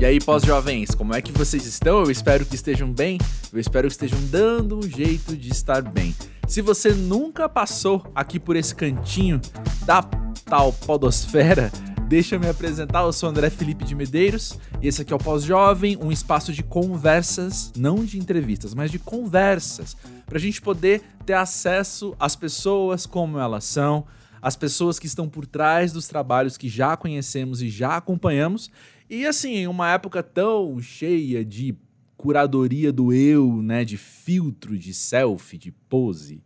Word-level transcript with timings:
E 0.00 0.04
aí, 0.04 0.20
pós-jovens, 0.20 0.94
como 0.94 1.12
é 1.12 1.20
que 1.20 1.32
vocês 1.32 1.66
estão? 1.66 2.04
Eu 2.04 2.10
espero 2.10 2.46
que 2.46 2.54
estejam 2.54 2.92
bem, 2.92 3.18
eu 3.52 3.58
espero 3.58 3.88
que 3.88 3.94
estejam 3.94 4.20
dando 4.30 4.78
um 4.78 4.82
jeito 4.82 5.36
de 5.36 5.50
estar 5.50 5.82
bem. 5.82 6.14
Se 6.46 6.62
você 6.62 6.90
nunca 6.92 7.48
passou 7.48 8.06
aqui 8.14 8.38
por 8.38 8.54
esse 8.54 8.72
cantinho 8.72 9.40
da 9.84 10.00
tal 10.44 10.72
podosfera, 10.72 11.72
deixa 12.08 12.36
eu 12.36 12.40
me 12.40 12.48
apresentar, 12.48 13.00
eu 13.00 13.12
sou 13.12 13.28
André 13.28 13.50
Felipe 13.50 13.84
de 13.84 13.96
Medeiros, 13.96 14.56
e 14.80 14.86
esse 14.86 15.02
aqui 15.02 15.12
é 15.12 15.16
o 15.16 15.18
Pós-Jovem, 15.18 15.98
um 16.00 16.12
espaço 16.12 16.52
de 16.52 16.62
conversas, 16.62 17.72
não 17.76 18.04
de 18.04 18.20
entrevistas, 18.20 18.74
mas 18.74 18.92
de 18.92 19.00
conversas, 19.00 19.96
para 20.26 20.38
a 20.38 20.40
gente 20.40 20.62
poder 20.62 21.02
ter 21.26 21.34
acesso 21.34 22.14
às 22.20 22.36
pessoas 22.36 23.04
como 23.04 23.36
elas 23.36 23.64
são, 23.64 24.06
as 24.40 24.54
pessoas 24.54 25.00
que 25.00 25.06
estão 25.06 25.28
por 25.28 25.44
trás 25.44 25.92
dos 25.92 26.06
trabalhos 26.06 26.56
que 26.56 26.68
já 26.68 26.96
conhecemos 26.96 27.60
e 27.60 27.68
já 27.68 27.96
acompanhamos, 27.96 28.70
e 29.08 29.26
assim, 29.26 29.66
uma 29.66 29.90
época 29.92 30.22
tão 30.22 30.80
cheia 30.80 31.44
de 31.44 31.76
curadoria 32.16 32.92
do 32.92 33.12
eu, 33.12 33.62
né, 33.62 33.84
de 33.84 33.96
filtro, 33.96 34.76
de 34.76 34.92
selfie, 34.92 35.56
de 35.56 35.70
pose, 35.70 36.42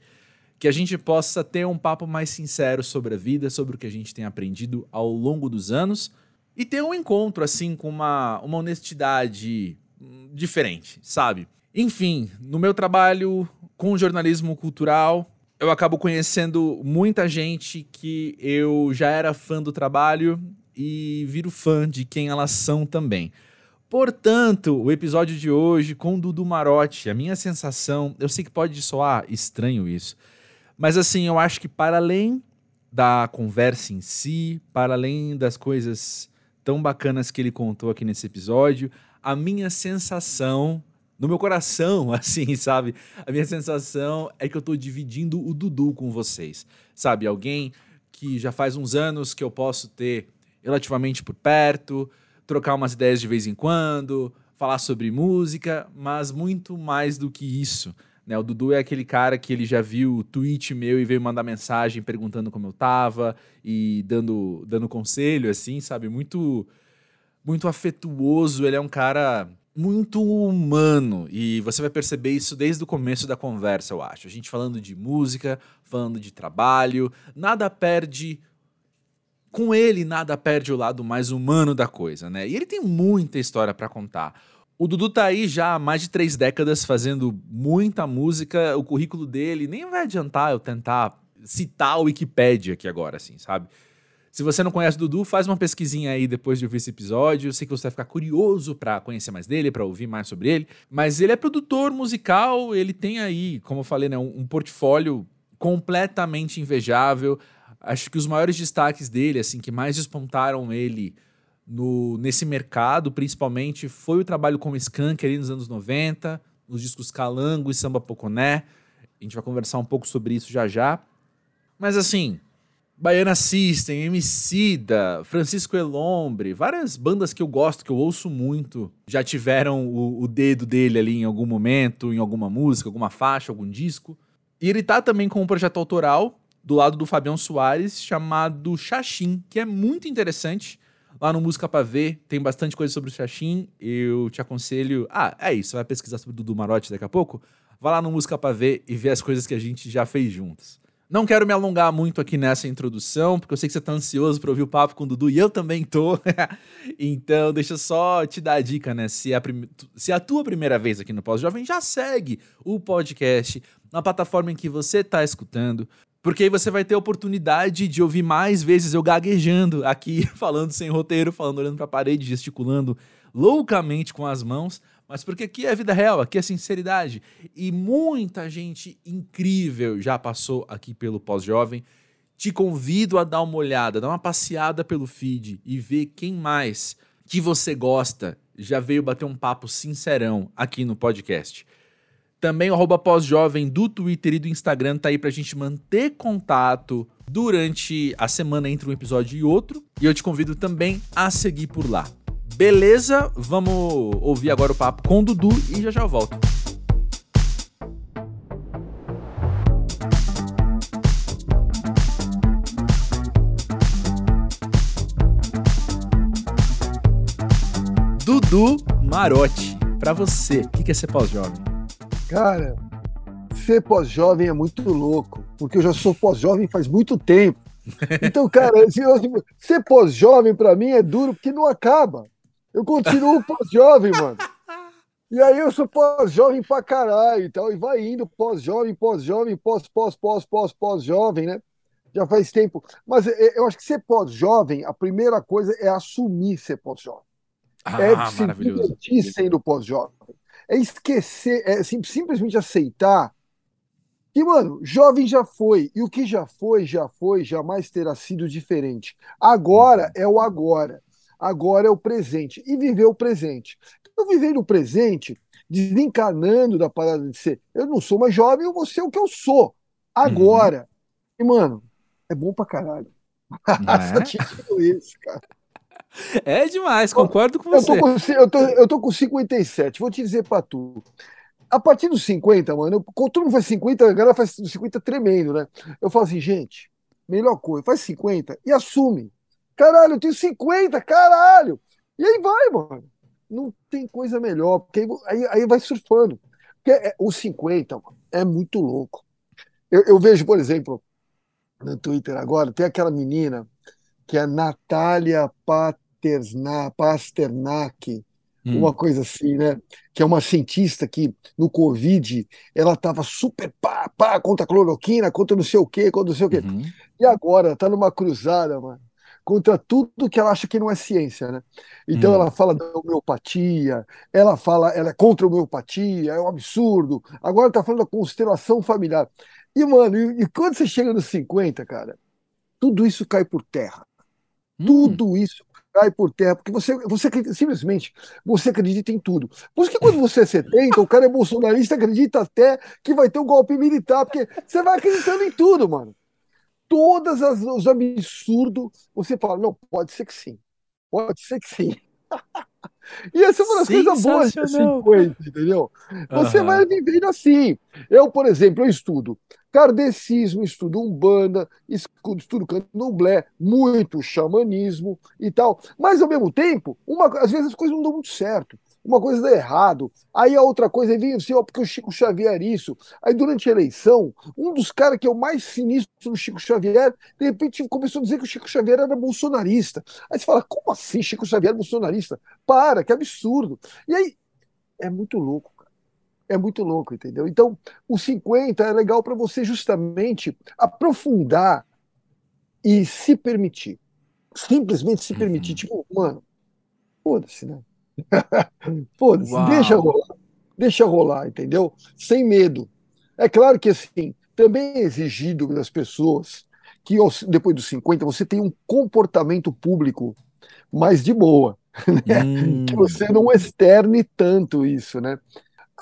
que 0.59 0.69
a 0.69 0.73
gente 0.73 0.97
possa 0.97 1.43
ter 1.43 1.67
um 1.67 1.79
papo 1.79 2.07
mais 2.07 2.31
sincero 2.31 2.85
sobre 2.85 3.15
a 3.15 3.19
vida, 3.19 3.51
sobre 3.51 3.75
o 3.75 3.79
que 3.79 3.87
a 3.87 3.91
gente 3.91 4.15
tem 4.15 4.25
aprendido 4.25 4.87
ao 4.93 5.11
longo 5.11 5.49
dos 5.49 5.73
anos 5.73 6.13
e 6.57 6.65
ter 6.65 6.83
um 6.83 6.95
encontro 6.95 7.43
assim 7.43 7.75
com 7.75 7.89
uma, 7.89 8.39
uma 8.41 8.59
honestidade 8.59 9.77
diferente, 10.33 11.01
sabe? 11.03 11.49
Enfim, 11.75 12.31
no 12.41 12.59
meu 12.59 12.75
trabalho 12.75 13.49
com 13.77 13.97
jornalismo 13.97 14.55
cultural, 14.55 15.35
eu 15.59 15.71
acabo 15.71 15.97
conhecendo 15.97 16.81
muita 16.85 17.27
gente 17.29 17.87
que 17.91 18.37
eu 18.39 18.91
já 18.93 19.09
era 19.09 19.33
fã 19.33 19.63
do 19.63 19.73
trabalho 19.73 20.39
e 20.77 21.25
viro 21.29 21.51
fã 21.51 21.89
de 21.89 22.05
quem 22.05 22.29
elas 22.29 22.51
são 22.51 22.87
também. 22.87 23.33
Portanto, 23.89 24.81
o 24.83 24.91
episódio 24.91 25.37
de 25.37 25.51
hoje 25.51 25.95
com 25.95 26.19
Dudu 26.19 26.45
Marotti, 26.45 27.11
a 27.11 27.15
minha 27.15 27.37
sensação, 27.37 28.17
eu 28.19 28.29
sei 28.29 28.43
que 28.43 28.51
pode 28.51 28.81
soar 28.81 29.25
estranho 29.29 29.87
isso, 29.87 30.17
mas 30.79 30.97
assim, 30.97 31.27
eu 31.27 31.39
acho 31.39 31.61
que 31.61 31.69
para 31.69 31.99
além 31.99 32.43
da 32.91 33.29
conversa 33.31 33.93
em 33.93 34.01
si, 34.01 34.61
para 34.73 34.95
além 34.95 35.37
das 35.37 35.57
coisas 35.57 36.31
tão 36.65 36.81
bacanas 36.81 37.31
que 37.31 37.41
ele 37.41 37.51
contou 37.51 37.91
aqui 37.91 38.05
nesse 38.05 38.27
episódio, 38.27 38.91
a 39.23 39.37
minha 39.37 39.71
sensação 39.71 40.83
no 41.19 41.29
meu 41.29 41.39
coração, 41.39 42.11
assim, 42.15 42.57
sabe? 42.57 42.95
A 43.25 43.31
minha 43.31 43.45
sensação 43.45 44.31
é 44.39 44.49
que 44.49 44.57
eu 44.57 44.63
tô 44.63 44.77
dividindo 44.77 45.41
o 45.41 45.55
Dudu 45.55 45.93
com 45.93 46.11
vocês, 46.11 46.67
sabe? 46.95 47.27
Alguém 47.27 47.73
que 48.11 48.39
já 48.39 48.51
faz 48.51 48.77
uns 48.77 48.95
anos 48.95 49.35
que 49.35 49.45
eu 49.45 49.51
posso 49.51 49.89
ter 49.89 50.29
relativamente 50.63 51.23
por 51.23 51.35
perto, 51.35 52.11
trocar 52.47 52.75
umas 52.75 52.93
ideias 52.93 53.21
de 53.21 53.27
vez 53.27 53.47
em 53.47 53.55
quando, 53.55 54.33
falar 54.57 54.79
sobre 54.79 55.11
música, 55.11 55.89
mas 55.95 56.31
muito 56.31 56.79
mais 56.79 57.19
do 57.19 57.31
que 57.31 57.61
isso. 57.61 57.95
Né? 58.27 58.39
O 58.39 58.43
Dudu 58.43 58.73
é 58.73 58.79
aquele 58.79 59.05
cara 59.05 59.37
que 59.37 59.53
ele 59.53 59.65
já 59.65 59.83
viu 59.83 60.19
o 60.19 60.25
tweet 60.25 60.75
meu 60.75 61.01
e 61.01 61.05
veio 61.05 61.21
mandar 61.21 61.43
mensagem 61.43 62.03
perguntando 62.03 62.51
como 62.51 62.69
eu 62.69 62.73
tava 62.73 63.35
e 63.65 64.05
dando, 64.07 64.65
dando 64.67 64.89
conselho, 64.89 65.51
assim, 65.51 65.81
sabe? 65.81 66.09
Muito, 66.09 66.67
muito 67.45 67.67
afetuoso. 67.67 68.65
Ele 68.67 68.77
é 68.77 68.81
um 68.81 68.89
cara 68.89 69.49
muito 69.75 70.23
humano 70.23 71.27
e 71.31 71.61
você 71.63 71.81
vai 71.81 71.91
perceber 71.91 72.31
isso 72.31 72.55
desde 72.55 72.85
o 72.85 72.87
começo 72.87 73.27
da 73.27 73.37
conversa, 73.37 73.95
eu 73.95 74.03
acho. 74.03 74.27
A 74.27 74.31
gente 74.31 74.51
falando 74.51 74.81
de 74.81 74.95
música, 74.95 75.59
falando 75.83 76.21
de 76.21 76.31
trabalho, 76.31 77.11
nada 77.35 77.69
perde 77.69 78.39
com 79.53 79.75
ele 79.75 80.05
nada 80.05 80.37
perde 80.37 80.73
o 80.73 80.77
lado 80.77 81.05
mais 81.05 81.31
humano 81.31 81.75
da 81.75 81.87
coisa, 81.87 82.31
né? 82.31 82.49
E 82.49 82.57
ele 82.57 82.67
tem 82.67 82.81
muita 82.81 83.39
história 83.39 83.75
para 83.75 83.89
contar. 83.89 84.35
O 84.79 84.89
Dudu 84.89 85.11
tá 85.11 85.27
aí 85.27 85.47
já 85.47 85.75
há 85.75 85.79
mais 85.79 86.01
de 86.01 86.11
três 86.11 86.37
décadas 86.37 86.85
fazendo 86.85 87.39
muita 87.49 88.07
música. 88.07 88.77
O 88.77 88.83
currículo 88.83 89.27
dele 89.27 89.69
nem 89.69 89.89
vai 89.89 90.03
adiantar 90.03 90.51
eu 90.51 90.59
tentar 90.59 91.23
citar 91.45 92.01
o 92.01 92.05
Wikipedia 92.05 92.73
aqui 92.75 92.89
agora, 92.89 93.19
assim, 93.19 93.37
sabe? 93.37 93.69
Se 94.33 94.43
você 94.43 94.63
não 94.63 94.71
conhece 94.71 94.97
o 94.97 95.01
Dudu, 95.01 95.25
faz 95.25 95.47
uma 95.47 95.59
pesquisinha 95.59 96.13
aí 96.13 96.27
depois 96.27 96.59
de 96.59 96.65
ouvir 96.65 96.79
esse 96.79 96.89
episódio. 96.89 97.49
Eu 97.49 97.53
sei 97.53 97.67
que 97.67 97.71
você 97.71 97.83
vai 97.83 97.91
ficar 97.91 98.07
curioso 98.07 98.75
para 98.75 98.99
conhecer 98.99 99.31
mais 99.31 99.47
dele, 99.47 99.71
para 99.71 99.85
ouvir 99.85 100.07
mais 100.07 100.27
sobre 100.27 100.49
ele. 100.49 100.67
Mas 100.91 101.21
ele 101.21 101.33
é 101.33 101.37
produtor 101.37 101.93
musical, 101.93 102.75
ele 102.75 102.95
tem 102.95 103.21
aí, 103.21 103.61
como 103.61 103.81
eu 103.81 103.85
falei, 103.85 104.09
né, 104.09 104.17
um, 104.17 104.41
um 104.41 104.47
portfólio 104.47 105.27
completamente 105.59 106.63
invejável. 106.63 107.39
Acho 107.83 108.11
que 108.11 108.17
os 108.17 108.27
maiores 108.27 108.57
destaques 108.57 109.09
dele, 109.09 109.41
assim, 109.41 109.59
que 109.59 109.73
mais 109.73 109.97
despontaram 109.97 110.73
ele 110.73 111.15
no, 111.67 112.17
nesse 112.19 112.45
mercado, 112.45 113.11
principalmente, 113.11 113.89
foi 113.89 114.21
o 114.21 114.25
trabalho 114.25 114.59
com 114.59 114.71
o 114.71 114.77
Skank 114.77 115.25
ali 115.27 115.37
nos 115.37 115.51
anos 115.51 115.69
90, 115.69 116.41
nos 116.69 116.81
discos 116.81 117.11
Calango 117.11 117.71
e 117.71 117.75
Samba 117.75 118.01
Poconé. 118.01 118.65
A 119.21 119.25
gente 119.25 119.35
vai 119.35 119.43
conversar 119.43 119.79
um 119.79 119.85
pouco 119.85 120.07
sobre 120.07 120.35
isso 120.35 120.51
já 120.51 120.69
já. 120.69 121.01
Mas 121.79 121.97
assim, 121.97 122.39
Baiana 122.97 123.35
System, 123.35 124.05
Emicida, 124.05 125.23
Francisco 125.25 125.77
Elombre, 125.77 126.55
várias 126.55 126.97
bandas 126.97 127.33
que 127.33 127.43
eu 127.43 127.49
gosto, 127.49 127.85
que 127.85 127.91
eu 127.91 127.97
ouço 127.97 128.31
muito, 128.31 128.93
já 129.09 129.25
tiveram 129.25 129.89
o, 129.89 130.23
o 130.23 130.29
dedo 130.29 130.65
dele 130.65 131.01
ali 131.01 131.19
em 131.19 131.25
algum 131.25 131.47
momento, 131.47 132.13
em 132.13 132.19
alguma 132.19 132.49
música, 132.49 132.89
alguma 132.89 133.11
faixa, 133.11 133.51
algum 133.51 133.69
disco. 133.69 134.17
E 134.61 134.71
ele 134.71 134.85
tá 134.85 135.03
também 135.03 135.29
com 135.29 135.43
um 135.43 135.47
projeto 135.49 135.79
autoral, 135.79 136.39
do 136.63 136.75
lado 136.75 136.97
do 136.97 137.07
Fabião 137.07 137.37
Soares, 137.37 138.01
chamado 138.01 138.77
Xaxim, 138.77 139.43
que 139.51 139.59
é 139.59 139.65
muito 139.65 140.07
interessante. 140.07 140.79
Lá 141.21 141.33
no 141.33 141.41
Música 141.41 141.69
Pra 141.69 141.83
Ver 141.83 142.21
tem 142.29 142.41
bastante 142.41 142.75
coisa 142.75 142.93
sobre 142.93 143.11
o 143.11 143.13
Xaxim. 143.13 143.69
Eu 143.81 144.29
te 144.31 144.41
aconselho. 144.41 145.07
Ah, 145.11 145.37
é 145.39 145.55
isso. 145.55 145.77
Vai 145.77 145.85
pesquisar 145.85 146.19
sobre 146.19 146.31
o 146.31 146.35
Dudu 146.35 146.57
Marotti 146.57 146.91
daqui 146.91 147.05
a 147.05 147.09
pouco? 147.09 147.41
Vá 147.81 147.93
lá 147.93 148.03
no 148.03 148.11
Música 148.11 148.37
Pra 148.37 148.53
Ver 148.53 148.83
e 148.89 148.97
vê 148.97 149.11
as 149.11 149.23
coisas 149.23 149.47
que 149.47 149.55
a 149.55 149.59
gente 149.59 149.89
já 149.89 150.05
fez 150.05 150.33
juntos. 150.33 150.81
Não 151.13 151.27
quero 151.27 151.47
me 151.47 151.53
alongar 151.53 151.93
muito 151.93 152.23
aqui 152.23 152.39
nessa 152.39 152.67
introdução, 152.67 153.39
porque 153.39 153.53
eu 153.53 153.57
sei 153.59 153.69
que 153.69 153.75
você 153.75 153.83
tá 153.83 153.93
ansioso 153.93 154.41
para 154.41 154.49
ouvir 154.49 154.63
o 154.63 154.67
papo 154.67 154.95
com 154.95 155.05
o 155.05 155.07
Dudu 155.07 155.29
e 155.29 155.37
eu 155.37 155.51
também 155.51 155.85
tô. 155.85 156.19
então, 156.99 157.53
deixa 157.53 157.75
eu 157.75 157.79
só 157.79 158.25
te 158.25 158.41
dar 158.41 158.55
a 158.55 158.61
dica, 158.63 158.95
né? 158.95 159.09
Se, 159.09 159.35
a 159.35 159.39
prim... 159.39 159.69
Se 159.95 160.11
a 160.11 160.19
tua 160.19 160.43
primeira 160.43 160.79
vez 160.79 161.01
aqui 161.01 161.13
no 161.13 161.23
Pós-Jovem, 161.23 161.67
já 161.67 161.83
segue 161.83 162.41
o 162.65 162.81
podcast 162.81 163.63
na 163.93 164.01
plataforma 164.01 164.51
em 164.51 164.57
que 164.57 164.71
você 164.71 165.05
tá 165.05 165.23
escutando. 165.23 165.87
Porque 166.23 166.45
aí 166.45 166.49
você 166.49 166.71
vai 166.71 166.85
ter 166.85 166.95
a 166.95 166.99
oportunidade 166.99 167.89
de 167.89 168.01
ouvir 168.01 168.23
mais 168.23 168.63
vezes 168.63 168.95
eu 168.95 169.03
gaguejando 169.03 169.85
aqui, 169.85 170.25
falando 170.37 170.71
sem 170.71 170.89
roteiro, 170.89 171.33
falando 171.33 171.59
olhando 171.59 171.77
para 171.77 171.85
a 171.85 171.89
parede, 171.89 172.25
gesticulando 172.25 172.97
loucamente 173.35 174.15
com 174.15 174.27
as 174.27 174.43
mãos, 174.43 174.81
mas 175.09 175.25
porque 175.25 175.45
aqui 175.45 175.67
é 175.67 175.75
vida 175.75 175.93
real, 175.93 176.21
aqui 176.21 176.39
é 176.39 176.43
sinceridade. 176.43 177.21
E 177.57 177.73
muita 177.73 178.49
gente 178.49 178.99
incrível 179.05 180.01
já 180.01 180.19
passou 180.19 180.65
aqui 180.69 180.95
pelo 180.95 181.19
Pós-Jovem. 181.19 181.83
Te 182.37 182.53
convido 182.53 183.19
a 183.19 183.25
dar 183.25 183.43
uma 183.43 183.57
olhada, 183.57 184.01
dar 184.01 184.09
uma 184.09 184.19
passeada 184.19 184.85
pelo 184.85 185.07
feed 185.07 185.61
e 185.65 185.79
ver 185.79 186.07
quem 186.07 186.35
mais 186.35 186.97
que 187.27 187.41
você 187.41 187.75
gosta 187.75 188.39
já 188.57 188.81
veio 188.81 189.03
bater 189.03 189.25
um 189.25 189.35
papo 189.35 189.67
sincerão 189.67 190.51
aqui 190.57 190.85
no 190.85 190.95
podcast. 190.95 191.67
Também 192.43 192.73
o 192.73 192.75
arroba 192.75 192.99
pós-jovem 192.99 193.69
do 193.69 193.89
Twitter 193.89 194.35
e 194.35 194.39
do 194.41 194.49
Instagram 194.49 194.99
tá 194.99 195.11
aí 195.11 195.17
pra 195.17 195.31
gente 195.31 195.57
manter 195.57 196.17
contato 196.17 197.07
durante 197.31 198.13
a 198.19 198.27
semana 198.27 198.69
entre 198.69 198.89
um 198.89 198.93
episódio 198.93 199.39
e 199.39 199.45
outro. 199.45 199.81
E 200.01 200.07
eu 200.07 200.13
te 200.13 200.25
convido 200.25 200.57
também 200.57 201.01
a 201.15 201.31
seguir 201.31 201.69
por 201.69 201.89
lá. 201.89 202.05
Beleza? 202.57 203.31
Vamos 203.37 203.73
ouvir 204.21 204.51
agora 204.51 204.73
o 204.73 204.75
papo 204.75 205.07
com 205.09 205.21
o 205.21 205.25
Dudu 205.25 205.51
e 205.71 205.83
já 205.83 205.93
já 205.93 206.01
eu 206.01 206.09
volto. 206.09 206.37
Dudu 218.25 218.79
Marotti, 219.01 219.79
para 220.01 220.13
você, 220.13 220.63
o 220.63 220.83
que 220.83 220.91
é 220.91 220.95
ser 220.95 221.07
pós-jovem? 221.07 221.72
Cara, 222.33 222.75
ser 223.55 223.83
pós-jovem 223.83 224.49
é 224.49 224.55
muito 224.55 224.83
louco, 224.91 225.45
porque 225.59 225.77
eu 225.77 225.83
já 225.83 225.93
sou 225.93 226.15
pós-jovem 226.15 226.67
faz 226.67 226.89
muito 226.89 227.19
tempo. 227.19 227.61
Então, 228.23 228.49
cara, 228.49 228.73
ser 229.59 229.85
pós-jovem 229.85 230.55
para 230.55 230.75
mim 230.75 230.93
é 230.93 231.03
duro 231.03 231.35
porque 231.35 231.53
não 231.53 231.67
acaba. 231.67 232.27
Eu 232.73 232.87
continuo 232.87 233.45
pós-jovem, 233.45 234.13
mano. 234.13 234.39
E 235.31 235.43
aí 235.43 235.59
eu 235.59 235.71
sou 235.71 235.87
pós-jovem 235.87 236.63
pra 236.63 236.83
caralho 236.83 237.45
e 237.45 237.51
tal, 237.51 237.71
e 237.71 237.77
vai 237.77 238.01
indo 238.01 238.27
pós-jovem, 238.27 238.95
pós-jovem, 238.95 239.55
pós, 239.55 239.87
pós, 239.87 240.17
pós, 240.17 240.47
pós, 240.47 240.73
pós-jovem, 240.73 241.47
né? 241.47 241.61
Já 242.15 242.27
faz 242.27 242.51
tempo. 242.51 242.83
Mas 243.07 243.27
é, 243.27 243.59
eu 243.59 243.67
acho 243.67 243.77
que 243.77 243.85
ser 243.85 244.03
pós-jovem, 244.07 244.87
a 244.87 244.93
primeira 244.95 245.43
coisa 245.43 245.77
é 245.79 245.89
assumir 245.89 246.57
ser 246.57 246.79
pós-jovem. 246.79 247.25
Ah, 247.85 248.03
é 248.03 248.27
se 248.31 248.47
divertir 248.47 249.23
sendo 249.23 249.61
pós-jovem 249.61 250.15
é 250.73 250.77
esquecer, 250.79 251.63
é 251.67 251.83
sim, 251.83 252.03
simplesmente 252.03 252.57
aceitar 252.57 253.35
que, 254.33 254.43
mano, 254.43 254.81
jovem 254.83 255.27
já 255.27 255.45
foi, 255.45 255.91
e 255.95 256.03
o 256.03 256.09
que 256.09 256.25
já 256.25 256.47
foi, 256.47 256.87
já 256.87 257.07
foi, 257.07 257.45
jamais 257.45 257.91
terá 257.91 258.15
sido 258.15 258.49
diferente. 258.49 259.15
Agora 259.39 260.11
é 260.17 260.27
o 260.27 260.41
agora. 260.41 261.03
agora 261.39 261.89
é 261.89 261.91
o 261.91 261.97
presente. 261.97 262.63
E 262.67 262.75
viver 262.77 263.05
o 263.05 263.15
presente. 263.15 263.79
Eu 264.17 264.27
vivei 264.27 264.53
no 264.55 264.65
presente, 264.65 265.39
desencarnando 265.69 266.79
da 266.79 266.89
parada 266.89 267.29
de 267.29 267.37
ser. 267.37 267.61
Eu 267.75 267.85
não 267.87 268.01
sou 268.01 268.19
mais 268.19 268.35
jovem, 268.35 268.65
eu 268.65 268.73
vou 268.73 268.87
ser 268.87 269.03
o 269.03 269.11
que 269.11 269.19
eu 269.19 269.29
sou. 269.29 269.75
Agora. 270.15 270.89
Uhum. 271.39 271.47
E, 271.47 271.49
mano, 271.49 271.83
é 272.31 272.35
bom 272.35 272.55
pra 272.55 272.65
caralho. 272.65 273.13
É? 274.81 274.83
isso, 274.83 275.15
cara. 275.21 275.43
É 276.45 276.67
demais, 276.67 277.13
concordo 277.13 277.59
com 277.59 277.71
você. 277.71 277.93
Eu 277.93 277.97
tô 277.97 278.01
com, 278.01 278.33
eu, 278.33 278.51
tô, 278.51 278.59
eu 278.59 278.89
tô 278.89 279.01
com 279.01 279.11
57, 279.11 280.01
vou 280.01 280.11
te 280.11 280.23
dizer 280.23 280.43
pra 280.43 280.61
tu. 280.61 281.03
A 281.71 281.81
partir 281.81 282.09
dos 282.09 282.23
50, 282.25 282.77
mano, 282.77 282.97
eu, 282.97 283.05
quando 283.15 283.33
todo 283.33 283.45
mundo 283.45 283.53
faz 283.53 283.67
50, 283.67 284.05
a 284.05 284.13
galera 284.13 284.35
faz 284.35 284.51
50 284.51 285.01
tremendo, 285.01 285.55
né? 285.55 285.67
Eu 286.01 286.11
falo 286.11 286.27
assim, 286.27 286.41
gente, 286.41 286.91
melhor 287.27 287.57
coisa, 287.57 287.85
faz 287.85 288.01
50 288.03 288.59
e 288.65 288.71
assume. 288.73 289.33
Caralho, 289.75 290.15
eu 290.15 290.21
tenho 290.21 290.35
50, 290.35 291.01
caralho! 291.01 291.81
E 292.19 292.25
aí 292.25 292.41
vai, 292.43 292.71
mano. 292.71 293.11
Não 293.49 293.75
tem 293.91 294.07
coisa 294.07 294.39
melhor, 294.39 294.81
porque 294.81 295.01
aí, 295.01 295.09
aí, 295.27 295.47
aí 295.51 295.67
vai 295.67 295.81
surfando. 295.81 296.39
Porque 296.77 296.91
é, 296.91 297.15
os 297.19 297.37
50 297.37 297.97
mano, 297.97 298.17
é 298.31 298.45
muito 298.45 298.81
louco. 298.81 299.25
Eu, 299.91 300.03
eu 300.05 300.19
vejo, 300.19 300.45
por 300.45 300.59
exemplo, 300.59 301.03
no 301.83 301.97
Twitter 301.97 302.37
agora, 302.37 302.73
tem 302.73 302.85
aquela 302.85 303.11
menina 303.11 303.67
que 304.27 304.39
é 304.39 304.47
Natália 304.47 305.51
Pasternak, 306.97 308.25
hum. 308.65 308.79
uma 308.79 308.95
coisa 308.95 309.23
assim, 309.23 309.57
né? 309.57 309.77
Que 310.15 310.23
é 310.23 310.27
uma 310.27 310.41
cientista 310.41 311.07
que 311.07 311.35
no 311.57 311.69
Covid 311.69 312.47
ela 312.75 312.95
estava 312.95 313.23
super 313.23 313.73
pá, 313.81 314.11
pá, 314.17 314.41
contra 314.41 314.65
a 314.65 314.67
cloroquina, 314.67 315.31
contra 315.31 315.57
não 315.57 315.65
sei 315.65 315.81
o 315.81 315.87
quê, 315.87 316.11
contra 316.11 316.31
não 316.31 316.37
sei 316.37 316.47
o 316.47 316.51
quê. 316.51 316.59
Uhum. 316.59 316.83
E 317.21 317.25
agora 317.27 317.73
está 317.73 317.89
numa 317.89 318.11
cruzada, 318.11 318.81
mano, 318.81 319.01
contra 319.45 319.77
tudo 319.77 320.31
que 320.31 320.39
ela 320.39 320.51
acha 320.51 320.69
que 320.69 320.79
não 320.79 320.91
é 320.91 320.95
ciência, 320.95 321.51
né? 321.51 321.63
Então 322.07 322.31
hum. 322.31 322.35
ela 322.35 322.51
fala 322.51 322.75
da 322.75 322.85
homeopatia, 322.95 324.07
ela 324.33 324.57
fala, 324.57 324.91
ela 324.91 325.11
é 325.11 325.15
contra 325.15 325.47
a 325.47 325.49
homeopatia, 325.49 326.33
é 326.33 326.41
um 326.41 326.49
absurdo. 326.49 327.23
Agora 327.43 327.69
está 327.69 327.83
falando 327.83 328.01
da 328.01 328.07
constelação 328.07 328.81
familiar. 328.83 329.29
E, 329.75 329.85
mano, 329.85 330.17
e, 330.17 330.43
e, 330.43 330.47
quando 330.49 330.75
você 330.77 330.87
chega 330.87 331.13
nos 331.13 331.27
50, 331.27 331.85
cara, 331.87 332.19
tudo 332.79 333.07
isso 333.07 333.27
cai 333.27 333.45
por 333.45 333.63
terra. 333.63 334.07
Hum. 334.83 335.17
Tudo 335.17 335.37
isso 335.37 335.65
cai 335.93 336.11
por 336.11 336.31
terra, 336.33 336.57
porque 336.57 336.73
você, 336.73 336.97
você 337.07 337.29
simplesmente 337.55 338.15
você 338.45 338.71
acredita 338.71 339.13
em 339.13 339.19
tudo. 339.19 339.49
Por 339.75 339.83
isso 339.83 339.91
que 339.91 339.99
quando 339.99 340.19
você 340.19 340.41
é 340.41 340.47
70, 340.47 341.01
o 341.01 341.07
cara 341.07 341.27
é 341.27 341.29
bolsonarista, 341.29 341.95
acredita 341.95 342.41
até 342.41 342.79
que 343.03 343.15
vai 343.15 343.29
ter 343.29 343.39
um 343.39 343.45
golpe 343.47 343.77
militar, 343.77 344.25
porque 344.25 344.49
você 344.67 344.83
vai 344.83 344.99
acreditando 344.99 345.45
em 345.45 345.51
tudo, 345.51 345.89
mano. 345.89 346.15
Todos 346.89 347.41
os 347.43 347.87
absurdos, 347.87 349.09
você 349.15 349.37
fala, 349.39 349.59
não, 349.59 349.75
pode 349.91 350.13
ser 350.13 350.27
que 350.27 350.35
sim. 350.35 350.59
Pode 351.11 351.41
ser 351.41 351.61
que 351.61 351.69
sim. 351.69 351.97
E 353.35 353.43
essa 353.43 353.63
é 353.63 353.67
uma 353.67 353.79
das 353.81 353.89
coisas 353.89 354.23
boas 354.23 354.53
de 354.53 354.69
50, 354.69 355.37
entendeu? 355.49 355.91
Você 356.31 356.61
uhum. 356.61 356.67
vai 356.67 356.87
vivendo 356.87 357.25
assim. 357.25 357.79
Eu, 358.09 358.31
por 358.31 358.47
exemplo, 358.47 358.85
eu 358.85 358.89
estudo 358.89 359.39
kardecismo, 359.73 360.63
estudo 360.63 361.01
umbanda, 361.01 361.69
estudo, 361.89 362.39
estudo 362.39 362.67
candomblé, 362.67 363.47
muito 363.59 364.23
xamanismo 364.23 365.19
e 365.41 365.51
tal. 365.51 365.81
Mas, 365.99 366.21
ao 366.21 366.29
mesmo 366.29 366.53
tempo, 366.53 366.97
uma, 367.07 367.27
às 367.41 367.51
vezes 367.51 367.69
as 367.69 367.75
coisas 367.75 367.97
não 367.97 368.03
dão 368.03 368.13
muito 368.13 368.29
certo. 368.29 368.79
Uma 369.05 369.21
coisa 369.21 369.43
dá 369.43 369.51
errado, 369.51 370.13
aí 370.33 370.55
a 370.55 370.63
outra 370.63 370.89
coisa 370.89 371.19
vem 371.19 371.35
assim, 371.35 371.53
ó, 371.55 371.63
porque 371.63 371.81
o 371.81 371.85
Chico 371.85 372.13
Xavier 372.13 372.63
isso. 372.63 372.97
Aí 373.21 373.35
durante 373.35 373.69
a 373.69 373.73
eleição, 373.73 374.33
um 374.57 374.73
dos 374.73 374.93
caras 374.93 375.19
que 375.19 375.27
é 375.27 375.31
o 375.31 375.35
mais 375.35 375.65
sinistro 375.65 376.31
do 376.31 376.37
Chico 376.37 376.61
Xavier, 376.61 377.13
de 377.39 377.45
repente 377.45 377.87
começou 377.89 378.21
a 378.21 378.23
dizer 378.23 378.39
que 378.39 378.45
o 378.45 378.47
Chico 378.47 378.69
Xavier 378.69 379.01
era 379.01 379.17
bolsonarista. 379.17 380.05
Aí 380.31 380.39
você 380.39 380.45
fala, 380.45 380.63
como 380.63 380.93
assim 380.93 381.21
Chico 381.23 381.45
Xavier 381.45 381.73
é 381.73 381.77
bolsonarista? 381.77 382.41
Para, 382.65 383.03
que 383.03 383.13
absurdo. 383.13 383.79
E 384.07 384.15
aí, 384.15 384.37
é 385.01 385.11
muito 385.11 385.39
louco 385.39 385.73
é 386.49 386.59
muito 386.59 386.83
louco, 386.83 387.15
entendeu? 387.15 387.49
Então, 387.49 387.79
o 388.07 388.19
50 388.19 388.85
é 388.85 388.93
legal 388.93 389.23
para 389.23 389.35
você 389.35 389.65
justamente 389.65 390.57
aprofundar 390.77 391.87
e 392.85 393.05
se 393.07 393.37
permitir. 393.37 393.99
Simplesmente 394.55 395.25
se 395.25 395.35
permitir. 395.35 395.71
Uhum. 395.71 395.77
Tipo, 395.77 396.07
mano, 396.13 396.43
foda-se, 397.23 397.67
né? 397.67 397.81
foda-se, 399.19 399.55
deixa 399.69 399.97
rolar. 399.97 400.37
Deixa 400.77 401.05
rolar, 401.05 401.49
entendeu? 401.49 401.93
Sem 402.17 402.45
medo. 402.45 402.89
É 403.37 403.49
claro 403.49 403.79
que, 403.79 403.91
assim, 403.91 404.35
também 404.55 404.97
é 404.97 405.01
exigido 405.01 405.67
das 405.69 405.91
pessoas 405.91 406.65
que 407.05 407.17
depois 407.49 407.75
dos 407.75 407.87
50 407.87 408.25
você 408.25 408.47
tem 408.47 408.61
um 408.61 408.73
comportamento 408.87 409.73
público 409.73 410.37
mais 410.93 411.23
de 411.23 411.35
boa, 411.35 411.77
né? 412.27 412.43
Hum. 412.43 412.87
Que 412.87 412.95
você 412.95 413.29
não 413.29 413.51
externe 413.51 414.25
tanto 414.25 414.87
isso, 414.87 415.21
né? 415.21 415.39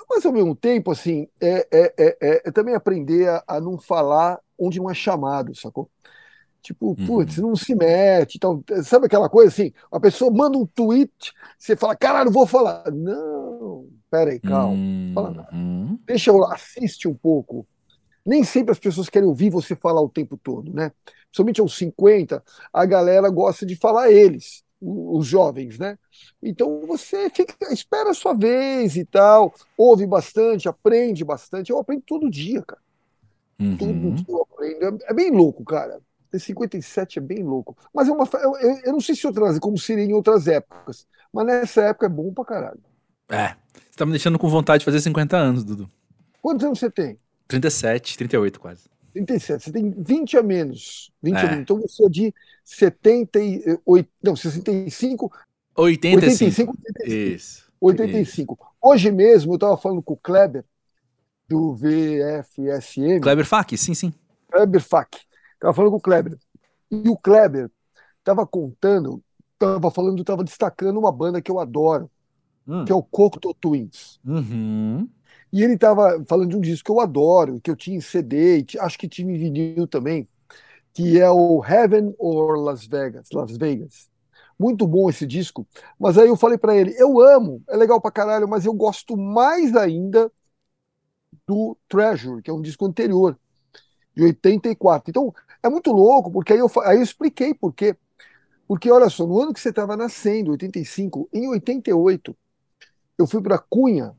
Mas 0.09 0.27
ao 0.27 0.33
mesmo 0.33 0.57
tempo, 0.57 0.91
assim, 0.91 1.29
é, 1.41 1.67
é, 1.71 1.95
é, 1.99 2.43
é 2.49 2.51
também 2.51 2.75
aprender 2.75 3.29
a, 3.29 3.45
a, 3.47 3.61
não 3.61 3.79
falar 3.79 4.41
onde 4.59 4.81
não 4.81 4.91
é 4.91 4.95
chamado, 4.95 5.55
sacou? 5.55 5.89
Tipo, 6.63 6.89
uhum. 6.89 7.07
putz, 7.07 7.39
não 7.39 7.57
se 7.57 7.75
mete. 7.75 8.37
Então, 8.37 8.63
sabe 8.85 9.07
aquela 9.07 9.29
coisa 9.29 9.49
assim? 9.49 9.73
A 9.91 9.99
pessoa 9.99 10.31
manda 10.31 10.59
um 10.59 10.67
tweet, 10.67 11.33
você 11.59 11.77
fala, 11.77 11.97
caralho, 11.97 12.31
vou 12.31 12.47
falar. 12.47 12.91
Não, 12.91 13.89
peraí, 14.11 14.39
calma. 14.41 14.75
Uhum. 14.75 15.13
Fala 15.15 15.31
nada. 15.31 15.49
Deixa 16.07 16.31
eu 16.31 16.45
assiste 16.45 17.09
um 17.09 17.15
pouco. 17.15 17.67
Nem 18.25 18.45
sempre 18.45 18.73
as 18.73 18.79
pessoas 18.79 19.09
querem 19.09 19.29
ouvir 19.29 19.51
você 19.51 19.75
falar 19.75 20.03
o 20.03 20.09
tempo 20.09 20.37
todo, 20.37 20.73
né? 20.73 20.93
Principalmente 21.27 21.61
aos 21.61 21.77
50, 21.77 22.43
a 22.73 22.85
galera 22.85 23.31
gosta 23.31 23.65
de 23.65 23.77
falar 23.77 24.11
eles 24.11 24.63
os 24.81 25.27
jovens, 25.27 25.79
né? 25.79 25.99
Então 26.43 26.87
você 26.87 27.29
fica, 27.29 27.55
espera 27.73 28.11
a 28.11 28.15
sua 28.15 28.33
vez 28.33 28.97
e 28.97 29.05
tal, 29.05 29.53
ouve 29.77 30.07
bastante, 30.07 30.69
aprende 30.69 31.25
bastante. 31.25 31.71
Eu 31.71 31.79
aprendo 31.79 32.03
todo 32.07 32.31
dia, 32.31 32.63
cara. 32.63 32.81
Uhum. 33.61 33.77
Tudo 33.77 34.25
que 34.25 34.33
eu 34.33 34.43
aprendo. 34.43 35.05
É, 35.05 35.11
é, 35.11 35.15
bem 35.15 35.31
louco, 35.31 35.65
cara. 35.65 36.01
Ter 36.31 36.39
57 36.39 37.19
é 37.19 37.23
bem 37.23 37.43
louco. 37.43 37.77
Mas 37.93 38.09
é 38.09 38.13
uma. 38.13 38.29
Eu, 38.35 38.55
eu 38.85 38.93
não 38.93 39.01
sei 39.01 39.15
se 39.15 39.27
outras, 39.27 39.59
como 39.59 39.77
seria 39.77 40.05
em 40.05 40.13
outras 40.13 40.47
épocas, 40.47 41.07
mas 41.33 41.47
nessa 41.47 41.83
época 41.83 42.07
é 42.07 42.09
bom 42.09 42.33
pra 42.33 42.45
caralho. 42.45 42.81
É. 43.29 43.57
Você 43.75 43.97
tá 43.97 44.07
me 44.07 44.13
deixando 44.13 44.39
com 44.39 44.49
vontade 44.49 44.81
de 44.81 44.85
fazer 44.85 45.01
50 45.01 45.37
anos, 45.37 45.65
Dudu. 45.65 45.91
Quantos 46.41 46.65
anos 46.65 46.79
você 46.79 46.91
tem? 46.91 47.19
37, 47.49 48.17
38 48.17 48.61
quase. 48.61 48.89
37, 49.13 49.65
você 49.65 49.73
tem 49.73 49.91
20 49.91 50.37
a 50.39 50.43
menos. 50.43 51.11
20 51.23 51.35
é. 51.35 51.41
a 51.41 51.43
menos. 51.43 51.61
Então 51.63 51.81
você 51.81 52.05
é 52.05 52.09
de 52.09 52.35
78, 52.65 54.09
não, 54.23 54.37
65. 54.37 55.33
85. 55.77 56.17
85, 56.17 56.71
85. 56.71 57.07
Isso. 57.07 57.71
85. 57.81 58.55
Isso. 58.55 58.71
Hoje 58.81 59.11
mesmo 59.11 59.53
eu 59.53 59.57
estava 59.57 59.77
falando 59.77 60.03
com 60.03 60.15
o 60.15 60.17
Kleber, 60.17 60.65
do 61.49 61.75
VFSM. 61.75 63.21
Kleber 63.21 63.45
Fak, 63.45 63.77
sim, 63.77 63.95
sim. 63.95 64.15
Kleber 64.51 64.81
Fak. 64.81 65.19
Estava 65.61 65.75
falando 65.75 65.91
com 65.91 65.99
o 65.99 66.01
Kleber. 66.01 66.39
E 66.91 67.09
o 67.11 67.17
Kleber 67.19 67.71
estava 68.19 68.47
contando, 68.47 69.23
estava 69.53 69.91
falando, 69.91 70.21
estava 70.21 70.43
destacando 70.43 70.99
uma 70.99 71.13
banda 71.13 71.43
que 71.43 71.51
eu 71.51 71.61
adoro, 71.61 72.11
hum. 72.67 72.85
que 72.87 72.91
é 72.91 72.95
o 72.95 73.03
Cocteau 73.03 73.53
Twins. 73.53 74.19
Uhum. 74.25 75.07
E 75.53 75.63
ele 75.63 75.75
estava 75.75 76.25
falando 76.27 76.51
de 76.51 76.57
um 76.57 76.61
disco 76.61 76.87
que 76.87 76.91
eu 76.91 77.01
adoro, 77.01 77.61
que 77.61 77.71
eu 77.71 77.77
tinha 77.77 77.99
em 77.99 78.01
CD, 78.01 78.65
acho 78.81 78.99
que 78.99 79.07
tinha 79.07 79.31
em 79.31 79.37
vinil 79.37 79.87
também, 79.87 80.27
que 80.95 81.21
é 81.21 81.29
o 81.29 81.63
Heaven 81.63 82.15
or 82.19 82.59
Las 82.59 82.87
Vegas, 82.87 83.29
Las 83.31 83.57
Vegas. 83.57 84.09
Muito 84.59 84.87
bom 84.87 85.11
esse 85.11 85.27
disco. 85.27 85.67
Mas 85.99 86.17
aí 86.17 86.29
eu 86.29 86.37
falei 86.37 86.57
para 86.57 86.75
ele, 86.75 86.95
eu 86.97 87.21
amo, 87.21 87.63
é 87.69 87.77
legal 87.77 88.01
pra 88.01 88.11
caralho, 88.11 88.49
mas 88.49 88.65
eu 88.65 88.73
gosto 88.73 89.17
mais 89.17 89.77
ainda 89.77 90.33
do 91.47 91.77
Treasure, 91.89 92.43
que 92.43 92.51
é 92.51 92.55
um 92.55 92.63
disco 92.63 92.87
anterior, 92.87 93.39
de 94.15 94.23
84. 94.23 95.11
Então, 95.11 95.35
é 95.63 95.69
muito 95.69 95.93
louco, 95.93 96.31
porque 96.31 96.53
aí 96.53 96.59
eu, 96.59 96.71
aí 96.85 96.99
eu 96.99 97.03
expliquei 97.03 97.55
por 97.55 97.73
quê. 97.73 97.97
Porque, 98.67 98.91
olha 98.91 99.09
só, 99.09 99.27
no 99.27 99.41
ano 99.41 99.53
que 99.53 99.61
você 99.61 99.71
estava 99.71 99.97
nascendo, 99.97 100.53
85, 100.53 101.29
em 101.33 101.49
88, 101.49 102.37
eu 103.19 103.27
fui 103.27 103.43
para 103.43 103.59
Cunha, 103.59 104.15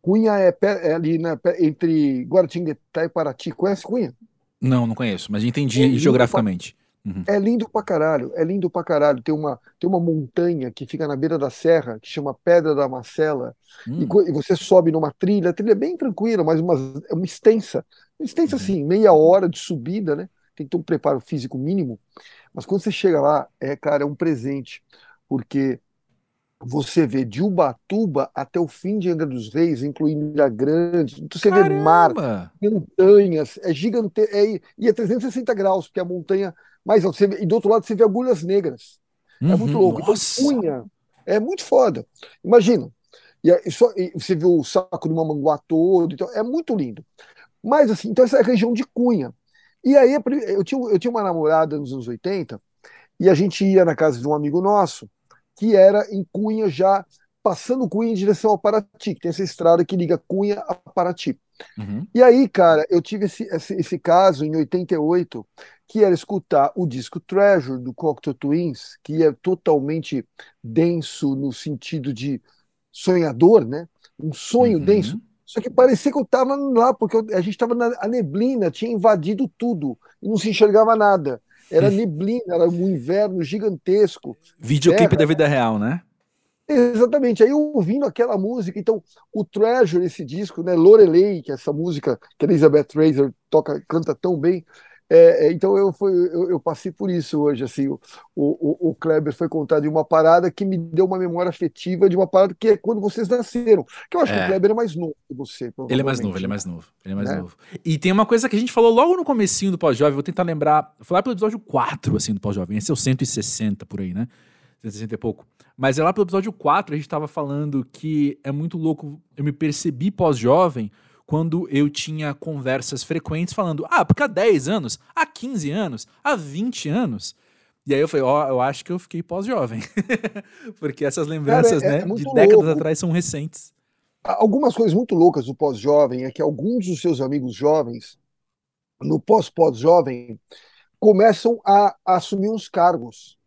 Cunha 0.00 0.38
é, 0.38 0.56
é 0.62 0.94
ali 0.94 1.18
na, 1.18 1.38
entre 1.58 2.24
Guaratinguetá 2.24 3.04
e 3.04 3.08
Paraty. 3.08 3.52
Conhece 3.52 3.82
Cunha? 3.82 4.14
Não, 4.60 4.86
não 4.86 4.94
conheço, 4.94 5.30
mas 5.30 5.44
entendi 5.44 5.96
é 5.96 5.98
geograficamente. 5.98 6.74
Pra... 6.74 6.80
Uhum. 7.02 7.24
É 7.26 7.38
lindo 7.38 7.66
pra 7.66 7.82
caralho, 7.82 8.30
é 8.34 8.44
lindo 8.44 8.68
pra 8.68 8.84
caralho. 8.84 9.22
Tem 9.22 9.34
uma, 9.34 9.58
tem 9.78 9.88
uma 9.88 10.00
montanha 10.00 10.70
que 10.70 10.86
fica 10.86 11.08
na 11.08 11.16
beira 11.16 11.38
da 11.38 11.48
serra, 11.48 11.98
que 11.98 12.08
chama 12.08 12.36
Pedra 12.44 12.74
da 12.74 12.88
Marcela, 12.88 13.54
hum. 13.88 14.00
e, 14.02 14.28
e, 14.28 14.32
você 14.32 14.54
sobe 14.54 14.92
numa 14.92 15.10
trilha, 15.10 15.50
a 15.50 15.52
trilha 15.52 15.72
é 15.72 15.74
bem 15.74 15.96
tranquila, 15.96 16.44
mas 16.44 16.60
uma, 16.60 16.74
é 17.08 17.14
uma 17.14 17.24
extensa. 17.24 17.84
Extensa 18.18 18.56
uhum. 18.56 18.62
assim, 18.62 18.84
meia 18.84 19.12
hora 19.14 19.48
de 19.48 19.58
subida, 19.58 20.14
né? 20.14 20.28
Tem 20.60 20.66
que 20.66 20.70
ter 20.72 20.76
um 20.76 20.82
preparo 20.82 21.20
físico 21.20 21.56
mínimo. 21.56 21.98
Mas 22.52 22.66
quando 22.66 22.82
você 22.82 22.92
chega 22.92 23.18
lá, 23.18 23.48
é, 23.58 23.74
cara, 23.74 24.02
é 24.02 24.06
um 24.06 24.14
presente, 24.14 24.82
porque 25.26 25.80
você 26.62 27.06
vê 27.06 27.24
de 27.24 27.42
Ubatuba 27.42 28.30
até 28.34 28.60
o 28.60 28.68
fim 28.68 28.98
de 28.98 29.08
Angra 29.08 29.24
dos 29.24 29.54
Reis, 29.54 29.82
incluindo 29.82 30.34
Ilha 30.34 30.50
Grande, 30.50 31.26
você 31.32 31.48
Caramba! 31.48 31.68
vê 31.70 31.74
mar, 31.80 32.12
montanhas, 32.60 33.58
é 33.62 33.72
gigante, 33.72 34.20
é, 34.20 34.60
e 34.76 34.86
é 34.86 34.92
360 34.92 35.54
graus, 35.54 35.86
porque 35.86 36.00
a 36.00 36.04
montanha 36.04 36.54
mais 36.84 37.06
alta, 37.06 37.24
e 37.24 37.46
do 37.46 37.54
outro 37.54 37.70
lado 37.70 37.86
você 37.86 37.94
vê 37.94 38.04
agulhas 38.04 38.42
negras. 38.42 38.98
Uhum, 39.40 39.52
é 39.52 39.56
muito 39.56 39.74
uhum. 39.76 39.80
louco. 39.80 40.00
Então, 40.02 40.12
nossa. 40.12 40.42
Então, 40.42 40.60
Cunha 40.60 40.84
é 41.24 41.40
muito 41.40 41.64
foda. 41.64 42.06
Imagina. 42.44 42.90
E, 43.42 43.50
e, 43.64 43.70
só, 43.72 43.90
e 43.96 44.12
você 44.12 44.36
viu 44.36 44.58
o 44.58 44.64
saco 44.64 45.08
do 45.08 45.14
Mamanguá 45.14 45.58
todo, 45.66 46.12
então 46.12 46.30
é 46.34 46.42
muito 46.42 46.76
lindo. 46.76 47.02
Mas 47.64 47.90
assim, 47.90 48.10
então 48.10 48.26
essa 48.26 48.36
é 48.36 48.40
a 48.40 48.44
região 48.44 48.74
de 48.74 48.84
Cunha. 48.84 49.32
E 49.82 49.96
aí 49.96 50.14
eu 50.48 50.64
tinha, 50.64 50.80
eu 50.90 50.98
tinha 50.98 51.10
uma 51.10 51.22
namorada 51.22 51.78
nos 51.78 51.92
anos 51.92 52.06
80 52.08 52.60
e 53.18 53.28
a 53.28 53.34
gente 53.34 53.64
ia 53.64 53.84
na 53.84 53.94
casa 53.94 54.20
de 54.20 54.26
um 54.26 54.34
amigo 54.34 54.60
nosso 54.60 55.08
que 55.56 55.76
era 55.76 56.06
em 56.10 56.24
Cunha 56.32 56.68
já 56.68 57.04
passando 57.42 57.88
Cunha 57.88 58.10
em 58.10 58.14
direção 58.14 58.50
ao 58.50 58.58
Paraty, 58.58 59.14
que 59.14 59.20
tem 59.20 59.30
essa 59.30 59.42
estrada 59.42 59.84
que 59.84 59.96
liga 59.96 60.18
Cunha 60.18 60.58
a 60.60 60.74
Paraty. 60.74 61.38
Uhum. 61.78 62.06
E 62.14 62.22
aí, 62.22 62.48
cara, 62.48 62.86
eu 62.88 63.02
tive 63.02 63.26
esse, 63.26 63.44
esse, 63.44 63.74
esse, 63.74 63.98
caso 63.98 64.44
em 64.44 64.56
88, 64.56 65.46
que 65.86 66.02
era 66.02 66.14
escutar 66.14 66.72
o 66.74 66.86
disco 66.86 67.20
Treasure 67.20 67.82
do 67.82 67.92
Cocteau 67.92 68.34
Twins, 68.34 68.96
que 69.02 69.22
é 69.22 69.32
totalmente 69.32 70.26
denso 70.62 71.34
no 71.34 71.52
sentido 71.52 72.14
de 72.14 72.40
sonhador, 72.90 73.66
né? 73.66 73.86
Um 74.18 74.32
sonho 74.32 74.78
uhum. 74.78 74.84
denso. 74.84 75.20
Só 75.50 75.60
que 75.60 75.68
parecia 75.68 76.12
que 76.12 76.16
eu 76.16 76.22
estava 76.22 76.54
lá, 76.54 76.94
porque 76.94 77.16
eu, 77.16 77.26
a 77.32 77.40
gente 77.40 77.54
estava 77.54 77.74
na 77.74 77.92
a 77.98 78.06
neblina, 78.06 78.70
tinha 78.70 78.92
invadido 78.92 79.50
tudo 79.58 79.98
e 80.22 80.28
não 80.28 80.36
se 80.36 80.48
enxergava 80.48 80.94
nada. 80.94 81.42
Era 81.68 81.90
neblina, 81.90 82.54
era 82.54 82.68
um 82.68 82.88
inverno 82.88 83.42
gigantesco. 83.42 84.36
Videoclipe 84.60 85.16
da 85.16 85.26
vida 85.26 85.48
real, 85.48 85.76
né? 85.76 86.02
Exatamente. 86.68 87.42
Aí 87.42 87.52
ouvindo 87.52 88.06
aquela 88.06 88.38
música, 88.38 88.78
então 88.78 89.02
o 89.34 89.44
Treasure, 89.44 90.04
esse 90.04 90.24
disco, 90.24 90.62
né, 90.62 90.74
Lorelei, 90.74 91.42
que 91.42 91.50
é 91.50 91.54
essa 91.54 91.72
música 91.72 92.16
que 92.38 92.46
a 92.46 92.48
Elizabeth 92.48 92.86
Fraser 92.92 93.34
toca, 93.50 93.82
canta 93.88 94.14
tão 94.14 94.36
bem. 94.38 94.64
É, 95.12 95.48
é, 95.48 95.52
então 95.52 95.76
eu, 95.76 95.92
fui, 95.92 96.12
eu, 96.12 96.50
eu, 96.50 96.60
passei 96.60 96.92
por 96.92 97.10
isso 97.10 97.40
hoje, 97.40 97.64
assim, 97.64 97.88
o, 97.88 97.98
o, 98.36 98.90
o 98.90 98.94
Kleber 98.94 99.34
foi 99.34 99.48
contar 99.48 99.80
de 99.80 99.88
uma 99.88 100.04
parada 100.04 100.48
que 100.52 100.64
me 100.64 100.78
deu 100.78 101.04
uma 101.04 101.18
memória 101.18 101.48
afetiva 101.48 102.08
de 102.08 102.14
uma 102.14 102.28
parada 102.28 102.54
que 102.56 102.68
é 102.68 102.76
quando 102.76 103.00
vocês 103.00 103.28
nasceram, 103.28 103.84
que 104.08 104.16
eu 104.16 104.20
acho 104.20 104.32
é. 104.32 104.36
que 104.36 104.40
o 104.40 104.44
é. 104.44 104.46
Kleber 104.46 104.70
é 104.70 104.74
mais 104.74 104.94
novo 104.94 105.16
que 105.26 105.34
você. 105.34 105.72
Ele 105.88 106.00
é 106.00 106.04
mais 106.04 106.20
novo, 106.20 106.38
ele 106.38 106.44
é 106.44 106.48
mais 106.48 106.64
novo, 106.64 106.86
ele 107.04 107.12
é 107.12 107.16
mais 107.16 107.28
né? 107.28 107.38
novo. 107.38 107.56
E 107.84 107.98
tem 107.98 108.12
uma 108.12 108.24
coisa 108.24 108.48
que 108.48 108.54
a 108.54 108.58
gente 108.58 108.70
falou 108.70 108.94
logo 108.94 109.16
no 109.16 109.24
comecinho 109.24 109.72
do 109.72 109.78
Pós-Jovem, 109.78 110.14
vou 110.14 110.22
tentar 110.22 110.44
lembrar, 110.44 110.94
falar 111.00 111.24
pelo 111.24 111.34
episódio 111.34 111.58
4, 111.58 112.16
assim, 112.16 112.32
do 112.32 112.40
Pós-Jovem, 112.40 112.78
esse 112.78 112.92
é 112.92 112.94
o 112.94 112.96
160 112.96 113.84
por 113.86 114.00
aí, 114.00 114.14
né? 114.14 114.28
160 114.82 115.12
e 115.12 115.18
pouco. 115.18 115.44
Mas 115.76 115.98
é 115.98 116.04
lá 116.04 116.12
pelo 116.12 116.24
episódio 116.24 116.52
4 116.52 116.94
a 116.94 116.96
gente 116.96 117.06
estava 117.06 117.26
falando 117.26 117.84
que 117.90 118.38
é 118.44 118.52
muito 118.52 118.78
louco, 118.78 119.20
eu 119.36 119.42
me 119.42 119.50
percebi 119.50 120.12
pós-jovem 120.12 120.88
quando 121.30 121.68
eu 121.70 121.88
tinha 121.88 122.34
conversas 122.34 123.04
frequentes 123.04 123.54
falando, 123.54 123.86
ah, 123.88 124.04
porque 124.04 124.24
há 124.24 124.26
10 124.26 124.66
anos, 124.66 124.98
há 125.14 125.24
15 125.24 125.70
anos, 125.70 126.08
há 126.24 126.34
20 126.34 126.88
anos. 126.88 127.36
E 127.86 127.94
aí 127.94 128.00
eu 128.00 128.08
falei, 128.08 128.26
ó, 128.26 128.44
oh, 128.44 128.48
eu 128.48 128.60
acho 128.60 128.84
que 128.84 128.90
eu 128.90 128.98
fiquei 128.98 129.22
pós-jovem. 129.22 129.78
porque 130.80 131.04
essas 131.04 131.28
lembranças, 131.28 131.82
Cara, 131.84 131.98
é, 131.98 132.04
né, 132.04 132.12
é 132.12 132.14
de 132.16 132.24
décadas 132.34 132.64
louco. 132.64 132.70
atrás 132.70 132.98
são 132.98 133.12
recentes. 133.12 133.72
Algumas 134.24 134.74
coisas 134.74 134.92
muito 134.92 135.14
loucas 135.14 135.46
do 135.46 135.54
pós-jovem 135.54 136.24
é 136.24 136.32
que 136.32 136.42
alguns 136.42 136.88
dos 136.88 137.00
seus 137.00 137.20
amigos 137.20 137.54
jovens, 137.54 138.18
no 139.00 139.20
pós-pós-jovem, 139.20 140.36
começam 140.98 141.60
a, 141.64 141.94
a 142.04 142.16
assumir 142.16 142.50
uns 142.50 142.68
cargos 142.68 143.38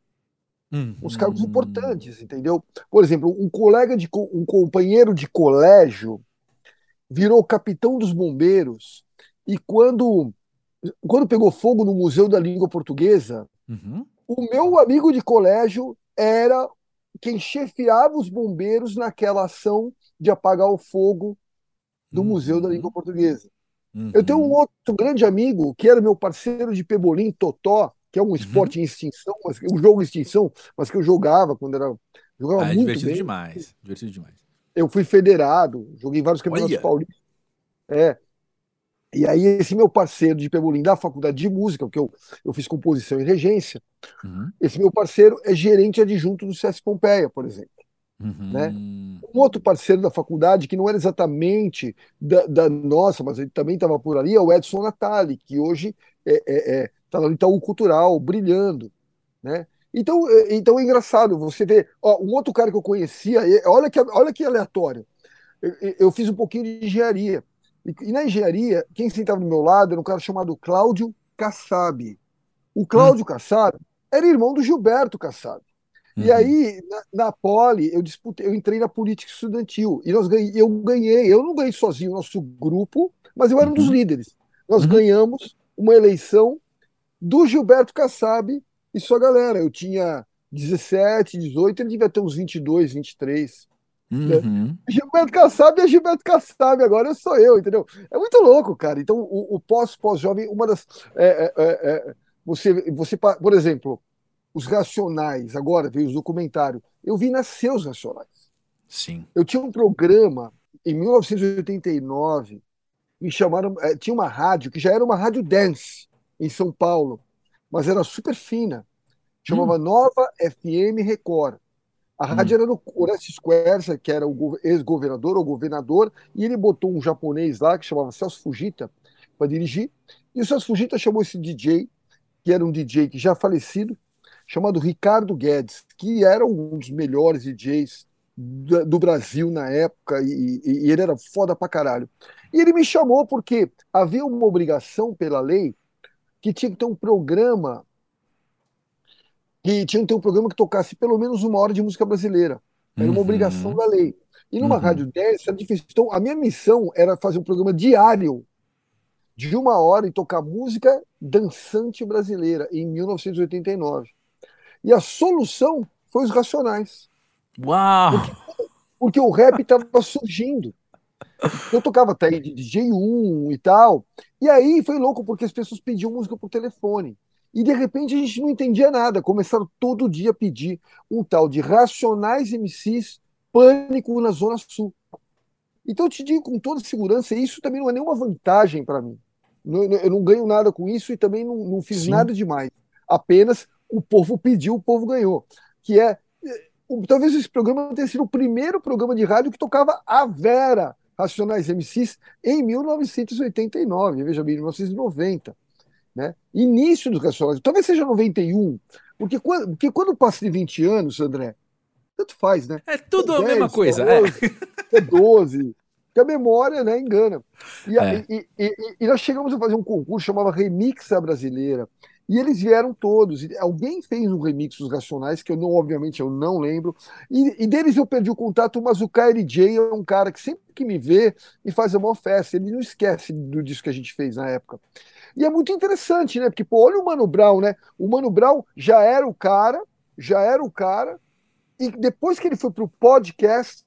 Uhum. 0.71 0.95
Os 1.03 1.15
cargos 1.15 1.41
importantes, 1.41 2.19
entendeu? 2.19 2.63
Por 2.89 3.03
exemplo, 3.03 3.29
um 3.39 3.47
colega 3.47 3.95
de 3.95 4.09
um 4.33 4.43
companheiro 4.43 5.13
de 5.13 5.27
colégio 5.27 6.19
virou 7.13 7.43
capitão 7.43 7.97
dos 7.97 8.11
bombeiros 8.11 9.03
e 9.47 9.57
quando 9.57 10.33
quando 11.07 11.27
pegou 11.27 11.49
fogo 11.49 11.85
no 11.85 11.93
Museu 11.93 12.27
da 12.27 12.37
Língua 12.39 12.67
Portuguesa, 12.67 13.47
uhum. 13.69 14.05
o 14.27 14.41
meu 14.49 14.77
amigo 14.77 15.13
de 15.13 15.21
colégio 15.21 15.97
era 16.17 16.67
quem 17.21 17.39
chefiava 17.39 18.17
os 18.17 18.27
bombeiros 18.27 18.97
naquela 18.97 19.45
ação 19.45 19.93
de 20.19 20.29
apagar 20.29 20.67
o 20.67 20.77
fogo 20.77 21.37
do 22.11 22.21
uhum. 22.21 22.27
Museu 22.27 22.59
da 22.59 22.67
Língua 22.67 22.91
Portuguesa. 22.91 23.49
Uhum. 23.95 24.11
Eu 24.13 24.25
tenho 24.25 24.39
um 24.39 24.51
outro 24.51 24.93
grande 24.97 25.23
amigo 25.23 25.73
que 25.75 25.87
era 25.87 26.01
meu 26.01 26.15
parceiro 26.15 26.73
de 26.73 26.83
pebolim, 26.83 27.31
Totó, 27.31 27.93
que 28.11 28.19
é 28.19 28.21
um 28.21 28.29
uhum. 28.29 28.35
esporte 28.35 28.77
uhum. 28.77 28.81
em 28.81 28.85
extinção, 28.85 29.35
mas, 29.45 29.59
um 29.71 29.77
jogo 29.77 30.01
em 30.01 30.03
extinção, 30.03 30.51
mas 30.75 30.91
que 30.91 30.97
eu 30.97 31.03
jogava 31.03 31.55
quando 31.55 31.75
era. 31.75 31.95
Jogava 32.37 32.63
ah, 32.63 32.71
é 32.71 32.73
muito 32.73 32.87
divertido 32.87 33.07
bem. 33.07 33.15
demais. 33.15 33.75
Divertido 33.81 34.11
demais. 34.11 34.42
Eu 34.75 34.87
fui 34.87 35.03
federado, 35.03 35.91
joguei 35.95 36.21
vários 36.21 36.41
campeonatos 36.41 36.77
paulistas. 36.77 37.17
É. 37.87 38.17
E 39.13 39.27
aí, 39.27 39.45
esse 39.45 39.75
meu 39.75 39.87
parceiro 39.87 40.35
de 40.35 40.49
Pebolim 40.49 40.81
da 40.81 40.95
faculdade 40.95 41.37
de 41.37 41.47
música, 41.47 41.85
porque 41.85 41.99
eu, 41.99 42.11
eu 42.43 42.51
fiz 42.51 42.67
composição 42.67 43.19
e 43.21 43.23
regência, 43.23 43.81
uhum. 44.23 44.49
esse 44.59 44.79
meu 44.79 44.91
parceiro 44.91 45.35
é 45.45 45.53
gerente 45.53 46.01
adjunto 46.01 46.47
do 46.47 46.53
CS 46.53 46.81
Pompeia, 46.81 47.29
por 47.29 47.45
exemplo. 47.45 47.69
Uhum. 48.19 48.51
Né? 48.51 48.69
Um 49.33 49.39
outro 49.39 49.61
parceiro 49.61 50.01
da 50.01 50.09
faculdade, 50.09 50.67
que 50.67 50.75
não 50.75 50.87
era 50.87 50.97
exatamente 50.97 51.95
da, 52.19 52.45
da 52.47 52.69
nossa, 52.69 53.23
mas 53.23 53.37
ele 53.37 53.49
também 53.49 53.75
estava 53.75 53.99
por 53.99 54.17
ali, 54.17 54.33
é 54.33 54.39
o 54.39 54.51
Edson 54.51 54.81
Natali, 54.81 55.37
que 55.37 55.59
hoje 55.59 55.95
é, 56.25 56.33
é, 56.47 56.75
é 56.75 56.91
está 57.05 57.19
no 57.19 57.31
Itaú 57.31 57.59
Cultural, 57.61 58.19
brilhando, 58.19 58.91
né? 59.41 59.67
Então, 59.93 60.27
é, 60.29 60.55
então 60.55 60.79
é 60.79 60.83
engraçado 60.83 61.37
você 61.37 61.65
ver. 61.65 61.89
Ó, 62.01 62.21
um 62.21 62.33
outro 62.33 62.51
cara 62.51 62.71
que 62.71 62.77
eu 62.77 62.81
conhecia, 62.81 63.41
olha 63.65 63.89
que, 63.89 63.99
olha 63.99 64.33
que 64.33 64.43
aleatório. 64.43 65.05
Eu, 65.61 65.95
eu 65.99 66.11
fiz 66.11 66.27
um 66.27 66.33
pouquinho 66.33 66.63
de 66.63 66.85
engenharia. 66.85 67.43
E, 67.85 67.93
e, 68.01 68.11
na 68.11 68.23
engenharia, 68.23 68.85
quem 68.93 69.09
sentava 69.09 69.39
do 69.39 69.45
meu 69.45 69.61
lado 69.61 69.91
era 69.91 70.01
um 70.01 70.03
cara 70.03 70.19
chamado 70.19 70.55
Cláudio 70.57 71.13
Kassab. 71.37 72.17
O 72.73 72.87
Cláudio 72.87 73.21
hum. 73.21 73.25
Kassab 73.25 73.77
era 74.11 74.27
irmão 74.27 74.53
do 74.53 74.63
Gilberto 74.63 75.17
Kassab. 75.17 75.61
Uhum. 76.15 76.23
E 76.23 76.31
aí, 76.31 76.81
na, 76.89 77.25
na 77.25 77.31
Poli, 77.31 77.93
eu 77.93 78.01
disputei, 78.01 78.45
eu 78.45 78.53
entrei 78.53 78.79
na 78.79 78.87
política 78.87 79.31
estudantil. 79.31 80.01
E 80.05 80.11
nós 80.11 80.27
ganhei, 80.27 80.51
eu 80.55 80.69
ganhei, 80.69 81.31
eu 81.31 81.43
não 81.43 81.55
ganhei 81.55 81.71
sozinho 81.71 82.11
o 82.11 82.15
nosso 82.15 82.41
grupo, 82.41 83.11
mas 83.35 83.51
eu 83.51 83.59
era 83.59 83.69
um 83.69 83.73
dos 83.73 83.87
uhum. 83.87 83.93
líderes. 83.93 84.35
Nós 84.67 84.83
uhum. 84.83 84.89
ganhamos 84.89 85.55
uma 85.75 85.93
eleição 85.93 86.59
do 87.19 87.47
Gilberto 87.47 87.93
Kassab 87.93 88.61
e 88.93 88.99
sua 88.99 89.19
galera. 89.19 89.59
Eu 89.59 89.69
tinha 89.69 90.25
17, 90.51 91.37
18, 91.37 91.81
ele 91.81 91.89
devia 91.89 92.09
ter 92.09 92.19
uns 92.19 92.35
22, 92.35 92.93
23. 92.93 93.67
Né? 94.09 94.35
Uhum. 94.35 94.67
Né? 94.67 94.77
Gilberto 94.89 95.31
Kassab 95.31 95.81
é 95.81 95.87
Gilberto 95.87 96.23
Kassab, 96.23 96.83
agora 96.83 97.15
sou 97.15 97.37
eu, 97.37 97.57
entendeu? 97.57 97.85
É 98.11 98.17
muito 98.17 98.37
louco, 98.41 98.75
cara. 98.75 98.99
Então, 98.99 99.17
o, 99.17 99.55
o 99.55 99.59
pós-pós-jovem, 99.59 100.47
uma 100.49 100.67
das. 100.67 100.85
É, 101.15 101.25
é, 101.25 101.53
é, 101.57 102.09
é 102.09 102.15
você, 102.45 102.91
você, 102.91 103.17
por 103.17 103.53
exemplo, 103.53 103.99
os 104.53 104.65
Racionais, 104.65 105.55
agora 105.55 105.89
veio 105.89 106.07
os 106.07 106.13
documentários. 106.13 106.81
Eu 107.03 107.17
vi 107.17 107.29
nascer 107.29 107.71
os 107.71 107.85
Racionais. 107.85 108.27
Sim. 108.87 109.25
Eu 109.33 109.43
tinha 109.43 109.61
um 109.61 109.71
programa 109.71 110.53
em 110.85 110.93
1989, 110.93 112.61
me 113.19 113.31
chamaram. 113.31 113.75
É, 113.79 113.95
tinha 113.95 114.13
uma 114.13 114.27
rádio 114.27 114.69
que 114.69 114.79
já 114.79 114.91
era 114.91 115.03
uma 115.03 115.15
rádio 115.15 115.41
dance 115.41 116.07
em 116.39 116.49
São 116.49 116.71
Paulo, 116.71 117.19
mas 117.73 117.87
era 117.87 118.03
super 118.03 118.35
fina. 118.35 118.85
Chamava 119.43 119.77
hum. 119.77 119.79
Nova 119.79 120.31
FM 120.39 121.03
Record. 121.03 121.57
A 122.19 122.27
rádio 122.27 122.55
hum. 122.55 122.61
era 122.61 122.67
no 122.67 122.81
Orestes 122.93 123.39
Quercia, 123.39 123.97
que 123.97 124.11
era 124.11 124.27
o 124.27 124.59
ex-governador 124.63 125.35
ou 125.37 125.43
governador, 125.43 126.13
e 126.35 126.45
ele 126.45 126.55
botou 126.55 126.95
um 126.95 127.01
japonês 127.01 127.59
lá 127.59 127.75
que 127.79 127.85
chamava 127.87 128.11
Celso 128.11 128.43
Fujita 128.43 128.91
para 129.39 129.47
dirigir. 129.47 129.89
E 130.35 130.41
o 130.41 130.45
Celso 130.45 130.67
Fujita 130.67 130.99
chamou 130.99 131.23
esse 131.23 131.35
DJ, 131.35 131.89
que 132.43 132.53
era 132.53 132.63
um 132.63 132.71
DJ 132.71 133.09
que 133.09 133.17
já 133.17 133.33
falecido, 133.33 133.97
chamado 134.45 134.79
Ricardo 134.79 135.35
Guedes, 135.35 135.83
que 135.97 136.23
era 136.23 136.45
um 136.45 136.77
dos 136.77 136.91
melhores 136.91 137.43
DJs 137.43 138.05
do 138.37 138.99
Brasil 138.99 139.49
na 139.49 139.69
época, 139.69 140.21
e, 140.21 140.61
e, 140.63 140.85
e 140.85 140.91
ele 140.91 141.01
era 141.01 141.17
foda 141.17 141.55
pra 141.55 141.67
caralho. 141.67 142.07
E 142.53 142.61
ele 142.61 142.71
me 142.71 142.85
chamou 142.85 143.25
porque 143.25 143.71
havia 143.91 144.23
uma 144.23 144.45
obrigação 144.45 145.11
pela 145.15 145.41
lei 145.41 145.75
que 146.43 146.51
tinha 146.51 146.69
que 146.69 146.75
ter 146.75 146.85
um 146.85 146.93
programa 146.93 147.85
que 149.63 149.85
tinha 149.85 150.01
que 150.01 150.07
ter 150.07 150.13
um 150.13 150.19
programa 150.19 150.49
que 150.49 150.55
tocasse 150.57 150.93
pelo 150.93 151.17
menos 151.17 151.41
uma 151.41 151.57
hora 151.57 151.73
de 151.73 151.81
música 151.81 152.05
brasileira. 152.05 152.61
Era 152.97 153.07
uma 153.07 153.15
uhum. 153.15 153.21
obrigação 153.21 153.73
da 153.73 153.85
lei. 153.85 154.13
E 154.51 154.59
numa 154.59 154.75
uhum. 154.75 154.81
rádio 154.81 155.05
dessa 155.05 155.51
era 155.51 155.57
difícil. 155.57 155.85
Então, 155.89 156.11
a 156.11 156.19
minha 156.19 156.35
missão 156.35 156.91
era 156.97 157.15
fazer 157.15 157.39
um 157.39 157.43
programa 157.43 157.73
diário 157.73 158.45
de 159.37 159.55
uma 159.55 159.79
hora 159.79 160.05
e 160.05 160.11
tocar 160.11 160.41
música 160.41 161.01
dançante 161.19 162.03
brasileira 162.03 162.67
em 162.73 162.85
1989. 162.85 164.09
E 164.83 164.91
a 164.91 164.99
solução 164.99 165.87
foi 166.11 166.25
os 166.25 166.29
Racionais. 166.29 167.09
Uau! 167.57 168.11
Porque, 168.11 168.67
porque 168.99 169.19
o 169.21 169.31
rap 169.31 169.61
estava 169.61 170.01
surgindo. 170.01 170.73
Eu 171.71 171.81
tocava 171.81 172.11
até 172.11 172.29
de 172.29 172.53
DJ1 172.53 173.51
e 173.51 173.57
tal. 173.57 174.05
E 174.41 174.49
aí 174.49 174.83
foi 174.83 174.97
louco, 174.97 175.23
porque 175.23 175.45
as 175.45 175.51
pessoas 175.51 175.81
pediam 175.81 176.11
música 176.11 176.37
por 176.37 176.49
telefone. 176.49 177.17
E 177.53 177.63
de 177.63 177.71
repente 177.71 178.15
a 178.15 178.17
gente 178.17 178.41
não 178.41 178.49
entendia 178.49 178.89
nada. 178.89 179.21
Começaram 179.21 179.69
todo 179.79 180.09
dia 180.09 180.31
a 180.31 180.33
pedir 180.33 180.79
um 181.09 181.23
tal 181.23 181.47
de 181.47 181.61
Racionais 181.61 182.51
MCs 182.51 183.21
Pânico 183.51 184.19
na 184.19 184.31
Zona 184.31 184.55
Sul. 184.57 184.93
Então 185.85 186.05
eu 186.07 186.09
te 186.09 186.23
digo 186.23 186.41
com 186.41 186.57
toda 186.57 186.83
segurança, 186.83 187.35
isso 187.35 187.61
também 187.61 187.81
não 187.81 187.89
é 187.89 187.93
nenhuma 187.93 188.15
vantagem 188.15 188.83
para 188.83 189.01
mim. 189.01 189.19
Eu 189.65 190.09
não 190.09 190.23
ganho 190.23 190.45
nada 190.47 190.71
com 190.71 190.89
isso 190.89 191.13
e 191.13 191.17
também 191.17 191.45
não, 191.45 191.55
não 191.55 191.81
fiz 191.81 192.03
Sim. 192.03 192.09
nada 192.09 192.33
demais. 192.33 192.69
Apenas 193.07 193.67
o 193.89 194.01
povo 194.01 194.37
pediu, 194.37 194.75
o 194.75 194.81
povo 194.81 195.05
ganhou. 195.05 195.45
que 195.83 195.99
é. 195.99 196.17
Talvez 197.07 197.33
esse 197.33 197.49
programa 197.49 197.93
tenha 197.95 198.07
sido 198.07 198.23
o 198.23 198.27
primeiro 198.27 198.79
programa 198.81 199.15
de 199.15 199.23
rádio 199.23 199.51
que 199.51 199.57
tocava 199.57 200.01
a 200.05 200.25
Vera, 200.25 200.95
Racionais 201.17 201.69
MCs, 201.69 202.17
em 202.43 202.63
1989, 202.63 204.23
veja 204.23 204.43
bem, 204.43 204.55
1990. 204.55 205.55
Né? 206.15 206.35
Início 206.53 207.09
dos 207.09 207.21
Racionais, 207.21 207.59
talvez 207.59 207.85
seja 207.85 208.05
91, 208.05 208.79
porque 209.17 209.39
quando, 209.39 209.69
porque 209.69 209.91
quando 209.91 210.15
passa 210.15 210.45
de 210.45 210.51
20 210.51 210.85
anos, 210.85 211.19
André, 211.19 211.55
tanto 212.15 212.35
faz, 212.35 212.67
né? 212.67 212.81
É 212.85 212.97
tudo 212.97 213.33
é 213.33 213.39
10, 213.39 213.43
a 213.43 213.53
mesma 213.53 213.69
coisa, 213.69 214.05
12, 214.05 214.45
é. 214.91 214.97
é 214.97 215.01
12, 215.01 215.75
que 216.13 216.19
a 216.19 216.25
memória 216.25 216.83
né, 216.83 216.99
engana. 216.99 217.41
E, 217.87 217.97
é. 217.97 218.25
e, 218.29 218.47
e, 218.57 218.95
e, 218.99 219.07
nós 219.07 219.19
chegamos 219.19 219.53
a 219.53 219.57
fazer 219.57 219.75
um 219.75 219.83
concurso 219.83 220.25
chamava 220.25 220.51
Remixa 220.51 221.19
Brasileira. 221.19 221.89
E 222.27 222.39
eles 222.39 222.61
vieram 222.61 222.93
todos. 222.93 223.45
Alguém 223.59 224.01
fez 224.01 224.31
um 224.31 224.39
remix 224.39 224.77
dos 224.77 224.89
Racionais, 224.89 225.43
que 225.43 225.51
eu 225.51 225.57
não, 225.57 225.71
obviamente, 225.73 226.21
eu 226.21 226.29
não 226.29 226.57
lembro. 226.57 226.95
E, 227.29 227.63
e 227.63 227.67
deles 227.67 227.97
eu 227.97 228.05
perdi 228.05 228.31
o 228.31 228.35
contato, 228.35 228.81
mas 228.81 229.01
o 229.01 229.09
KLJ 229.09 229.77
é 229.77 229.93
um 229.93 230.03
cara 230.03 230.31
que 230.31 230.41
sempre 230.41 230.63
que 230.73 230.85
me 230.85 230.97
vê 230.97 231.35
e 231.63 231.71
faz 231.71 231.93
a 231.93 231.99
maior 231.99 232.15
festa. 232.15 232.57
Ele 232.57 232.71
não 232.71 232.79
esquece 232.79 233.33
do 233.33 233.61
disco 233.61 233.83
que 233.83 233.89
a 233.89 233.93
gente 233.93 234.13
fez 234.13 234.37
na 234.37 234.49
época. 234.49 234.79
E 235.35 235.43
é 235.43 235.49
muito 235.49 235.71
interessante, 235.71 236.39
né? 236.39 236.49
Porque, 236.49 236.63
pô, 236.63 236.85
olha 236.85 236.99
o 236.99 237.05
Mano 237.05 237.27
Brown, 237.27 237.59
né? 237.59 237.75
O 237.97 238.07
Mano 238.07 238.29
Brown 238.29 238.63
já 238.75 239.01
era 239.01 239.27
o 239.27 239.33
cara, 239.33 239.83
já 240.17 240.41
era 240.41 240.63
o 240.63 240.71
cara, 240.71 241.19
e 241.79 241.91
depois 241.91 242.39
que 242.39 242.47
ele 242.47 242.55
foi 242.55 242.71
para 242.71 242.83
o 242.83 242.87
podcast, 242.87 243.83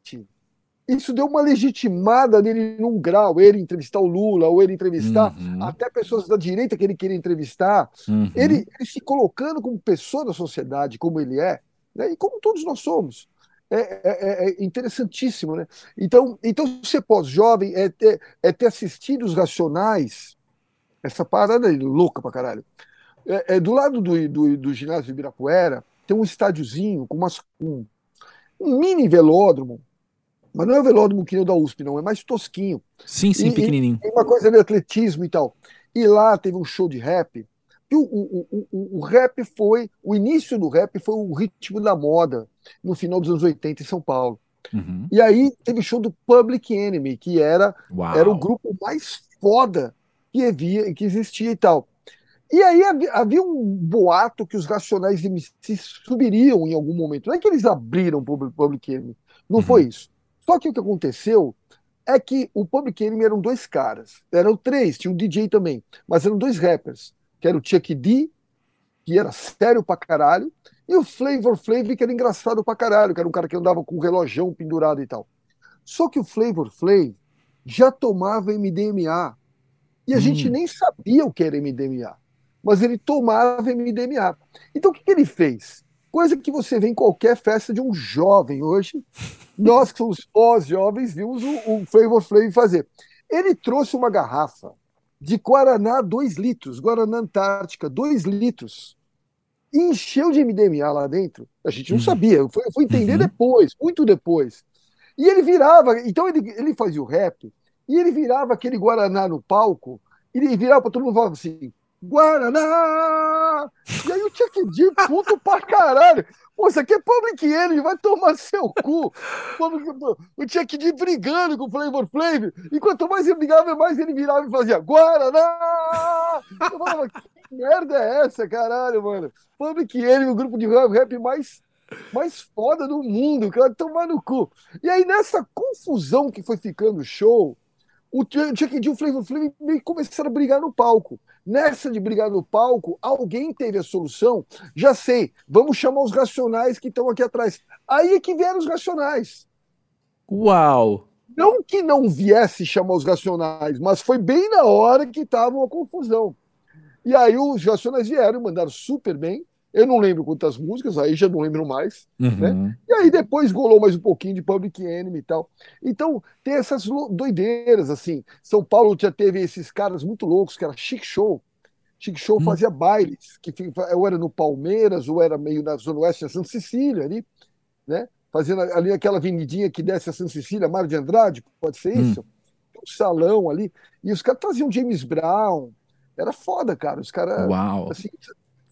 isso 0.88 1.12
deu 1.12 1.26
uma 1.26 1.42
legitimada 1.42 2.40
nele 2.40 2.76
num 2.78 3.00
grau, 3.00 3.40
ele 3.40 3.58
entrevistar 3.58 3.98
o 3.98 4.06
Lula, 4.06 4.46
ou 4.46 4.62
ele 4.62 4.72
entrevistar 4.72 5.36
uhum. 5.36 5.62
até 5.62 5.90
pessoas 5.90 6.28
da 6.28 6.36
direita 6.36 6.76
que 6.76 6.84
ele 6.84 6.94
queria 6.94 7.16
entrevistar, 7.16 7.90
uhum. 8.08 8.30
ele, 8.36 8.66
ele, 8.78 8.88
se 8.88 9.00
colocando 9.00 9.60
como 9.60 9.78
pessoa 9.78 10.24
da 10.24 10.32
sociedade, 10.32 10.98
como 10.98 11.20
ele 11.20 11.40
é, 11.40 11.60
né? 11.94 12.12
e 12.12 12.16
como 12.16 12.40
todos 12.40 12.64
nós 12.64 12.80
somos. 12.80 13.28
É, 13.68 13.78
é, 13.78 14.00
é, 14.04 14.50
é 14.50 14.64
interessantíssimo, 14.64 15.56
né? 15.56 15.66
Então, 15.98 16.38
então 16.40 16.80
ser 16.84 17.00
pós-jovem 17.00 17.74
é 17.74 17.88
ter, 17.88 18.20
é 18.40 18.52
ter 18.52 18.66
assistido 18.66 19.24
os 19.24 19.34
Racionais, 19.34 20.36
essa 21.02 21.24
parada 21.24 21.66
aí, 21.66 21.76
louca 21.76 22.22
pra 22.22 22.30
caralho. 22.30 22.64
É, 23.26 23.56
é 23.56 23.60
do 23.60 23.72
lado 23.72 24.00
do, 24.00 24.28
do, 24.28 24.56
do 24.56 24.72
ginásio 24.72 25.06
de 25.06 25.10
Ibirapuera, 25.10 25.84
tem 26.06 26.16
um 26.16 26.22
estádiozinho 26.22 27.08
com 27.08 27.16
umas, 27.16 27.42
um, 27.60 27.84
um 28.60 28.78
mini 28.78 29.08
velódromo, 29.08 29.80
mas 30.56 30.66
não 30.66 30.74
é 30.74 30.80
o 30.80 30.82
velódromo 30.82 31.24
que 31.24 31.34
nem 31.34 31.42
o 31.42 31.44
da 31.44 31.54
USP, 31.54 31.84
não, 31.84 31.98
é 31.98 32.02
mais 32.02 32.24
tosquinho. 32.24 32.80
Sim, 33.04 33.34
sim, 33.34 33.48
e, 33.48 33.52
pequenininho. 33.52 34.00
E 34.02 34.08
uma 34.08 34.24
coisa 34.24 34.50
de 34.50 34.58
atletismo 34.58 35.24
e 35.24 35.28
tal. 35.28 35.54
E 35.94 36.06
lá 36.06 36.36
teve 36.38 36.56
um 36.56 36.64
show 36.64 36.88
de 36.88 36.98
rap. 36.98 37.46
E 37.90 37.94
o, 37.94 38.00
o, 38.00 38.66
o, 38.72 38.98
o, 38.98 39.04
rap 39.04 39.44
foi, 39.44 39.90
o 40.02 40.16
início 40.16 40.58
do 40.58 40.68
rap 40.68 40.98
foi 40.98 41.14
o 41.14 41.32
ritmo 41.34 41.80
da 41.80 41.94
moda 41.94 42.48
no 42.82 42.94
final 42.94 43.20
dos 43.20 43.30
anos 43.30 43.42
80 43.42 43.82
em 43.82 43.86
São 43.86 44.00
Paulo. 44.00 44.40
Uhum. 44.72 45.06
E 45.12 45.20
aí 45.20 45.52
teve 45.62 45.82
show 45.82 46.00
do 46.00 46.10
Public 46.26 46.74
Enemy, 46.74 47.16
que 47.16 47.40
era, 47.40 47.74
era 48.16 48.28
o 48.28 48.38
grupo 48.38 48.74
mais 48.80 49.20
foda 49.40 49.94
que 50.32 50.44
havia, 50.44 50.92
que 50.94 51.04
existia 51.04 51.50
e 51.50 51.56
tal. 51.56 51.86
E 52.50 52.62
aí 52.62 52.82
havia 53.12 53.42
um 53.42 53.62
boato 53.62 54.46
que 54.46 54.56
os 54.56 54.66
Racionais 54.66 55.22
MCs 55.22 56.00
subiriam 56.04 56.66
em 56.66 56.74
algum 56.74 56.94
momento. 56.94 57.26
Não 57.26 57.34
é 57.34 57.38
que 57.38 57.46
eles 57.46 57.64
abriram 57.64 58.18
o 58.18 58.50
Public 58.50 58.92
Enemy, 58.92 59.16
não 59.48 59.58
uhum. 59.58 59.62
foi 59.62 59.84
isso. 59.84 60.08
Só 60.48 60.58
que 60.58 60.68
o 60.68 60.72
que 60.72 60.80
aconteceu 60.80 61.54
é 62.06 62.20
que 62.20 62.48
o 62.54 62.64
Public 62.64 63.02
Enemy 63.02 63.24
eram 63.24 63.40
dois 63.40 63.66
caras. 63.66 64.22
Eram 64.30 64.56
três, 64.56 64.96
tinha 64.96 65.10
um 65.10 65.16
DJ 65.16 65.48
também, 65.48 65.82
mas 66.06 66.24
eram 66.24 66.38
dois 66.38 66.58
rappers, 66.58 67.12
que 67.40 67.48
era 67.48 67.58
o 67.58 67.62
Chuck 67.62 67.94
D, 67.94 68.30
que 69.04 69.18
era 69.18 69.32
sério 69.32 69.82
pra 69.82 69.96
caralho, 69.96 70.52
e 70.88 70.94
o 70.94 71.02
Flavor 71.02 71.56
Flav, 71.56 71.96
que 71.96 72.02
era 72.02 72.12
engraçado 72.12 72.62
pra 72.62 72.76
caralho, 72.76 73.12
que 73.12 73.20
era 73.20 73.28
um 73.28 73.32
cara 73.32 73.48
que 73.48 73.56
andava 73.56 73.82
com 73.82 73.96
um 73.96 74.00
relojão 74.00 74.54
pendurado 74.54 75.02
e 75.02 75.06
tal. 75.06 75.26
Só 75.84 76.08
que 76.08 76.18
o 76.18 76.24
Flavor 76.24 76.70
Flav 76.70 77.12
já 77.64 77.90
tomava 77.90 78.52
MDMA. 78.52 79.36
E 80.06 80.14
a 80.14 80.18
hum. 80.18 80.20
gente 80.20 80.48
nem 80.48 80.66
sabia 80.66 81.24
o 81.24 81.32
que 81.32 81.42
era 81.42 81.56
MDMA. 81.56 82.16
Mas 82.62 82.82
ele 82.82 82.96
tomava 82.96 83.62
MDMA. 83.62 84.36
Então 84.74 84.92
o 84.92 84.94
que, 84.94 85.02
que 85.02 85.10
ele 85.10 85.24
fez? 85.24 85.84
Coisa 86.16 86.34
que 86.34 86.50
você 86.50 86.80
vê 86.80 86.88
em 86.88 86.94
qualquer 86.94 87.36
festa 87.36 87.74
de 87.74 87.80
um 87.82 87.92
jovem 87.92 88.62
hoje. 88.62 89.04
Nós 89.56 89.92
que 89.92 89.98
somos 89.98 90.26
pós-jovens 90.32 91.12
vimos 91.12 91.42
o, 91.42 91.72
o 91.74 91.84
Flavor 91.84 92.22
Flav 92.22 92.50
fazer. 92.52 92.88
Ele 93.28 93.54
trouxe 93.54 93.94
uma 93.94 94.08
garrafa 94.08 94.72
de 95.20 95.36
Guaraná 95.36 96.00
2 96.00 96.38
litros, 96.38 96.80
Guaraná 96.80 97.18
Antártica, 97.18 97.90
2 97.90 98.22
litros. 98.22 98.96
E 99.70 99.78
encheu 99.78 100.30
de 100.30 100.42
MDMA 100.42 100.90
lá 100.90 101.06
dentro. 101.06 101.46
A 101.62 101.70
gente 101.70 101.90
não 101.90 101.98
uhum. 101.98 102.04
sabia, 102.04 102.38
eu 102.38 102.48
fui, 102.48 102.62
eu 102.64 102.72
fui 102.72 102.84
entender 102.84 103.12
uhum. 103.12 103.18
depois, 103.18 103.76
muito 103.78 104.02
depois. 104.02 104.64
E 105.18 105.28
ele 105.28 105.42
virava, 105.42 106.00
então 106.00 106.26
ele, 106.26 106.50
ele 106.56 106.74
fazia 106.74 107.02
o 107.02 107.04
rap, 107.04 107.52
e 107.86 107.94
ele 107.94 108.10
virava 108.10 108.54
aquele 108.54 108.78
Guaraná 108.78 109.28
no 109.28 109.42
palco, 109.42 110.00
e 110.34 110.38
ele 110.38 110.56
virava 110.56 110.80
para 110.80 110.90
todo 110.90 111.02
mundo 111.02 111.12
e 111.12 111.14
falava 111.14 111.34
assim: 111.34 111.72
Guaraná! 112.02 113.70
E 114.06 114.12
aí 114.12 114.22
o 114.22 114.30
Chuck 114.34 114.64
D, 114.70 114.92
puto 115.06 115.38
pra 115.38 115.60
caralho. 115.60 116.26
Pô, 116.56 116.68
isso 116.68 116.80
aqui 116.80 116.94
é 116.94 117.00
Public 117.00 117.44
Enemy, 117.44 117.80
vai 117.80 117.96
tomar 117.98 118.36
seu 118.36 118.72
cu. 118.82 119.12
O 120.36 120.48
Chuck 120.48 120.78
D 120.78 120.92
brigando 120.92 121.58
com 121.58 121.64
o 121.64 121.70
Flavor 121.70 122.06
Flav. 122.06 122.52
E 122.72 122.80
quanto 122.80 123.08
mais 123.08 123.26
ele 123.26 123.36
brigava, 123.36 123.74
mais 123.74 123.98
ele 123.98 124.14
virava 124.14 124.46
e 124.46 124.50
fazia 124.50 124.78
Guaraná! 124.78 126.40
Eu 126.60 126.78
falava, 126.78 127.08
que 127.08 127.54
merda 127.54 127.96
é 127.96 128.26
essa, 128.26 128.48
caralho, 128.48 129.02
mano? 129.02 129.32
Public 129.58 129.98
Enemy, 129.98 130.30
o 130.30 130.34
grupo 130.34 130.58
de 130.58 130.66
rap 130.66 131.18
mais 131.18 131.62
mais 132.12 132.40
foda 132.40 132.88
do 132.88 133.02
mundo, 133.02 133.50
cara, 133.50 133.72
tomar 133.72 134.06
no 134.06 134.20
cu. 134.20 134.50
E 134.82 134.90
aí, 134.90 135.04
nessa 135.04 135.46
confusão 135.54 136.30
que 136.30 136.42
foi 136.42 136.56
ficando 136.56 137.00
o 137.00 137.04
show, 137.04 137.56
o 138.18 138.24
Chuck 138.24 138.80
D 138.80 138.86
e 138.86 138.90
o 138.90 138.96
Flavor 138.96 139.22
Flav 139.22 139.52
meio 139.60 139.82
começaram 139.82 140.30
a 140.30 140.32
brigar 140.32 140.58
no 140.58 140.72
palco. 140.72 141.20
Nessa 141.44 141.90
de 141.90 142.00
brigar 142.00 142.30
no 142.30 142.42
palco, 142.42 142.98
alguém 143.02 143.52
teve 143.52 143.76
a 143.76 143.82
solução. 143.82 144.44
Já 144.74 144.94
sei, 144.94 145.32
vamos 145.46 145.76
chamar 145.76 146.02
os 146.02 146.12
racionais 146.12 146.78
que 146.78 146.88
estão 146.88 147.10
aqui 147.10 147.22
atrás. 147.22 147.60
Aí 147.86 148.14
é 148.14 148.20
que 148.20 148.34
vieram 148.34 148.58
os 148.58 148.66
racionais. 148.66 149.46
Uau! 150.32 151.08
Não 151.36 151.62
que 151.62 151.82
não 151.82 152.08
viesse 152.08 152.64
chamar 152.64 152.94
os 152.94 153.04
racionais, 153.04 153.78
mas 153.78 154.00
foi 154.00 154.16
bem 154.16 154.48
na 154.48 154.64
hora 154.64 155.06
que 155.06 155.20
estava 155.20 155.54
uma 155.54 155.68
confusão. 155.68 156.34
E 157.04 157.14
aí 157.14 157.36
os 157.36 157.62
racionais 157.62 158.08
vieram, 158.08 158.40
mandaram 158.40 158.70
super 158.70 159.16
bem. 159.16 159.44
Eu 159.72 159.86
não 159.86 159.98
lembro 159.98 160.24
quantas 160.24 160.56
músicas, 160.56 160.96
aí 160.96 161.14
já 161.14 161.28
não 161.28 161.40
lembro 161.40 161.66
mais. 161.66 162.06
Uhum. 162.18 162.36
Né? 162.36 162.78
E 162.88 162.92
aí 162.94 163.10
depois 163.10 163.52
rolou 163.52 163.78
mais 163.78 163.94
um 163.94 164.00
pouquinho 164.00 164.34
de 164.34 164.42
Public 164.42 164.82
Enemy 164.82 165.18
e 165.18 165.22
tal. 165.22 165.50
Então 165.82 166.22
tem 166.42 166.54
essas 166.54 166.86
doideiras, 167.10 167.90
assim. 167.90 168.24
São 168.42 168.64
Paulo 168.64 168.96
já 168.98 169.12
teve 169.12 169.40
esses 169.40 169.70
caras 169.70 170.02
muito 170.02 170.24
loucos, 170.24 170.56
que 170.56 170.64
era 170.64 170.74
Chic 170.76 171.04
Show. 171.04 171.42
Chic 171.98 172.16
Show 172.18 172.38
uhum. 172.38 172.44
fazia 172.44 172.70
bailes, 172.70 173.38
que 173.42 173.52
ou 173.94 174.06
era 174.06 174.16
no 174.16 174.30
Palmeiras, 174.30 175.08
ou 175.08 175.22
era 175.22 175.36
meio 175.36 175.62
na 175.62 175.76
Zona 175.76 176.00
Oeste, 176.00 176.24
a 176.24 176.28
Santa 176.28 176.48
Cecília 176.48 177.04
ali, 177.04 177.24
né? 177.86 178.08
Fazendo 178.32 178.60
ali 178.62 178.92
aquela 178.92 179.18
avenidinha 179.18 179.70
que 179.70 179.82
desce 179.82 180.10
a 180.10 180.12
Santa 180.12 180.30
Cecília, 180.30 180.68
Mário 180.68 180.88
de 180.88 180.96
Andrade, 180.96 181.44
pode 181.60 181.78
ser 181.78 181.96
isso? 181.96 182.20
Uhum. 182.20 182.26
Um 182.82 182.86
salão 182.86 183.50
ali. 183.50 183.72
E 184.04 184.12
os 184.12 184.22
caras 184.22 184.40
faziam 184.42 184.70
James 184.70 185.04
Brown. 185.04 185.70
Era 186.16 186.32
foda, 186.32 186.74
cara. 186.74 187.00
Os 187.00 187.10
caras. 187.10 187.48
Uau! 187.48 187.90
Assim, 187.90 188.08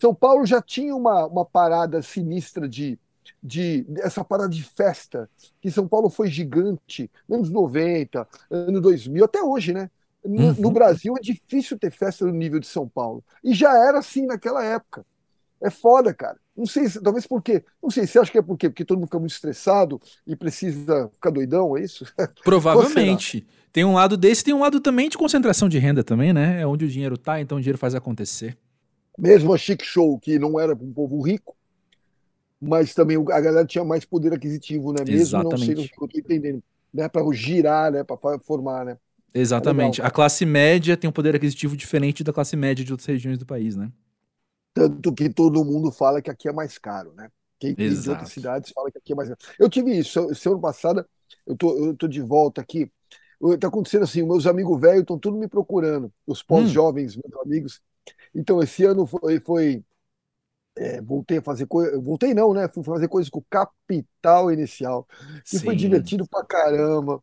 são 0.01 0.15
Paulo 0.15 0.45
já 0.45 0.61
tinha 0.61 0.95
uma, 0.95 1.27
uma 1.27 1.45
parada 1.45 2.03
sinistra 2.03 2.69
de, 2.69 2.99
de 3.43 3.87
essa 3.99 4.25
parada 4.25 4.49
de 4.49 4.63
festa, 4.63 5.29
que 5.61 5.71
São 5.71 5.87
Paulo 5.87 6.11
foi 6.11 6.29
gigante, 6.29 7.11
anos 7.31 7.51
90, 7.51 8.27
anos 8.51 8.81
2000, 8.81 9.25
até 9.25 9.43
hoje, 9.43 9.73
né? 9.73 9.91
No, 10.25 10.49
uhum. 10.49 10.55
no, 10.59 10.71
Brasil 10.71 11.15
é 11.19 11.21
difícil 11.21 11.79
ter 11.79 11.91
festa 11.91 12.25
no 12.25 12.33
nível 12.33 12.59
de 12.59 12.67
São 12.67 12.89
Paulo. 12.89 13.23
E 13.43 13.53
já 13.53 13.77
era 13.77 13.99
assim 13.99 14.25
naquela 14.25 14.65
época. 14.65 15.05
É 15.61 15.69
foda, 15.69 16.15
cara. 16.15 16.39
Não 16.57 16.67
sei, 16.67 16.89
talvez 16.89 17.27
por 17.27 17.43
quê. 17.43 17.63
Não 17.83 17.91
sei, 17.91 18.07
você 18.07 18.19
acha 18.19 18.33
que 18.33 18.39
é 18.39 18.43
por 18.43 18.57
quê? 18.57 18.71
Porque 18.71 18.85
todo 18.85 18.97
mundo 18.97 19.07
fica 19.07 19.19
muito 19.19 19.33
estressado 19.33 20.01
e 20.27 20.35
precisa 20.35 21.11
ficar 21.13 21.31
doidão, 21.31 21.77
é 21.77 21.83
isso? 21.83 22.07
Provavelmente. 22.43 23.47
Tem 23.71 23.85
um 23.85 23.95
lado 23.95 24.17
desse, 24.17 24.45
tem 24.45 24.55
um 24.55 24.61
lado 24.61 24.81
também 24.81 25.09
de 25.09 25.19
concentração 25.19 25.69
de 25.69 25.79
renda 25.79 26.05
também, 26.05 26.33
né? 26.33 26.61
É 26.61 26.67
onde 26.67 26.85
o 26.85 26.89
dinheiro 26.89 27.19
tá, 27.19 27.41
então 27.41 27.59
o 27.59 27.61
dinheiro 27.61 27.79
faz 27.79 27.95
acontecer. 27.95 28.57
Mesmo 29.17 29.55
a 29.55 29.59
Chic 29.59 29.83
Show, 29.85 30.19
que 30.19 30.39
não 30.39 30.59
era 30.59 30.75
para 30.75 30.85
um 30.85 30.93
povo 30.93 31.21
rico, 31.21 31.57
mas 32.61 32.95
também 32.95 33.17
a 33.17 33.41
galera 33.41 33.67
tinha 33.67 33.85
mais 33.85 34.05
poder 34.05 34.33
aquisitivo, 34.33 34.93
né? 34.93 35.01
Mesmo 35.01 35.15
Exatamente. 35.15 35.51
não 35.51 35.59
sendo 35.59 35.83
o 35.83 35.89
que 35.89 36.03
eu 36.03 36.09
tô 36.09 36.19
entendendo, 36.19 36.63
né? 36.93 37.09
Para 37.09 37.23
girar, 37.33 37.93
né? 37.93 38.03
Para 38.03 38.39
formar, 38.41 38.85
né? 38.85 38.99
Exatamente. 39.33 40.01
É 40.01 40.05
a 40.05 40.11
classe 40.11 40.47
média 40.47 40.97
tem 40.97 41.09
um 41.09 41.13
poder 41.13 41.35
aquisitivo 41.35 41.77
diferente 41.77 42.23
da 42.23 42.33
classe 42.33 42.57
média 42.57 42.85
de 42.85 42.93
outras 42.93 43.07
regiões 43.07 43.39
do 43.39 43.47
país, 43.47 43.77
né? 43.77 43.91
Tanto 44.73 45.13
que 45.13 45.29
todo 45.29 45.65
mundo 45.65 45.91
fala 45.93 46.23
que 46.23 46.31
aqui 46.31 46.49
é 46.49 46.53
mais 46.53 46.79
caro, 46.79 47.13
né? 47.15 47.31
Quem 47.59 47.75
tem 47.75 47.89
de 47.89 48.11
outras 48.11 48.31
cidades 48.31 48.73
fala 48.75 48.91
que 48.91 48.99
aqui 48.99 49.13
é 49.13 49.17
mais 49.17 49.29
caro. 49.29 49.41
Eu 49.59 49.69
tive 49.69 49.97
isso, 49.97 50.31
esse 50.31 50.49
ano 50.49 50.61
passado, 50.61 51.05
eu 51.47 51.57
tô, 51.57 51.87
eu 51.87 51.95
tô 51.97 52.09
de 52.09 52.21
volta 52.21 52.61
aqui. 52.61 52.91
Tá 53.61 53.69
acontecendo 53.69 54.05
assim, 54.05 54.23
meus 54.23 54.47
amigos 54.47 54.81
velhos 54.81 55.03
estão 55.03 55.19
tudo 55.19 55.37
me 55.37 55.49
procurando, 55.49 56.13
os 56.27 56.43
pós-jovens, 56.43 57.17
hum. 57.17 57.21
meus 57.25 57.43
amigos, 57.45 57.83
então, 58.35 58.63
esse 58.63 58.85
ano 58.85 59.07
foi, 59.07 59.41
foi 59.41 59.85
É, 60.77 61.01
voltei 61.01 61.39
a 61.39 61.43
fazer 61.43 61.67
coisa. 61.67 62.01
Voltei 62.01 62.35
não, 62.35 62.53
né? 62.53 62.69
Fui 62.69 62.83
fazer 62.83 63.09
coisas 63.09 63.31
com 63.31 63.43
Capital 63.49 64.53
Inicial. 64.53 65.07
Que 65.45 65.59
foi 65.61 65.77
divertido 65.77 66.27
pra 66.29 66.45
caramba. 66.45 67.23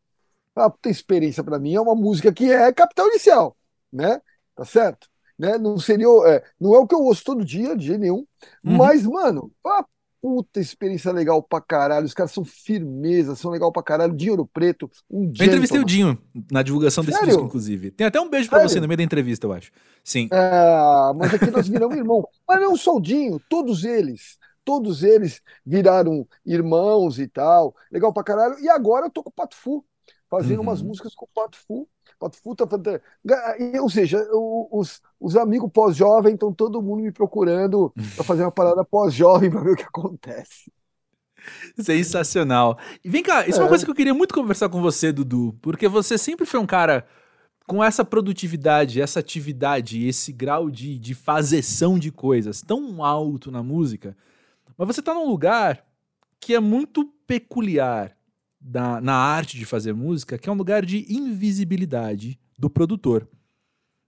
Uma 0.56 0.70
puta 0.70 0.90
experiência 0.90 1.44
pra 1.44 1.60
mim. 1.60 1.76
É 1.76 1.82
uma 1.82 1.96
música 1.96 2.32
que 2.34 2.52
é 2.52 2.72
Capital 2.74 3.08
Inicial, 3.10 3.58
né? 3.92 4.22
Tá 4.56 4.66
certo? 4.66 5.10
Né? 5.38 5.58
Não 5.58 5.78
seria. 5.78 6.08
é, 6.28 6.44
não 6.60 6.76
é 6.76 6.80
o 6.80 6.88
que 6.88 6.96
eu 6.96 7.02
ouço 7.02 7.24
todo 7.26 7.44
dia, 7.46 7.76
de 7.76 7.88
jeito 7.88 8.02
nenhum. 8.02 8.26
Uhum. 8.64 8.78
Mas, 8.78 9.06
mano, 9.06 9.52
puta 10.22 10.60
experiência 10.60 11.12
legal 11.12 11.42
pra 11.42 11.60
caralho. 11.60 12.06
Os 12.06 12.14
caras 12.14 12.32
são 12.32 12.46
firmeza, 12.46 13.36
são 13.36 13.50
legal 13.52 13.72
pra 13.72 13.82
caralho. 13.84 14.16
De 14.16 14.30
Ouro 14.30 14.46
Preto, 14.46 14.90
um 15.10 15.32
Eu 15.38 15.46
entrevistei 15.46 15.80
o. 15.80 15.86
Dinho 15.86 16.18
na 16.52 16.62
divulgação 16.62 17.04
desse 17.04 17.18
Sério? 17.18 17.34
disco, 17.34 17.46
inclusive. 17.48 17.92
Tem 17.92 18.08
até 18.08 18.22
um 18.22 18.30
beijo 18.30 18.48
pra 18.50 18.60
Sério? 18.60 18.70
você 18.70 18.80
no 18.80 18.88
meio 18.88 18.98
da 18.98 19.04
entrevista, 19.04 19.48
eu 19.48 19.54
acho. 19.54 19.72
Sim. 20.04 20.30
Ah, 20.32 21.12
mas 21.16 21.34
aqui 21.34 21.50
nós 21.52 21.68
viramos 21.68 21.98
irmão. 21.98 22.28
Mas 22.48 22.62
não 22.62 22.76
só 22.78 22.96
o 22.96 23.02
Dinho, 23.02 23.42
todos 23.50 23.84
eles. 23.84 24.38
Todos 24.64 25.02
eles 25.02 25.42
viraram 25.66 26.28
irmãos 26.46 27.18
e 27.20 27.28
tal. 27.28 27.76
Legal 27.92 28.14
pra 28.14 28.24
caralho. 28.24 28.60
E 28.60 28.70
agora 28.70 29.08
eu 29.08 29.10
tô 29.10 29.24
com 29.24 29.30
o 29.32 29.34
Pato 29.34 29.56
Fu, 29.56 29.84
fazendo 30.32 30.62
Uhum. 30.62 30.64
umas 30.64 30.82
músicas 30.84 31.16
com 31.16 31.26
o 31.26 31.30
Pato 31.36 31.58
Fu. 31.60 31.90
Pato 32.20 32.38
Fu 32.42 32.56
tá. 32.56 32.66
Ou 33.82 33.90
seja, 33.90 34.26
os, 34.34 35.02
os 35.20 35.38
amigos 35.38 35.72
pós-jovem 35.72 36.36
estão 36.36 36.54
todo 36.54 36.82
mundo 36.82 37.04
me 37.04 37.12
procurando 37.14 37.94
pra 38.16 38.24
fazer 38.26 38.44
uma 38.44 38.52
parada 38.54 38.86
pós-jovem 38.86 39.52
pra 39.52 39.62
ver 39.62 39.74
o 39.74 39.78
que 39.78 39.84
acontece. 39.84 40.72
Sensacional. 41.80 42.78
E 43.04 43.10
vem 43.10 43.24
cá, 43.24 43.48
isso 43.48 43.60
é 43.60 43.64
uma 43.64 43.68
É. 43.68 43.70
coisa 43.70 43.86
que 43.86 43.92
eu 43.92 43.96
queria 43.96 44.14
muito 44.14 44.34
conversar 44.34 44.70
com 44.70 44.82
você, 44.82 45.12
Dudu, 45.12 45.58
porque 45.62 45.88
você 45.88 46.18
sempre 46.18 46.46
foi 46.46 46.60
um 46.60 46.66
cara 46.66 47.06
com 47.68 47.84
essa 47.84 48.06
produtividade, 48.06 49.02
essa 49.02 49.20
atividade, 49.22 50.08
esse 50.08 50.32
grau 50.34 50.70
de, 50.70 51.00
de 51.00 51.16
fazeção 51.16 52.00
de 52.00 52.12
coisas 52.12 52.62
tão 52.62 53.04
alto 53.04 53.52
na 53.52 53.64
música, 53.64 54.18
mas 54.78 54.88
você 54.88 55.02
tá 55.02 55.14
num 55.14 55.28
lugar 55.28 55.86
que 56.40 56.56
é 56.56 56.60
muito 56.60 57.06
peculiar 57.28 58.16
da- 58.62 59.02
na 59.02 59.16
arte 59.16 59.58
de 59.58 59.66
fazer 59.66 59.94
música, 59.94 60.38
que 60.38 60.48
é 60.48 60.52
um 60.52 60.56
lugar 60.56 60.86
de 60.86 61.06
invisibilidade 61.12 62.40
do 62.58 62.70
produtor. 62.70 63.28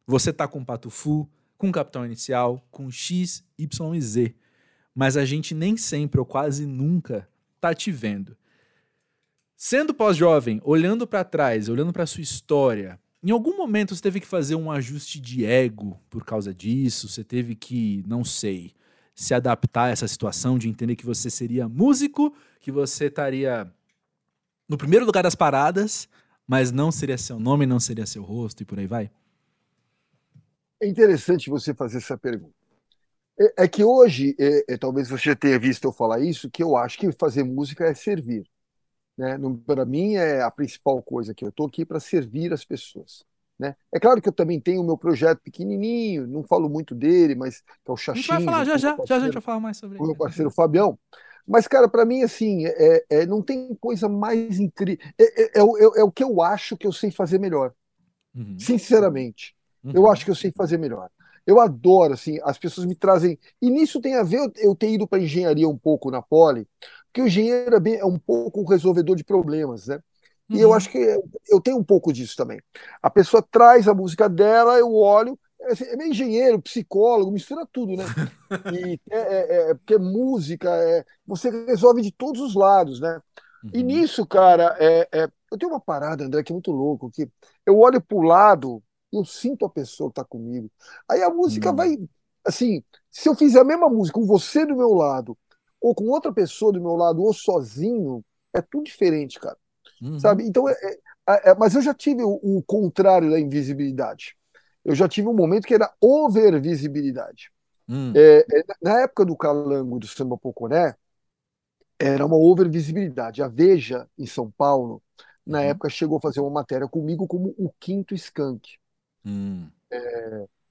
Você 0.06 0.32
tá 0.32 0.48
com 0.48 0.64
Pato 0.64 0.90
Fu, 0.90 1.28
com 1.58 1.70
o 1.70 1.72
Capitão 1.72 2.06
Inicial, 2.06 2.66
com 2.70 2.92
X, 2.92 3.44
Y 3.58 3.96
e 3.96 4.02
Z. 4.02 4.36
Mas 4.94 5.18
a 5.18 5.26
gente 5.26 5.56
nem 5.56 5.76
sempre 5.76 6.20
ou 6.20 6.26
quase 6.26 6.66
nunca 6.68 7.28
tá 7.60 7.74
te 7.74 7.92
vendo. 7.92 8.38
Sendo 9.56 9.94
pós-jovem, 9.94 10.62
olhando 10.64 11.08
pra 11.08 11.24
trás, 11.24 11.70
olhando 11.70 11.94
pra 11.94 12.06
sua 12.06 12.22
história, 12.22 13.00
em 13.24 13.32
algum 13.32 13.56
momento 13.56 13.96
você 13.96 14.02
teve 14.02 14.20
que 14.20 14.28
fazer 14.28 14.56
um 14.56 14.70
ajuste 14.70 15.20
de 15.20 15.46
ego 15.46 16.00
por 16.10 16.26
causa 16.26 16.54
disso? 16.54 17.08
Você 17.08 17.24
teve 17.24 17.56
que, 17.56 18.04
não 18.06 18.24
sei, 18.26 18.74
se 19.16 19.34
adaptar 19.34 19.86
a 19.86 19.90
essa 19.90 20.08
situação 20.08 20.58
de 20.58 20.68
entender 20.68 20.96
que 20.98 21.06
você 21.06 21.30
seria 21.30 21.70
músico, 21.70 22.36
que 22.60 22.72
você 22.72 23.06
estaria 23.06 23.72
no 24.68 24.78
primeiro 24.78 25.06
lugar 25.06 25.24
das 25.24 25.36
paradas, 25.36 26.08
mas 26.48 26.72
não 26.72 26.92
seria 26.92 27.18
seu 27.18 27.40
nome, 27.40 27.66
não 27.66 27.80
seria 27.80 28.06
seu 28.06 28.24
rosto 28.24 28.64
e 28.64 28.66
por 28.66 28.80
aí 28.80 28.88
vai? 28.88 29.12
É 30.82 30.88
interessante 30.88 31.50
você 31.50 31.74
fazer 31.74 31.98
essa 31.98 32.18
pergunta. 32.18 32.54
É, 33.40 33.64
é 33.64 33.68
que 33.68 33.84
hoje, 33.84 34.36
é, 34.40 34.74
é, 34.74 34.78
talvez 34.78 35.10
você 35.10 35.30
já 35.30 35.36
tenha 35.36 35.58
visto 35.58 35.86
eu 35.86 35.92
falar 35.92 36.20
isso, 36.20 36.50
que 36.50 36.62
eu 36.62 36.76
acho 36.76 36.98
que 36.98 37.12
fazer 37.14 37.44
música 37.44 37.86
é 37.86 37.94
servir. 37.94 38.48
Né? 39.18 39.38
Para 39.66 39.86
mim 39.86 40.16
é 40.16 40.42
a 40.42 40.52
principal 40.52 41.02
coisa 41.02 41.34
que 41.34 41.46
eu 41.46 41.50
estou 41.50 41.68
aqui 41.68 41.86
para 41.86 42.00
servir 42.00 42.52
as 42.52 42.66
pessoas. 42.66 43.24
Né? 43.58 43.76
É 43.94 44.00
claro 44.00 44.22
que 44.22 44.28
eu 44.28 44.34
também 44.34 44.60
tenho 44.60 44.82
o 44.82 44.86
meu 44.86 44.98
projeto 44.98 45.40
pequenininho, 45.42 46.28
não 46.28 46.44
falo 46.44 46.68
muito 46.68 46.96
dele, 46.96 47.36
mas 47.36 47.64
é 47.88 47.92
o 47.92 47.94
A 47.94 47.96
gente 47.96 48.26
Xaxim, 48.26 48.28
vai 48.28 48.44
falar, 48.44 48.66
já, 48.66 48.78
já, 48.78 48.98
já, 49.06 49.16
a 49.16 49.20
gente 49.20 49.34
vai 49.34 49.42
falar 49.42 49.60
mais 49.60 49.78
sobre 49.78 49.98
com 49.98 50.04
o 50.04 50.08
meu 50.08 50.16
parceiro 50.16 50.50
Fabião. 50.50 50.98
Mas, 51.48 51.68
cara, 51.68 51.90
para 51.90 52.06
mim, 52.06 52.24
assim, 52.24 52.66
é, 52.68 53.06
é- 53.10 53.26
não 53.26 53.42
tem 53.42 53.76
coisa 53.76 54.08
mais 54.10 54.60
incrível. 54.60 55.06
É, 55.20 55.44
é- 55.44 55.52
é 55.60 55.64
o- 55.64 55.78
é- 55.78 56.02
é 56.02 56.04
o 56.04 56.12
que 56.12 56.24
eu 56.24 56.42
acho 56.42 56.78
que 56.78 56.88
eu 56.88 56.94
sei 56.94 57.12
fazer 57.12 57.40
melhor, 57.40 57.74
Uhum, 58.36 58.58
sinceramente. 58.58 59.56
Eu 59.92 60.10
uhum. 60.10 60.12
acho 60.12 60.26
que 60.26 60.32
eu 60.32 60.36
sei 60.36 60.52
fazer 60.56 60.78
melhor. 60.78 61.10
Eu 61.46 61.60
adoro, 61.60 62.14
assim, 62.14 62.40
as 62.44 62.58
pessoas 62.58 62.88
me 62.88 62.96
trazem. 62.96 63.38
E 63.62 63.70
nisso 63.70 64.02
tem 64.02 64.16
a 64.16 64.24
ver 64.24 64.38
eu, 64.40 64.52
eu 64.58 64.76
ter 64.76 64.90
ido 64.92 65.08
para 65.08 65.22
engenharia 65.22 65.68
um 65.68 65.78
pouco 65.78 66.10
na 66.12 66.22
Poli, 66.22 66.68
porque 67.08 67.22
o 67.22 67.28
engenheiro 67.28 67.76
é, 67.88 68.06
um 68.06 68.18
pouco 68.20 68.62
um 68.62 68.66
resolvedor 68.66 69.16
de 69.16 69.24
problemas, 69.24 69.88
né? 69.88 70.00
E 70.54 70.60
eu 70.60 70.72
Uhum. 70.72 70.74
acho 70.74 70.90
que 70.90 70.98
eu 71.50 71.60
tenho 71.62 71.78
um 71.78 71.84
pouco 71.84 72.14
disso 72.14 72.36
também. 72.36 72.62
A 73.02 73.10
pessoa 73.10 73.42
traz 73.52 73.88
a 73.88 73.94
música 73.94 74.30
dela, 74.30 74.78
eu 74.78 74.94
olho, 74.94 75.38
é, 75.64 75.72
assim, 75.74 75.86
é 75.86 75.96
meio 75.98 76.12
engenheiro, 76.12 76.62
psicólogo, 76.62 77.32
mistura 77.32 77.66
tudo, 77.72 77.96
né? 77.96 78.12
E 78.70 79.00
é, 79.12 79.18
é- 79.18 79.72
é- 79.72 79.76
porque 79.76 79.98
música, 79.98 80.70
é, 80.72 81.06
você 81.26 81.50
resolve 81.66 82.02
de 82.02 82.12
todos 82.12 82.42
os 82.42 82.56
lados, 82.56 83.00
né? 83.02 83.22
E 83.74 83.84
Uhum. 83.84 83.84
nisso, 83.84 84.26
cara, 84.28 84.76
é, 84.80 85.10
é, 85.12 85.24
eu 85.52 85.58
tenho 85.58 85.72
uma 85.72 85.82
parada, 85.82 86.26
André, 86.26 86.44
que 86.44 86.52
é 86.52 86.56
muito 86.56 86.72
louco, 86.72 87.10
que 87.12 87.30
eu 87.66 87.78
olho 87.80 88.02
pro 88.02 88.22
lado, 88.22 88.84
eu 89.12 89.26
sinto 89.26 89.66
a 89.66 89.70
pessoa 89.70 90.10
que 90.10 90.16
tá 90.16 90.24
comigo. 90.26 90.72
Aí 91.10 91.22
a 91.24 91.30
música 91.30 91.72
Hum. 91.72 91.74
vai, 91.74 91.98
assim, 92.46 92.84
se 93.12 93.28
eu 93.30 93.36
fizer 93.36 93.60
a 93.62 93.64
mesma 93.64 93.90
música 93.90 94.20
com 94.20 94.26
você 94.28 94.66
do 94.66 94.76
meu 94.76 94.94
lado, 94.94 95.38
ou 95.82 95.94
com 95.96 96.06
outra 96.06 96.32
pessoa 96.34 96.72
do 96.72 96.82
meu 96.82 96.96
lado, 96.96 97.22
ou 97.22 97.34
sozinho, 97.34 98.24
é 98.54 98.62
tudo 98.62 98.84
diferente, 98.86 99.40
cara, 99.40 99.58
Uhum. 100.02 100.18
sabe? 100.18 100.46
Então, 100.48 100.68
é, 100.70 100.74
é- 101.30 101.52
é- 101.52 101.56
mas 101.56 101.76
eu 101.76 101.82
já 101.82 101.94
tive 101.94 102.24
o, 102.24 102.40
o 102.44 102.64
contrário 102.64 103.30
da 103.32 103.40
invisibilidade. 103.40 104.36
Eu 104.86 104.96
já 104.96 105.08
tive 105.08 105.28
um 105.28 105.34
momento 105.34 105.68
que 105.68 105.74
era 105.74 105.94
overvisibilidade. 106.02 107.52
Hum. 107.88 108.18
É, 108.18 108.40
é, 108.42 108.64
na 108.82 109.02
época 109.02 109.26
do 109.26 109.38
Calango 109.38 109.98
e 109.98 110.00
do 110.02 110.08
Samba 110.08 110.38
Poconé, 110.38 110.96
era 112.00 112.26
uma 112.26 112.36
overvisibilidade. 112.38 113.42
A 113.42 113.48
Veja, 113.48 114.08
em 114.18 114.26
São 114.26 114.52
Paulo, 114.52 115.02
na 115.46 115.62
Uhum. 115.62 115.64
época 115.64 115.90
chegou 115.90 116.18
a 116.18 116.22
fazer 116.22 116.40
uma 116.42 116.50
matéria 116.52 116.88
comigo 116.88 117.28
como 117.28 117.54
o 117.58 117.72
quinto 117.80 118.14
skunk. 118.16 118.78
Hum. 119.26 119.72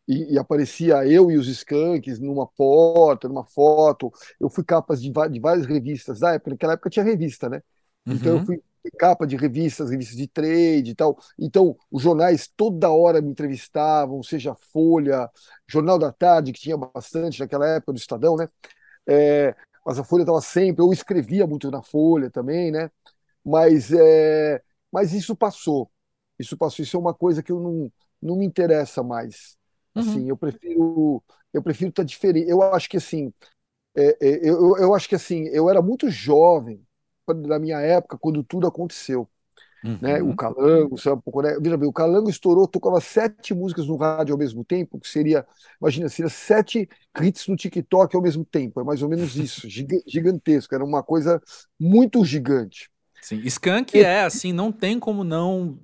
E, 0.09 0.35
e 0.35 0.39
aparecia 0.39 1.07
eu 1.07 1.31
e 1.31 1.37
os 1.39 1.47
skunks 1.49 2.19
numa 2.19 2.47
porta, 2.47 3.29
numa 3.29 3.45
foto. 3.45 4.11
Eu 4.41 4.51
fui 4.51 4.65
capas 4.65 5.01
de, 5.01 5.11
de 5.31 5.41
várias 5.41 5.67
revistas 5.67 6.19
da 6.21 6.33
época. 6.35 6.51
Naquela 6.53 6.73
época 6.75 6.91
tinha 6.91 7.05
revista, 7.05 7.49
né? 7.49 7.63
Então 8.11 8.33
eu 8.33 8.41
Uhum. 8.41 8.41
fui 8.41 8.63
capa 8.99 9.27
de 9.27 9.37
revistas, 9.37 9.91
revistas 9.91 10.17
de 10.17 10.27
trade 10.29 10.91
e 10.91 10.95
tal. 10.95 11.17
Então 11.39 11.77
os 11.91 12.03
jornais 12.03 12.49
toda 12.57 12.91
hora 12.91 13.21
me 13.21 13.31
entrevistavam, 13.31 14.23
seja 14.23 14.55
Folha, 14.73 15.31
Jornal 15.69 15.99
da 15.99 16.13
Tarde, 16.13 16.53
que 16.53 16.61
tinha 16.61 16.77
bastante 16.77 17.41
naquela 17.41 17.67
época 17.69 17.93
do 17.93 17.99
Estadão, 17.99 18.37
né? 18.37 18.49
É, 19.07 19.55
mas 19.85 19.99
a 19.99 20.05
Folha 20.05 20.23
estava 20.23 20.41
sempre, 20.41 20.83
eu 20.83 20.93
escrevia 20.93 21.47
muito 21.47 21.71
na 21.71 21.83
Folha 21.83 22.31
também, 22.31 22.71
né? 22.71 22.91
Mas, 23.45 23.93
é, 23.93 24.63
mas 24.93 25.13
isso 25.13 25.37
passou. 25.37 25.91
Isso 26.39 26.57
passou. 26.57 26.83
Isso 26.85 26.97
é 26.97 27.01
uma 27.01 27.15
coisa 27.15 27.43
que 27.43 27.53
eu 27.53 27.61
não, 27.61 27.93
não 28.23 28.37
me 28.37 28.47
interessa 28.47 29.03
mais. 29.03 29.57
Uhum. 29.95 30.05
Assim, 30.17 30.29
eu 30.29 30.37
prefiro 30.37 31.23
eu 31.53 31.63
prefiro 31.63 31.91
estar 31.91 32.05
diferente. 32.05 32.49
Eu 32.51 32.63
acho 32.63 32.89
que 32.89 32.97
assim, 32.97 33.33
é, 33.97 34.09
é, 34.21 34.51
eu- 34.51 34.77
eu 34.79 34.95
acho 34.95 35.09
que 35.09 35.15
assim, 35.15 35.45
eu 35.49 35.69
era 35.71 35.83
muito 35.83 36.11
jovem 36.11 36.85
na 37.35 37.59
minha 37.59 37.81
época 37.81 38.19
quando 38.19 38.43
tudo 38.45 38.67
aconteceu, 38.67 39.29
né? 40.01 40.23
Uhum. 40.23 40.33
O 40.33 40.35
Calango, 40.35 40.99
sabe, 40.99 41.19
um 41.19 41.21
pouco, 41.23 41.43
né? 41.43 41.59
Veja 41.61 41.77
bem, 41.77 41.89
o 41.89 41.93
Calango 41.93 42.31
estourou, 42.31 42.69
tocava 42.69 43.01
sete 43.01 43.55
músicas 43.55 43.87
no 43.87 43.97
rádio 43.97 44.35
ao 44.35 44.39
mesmo 44.39 44.65
tempo, 44.65 44.99
que 45.01 45.09
seria, 45.09 45.47
imagina, 45.81 46.09
seria 46.09 46.31
sete 46.31 46.89
hits 47.21 47.47
no 47.49 47.57
TikTok 47.57 48.17
ao 48.17 48.23
mesmo 48.23 48.45
tempo. 48.45 48.81
É 48.81 48.85
mais 48.85 49.03
ou 49.03 49.09
menos 49.09 49.37
isso, 49.37 49.69
giga- 49.71 50.03
gigantesco. 50.07 50.75
Era 50.75 50.85
uma 50.85 51.03
coisa 51.03 51.41
muito 51.81 52.25
gigante. 52.25 52.91
Sim, 53.21 53.41
Skank 53.47 54.01
é 54.03 54.23
assim, 54.25 54.53
não 54.53 54.73
tem 54.73 54.99
como 54.99 55.23
não. 55.25 55.79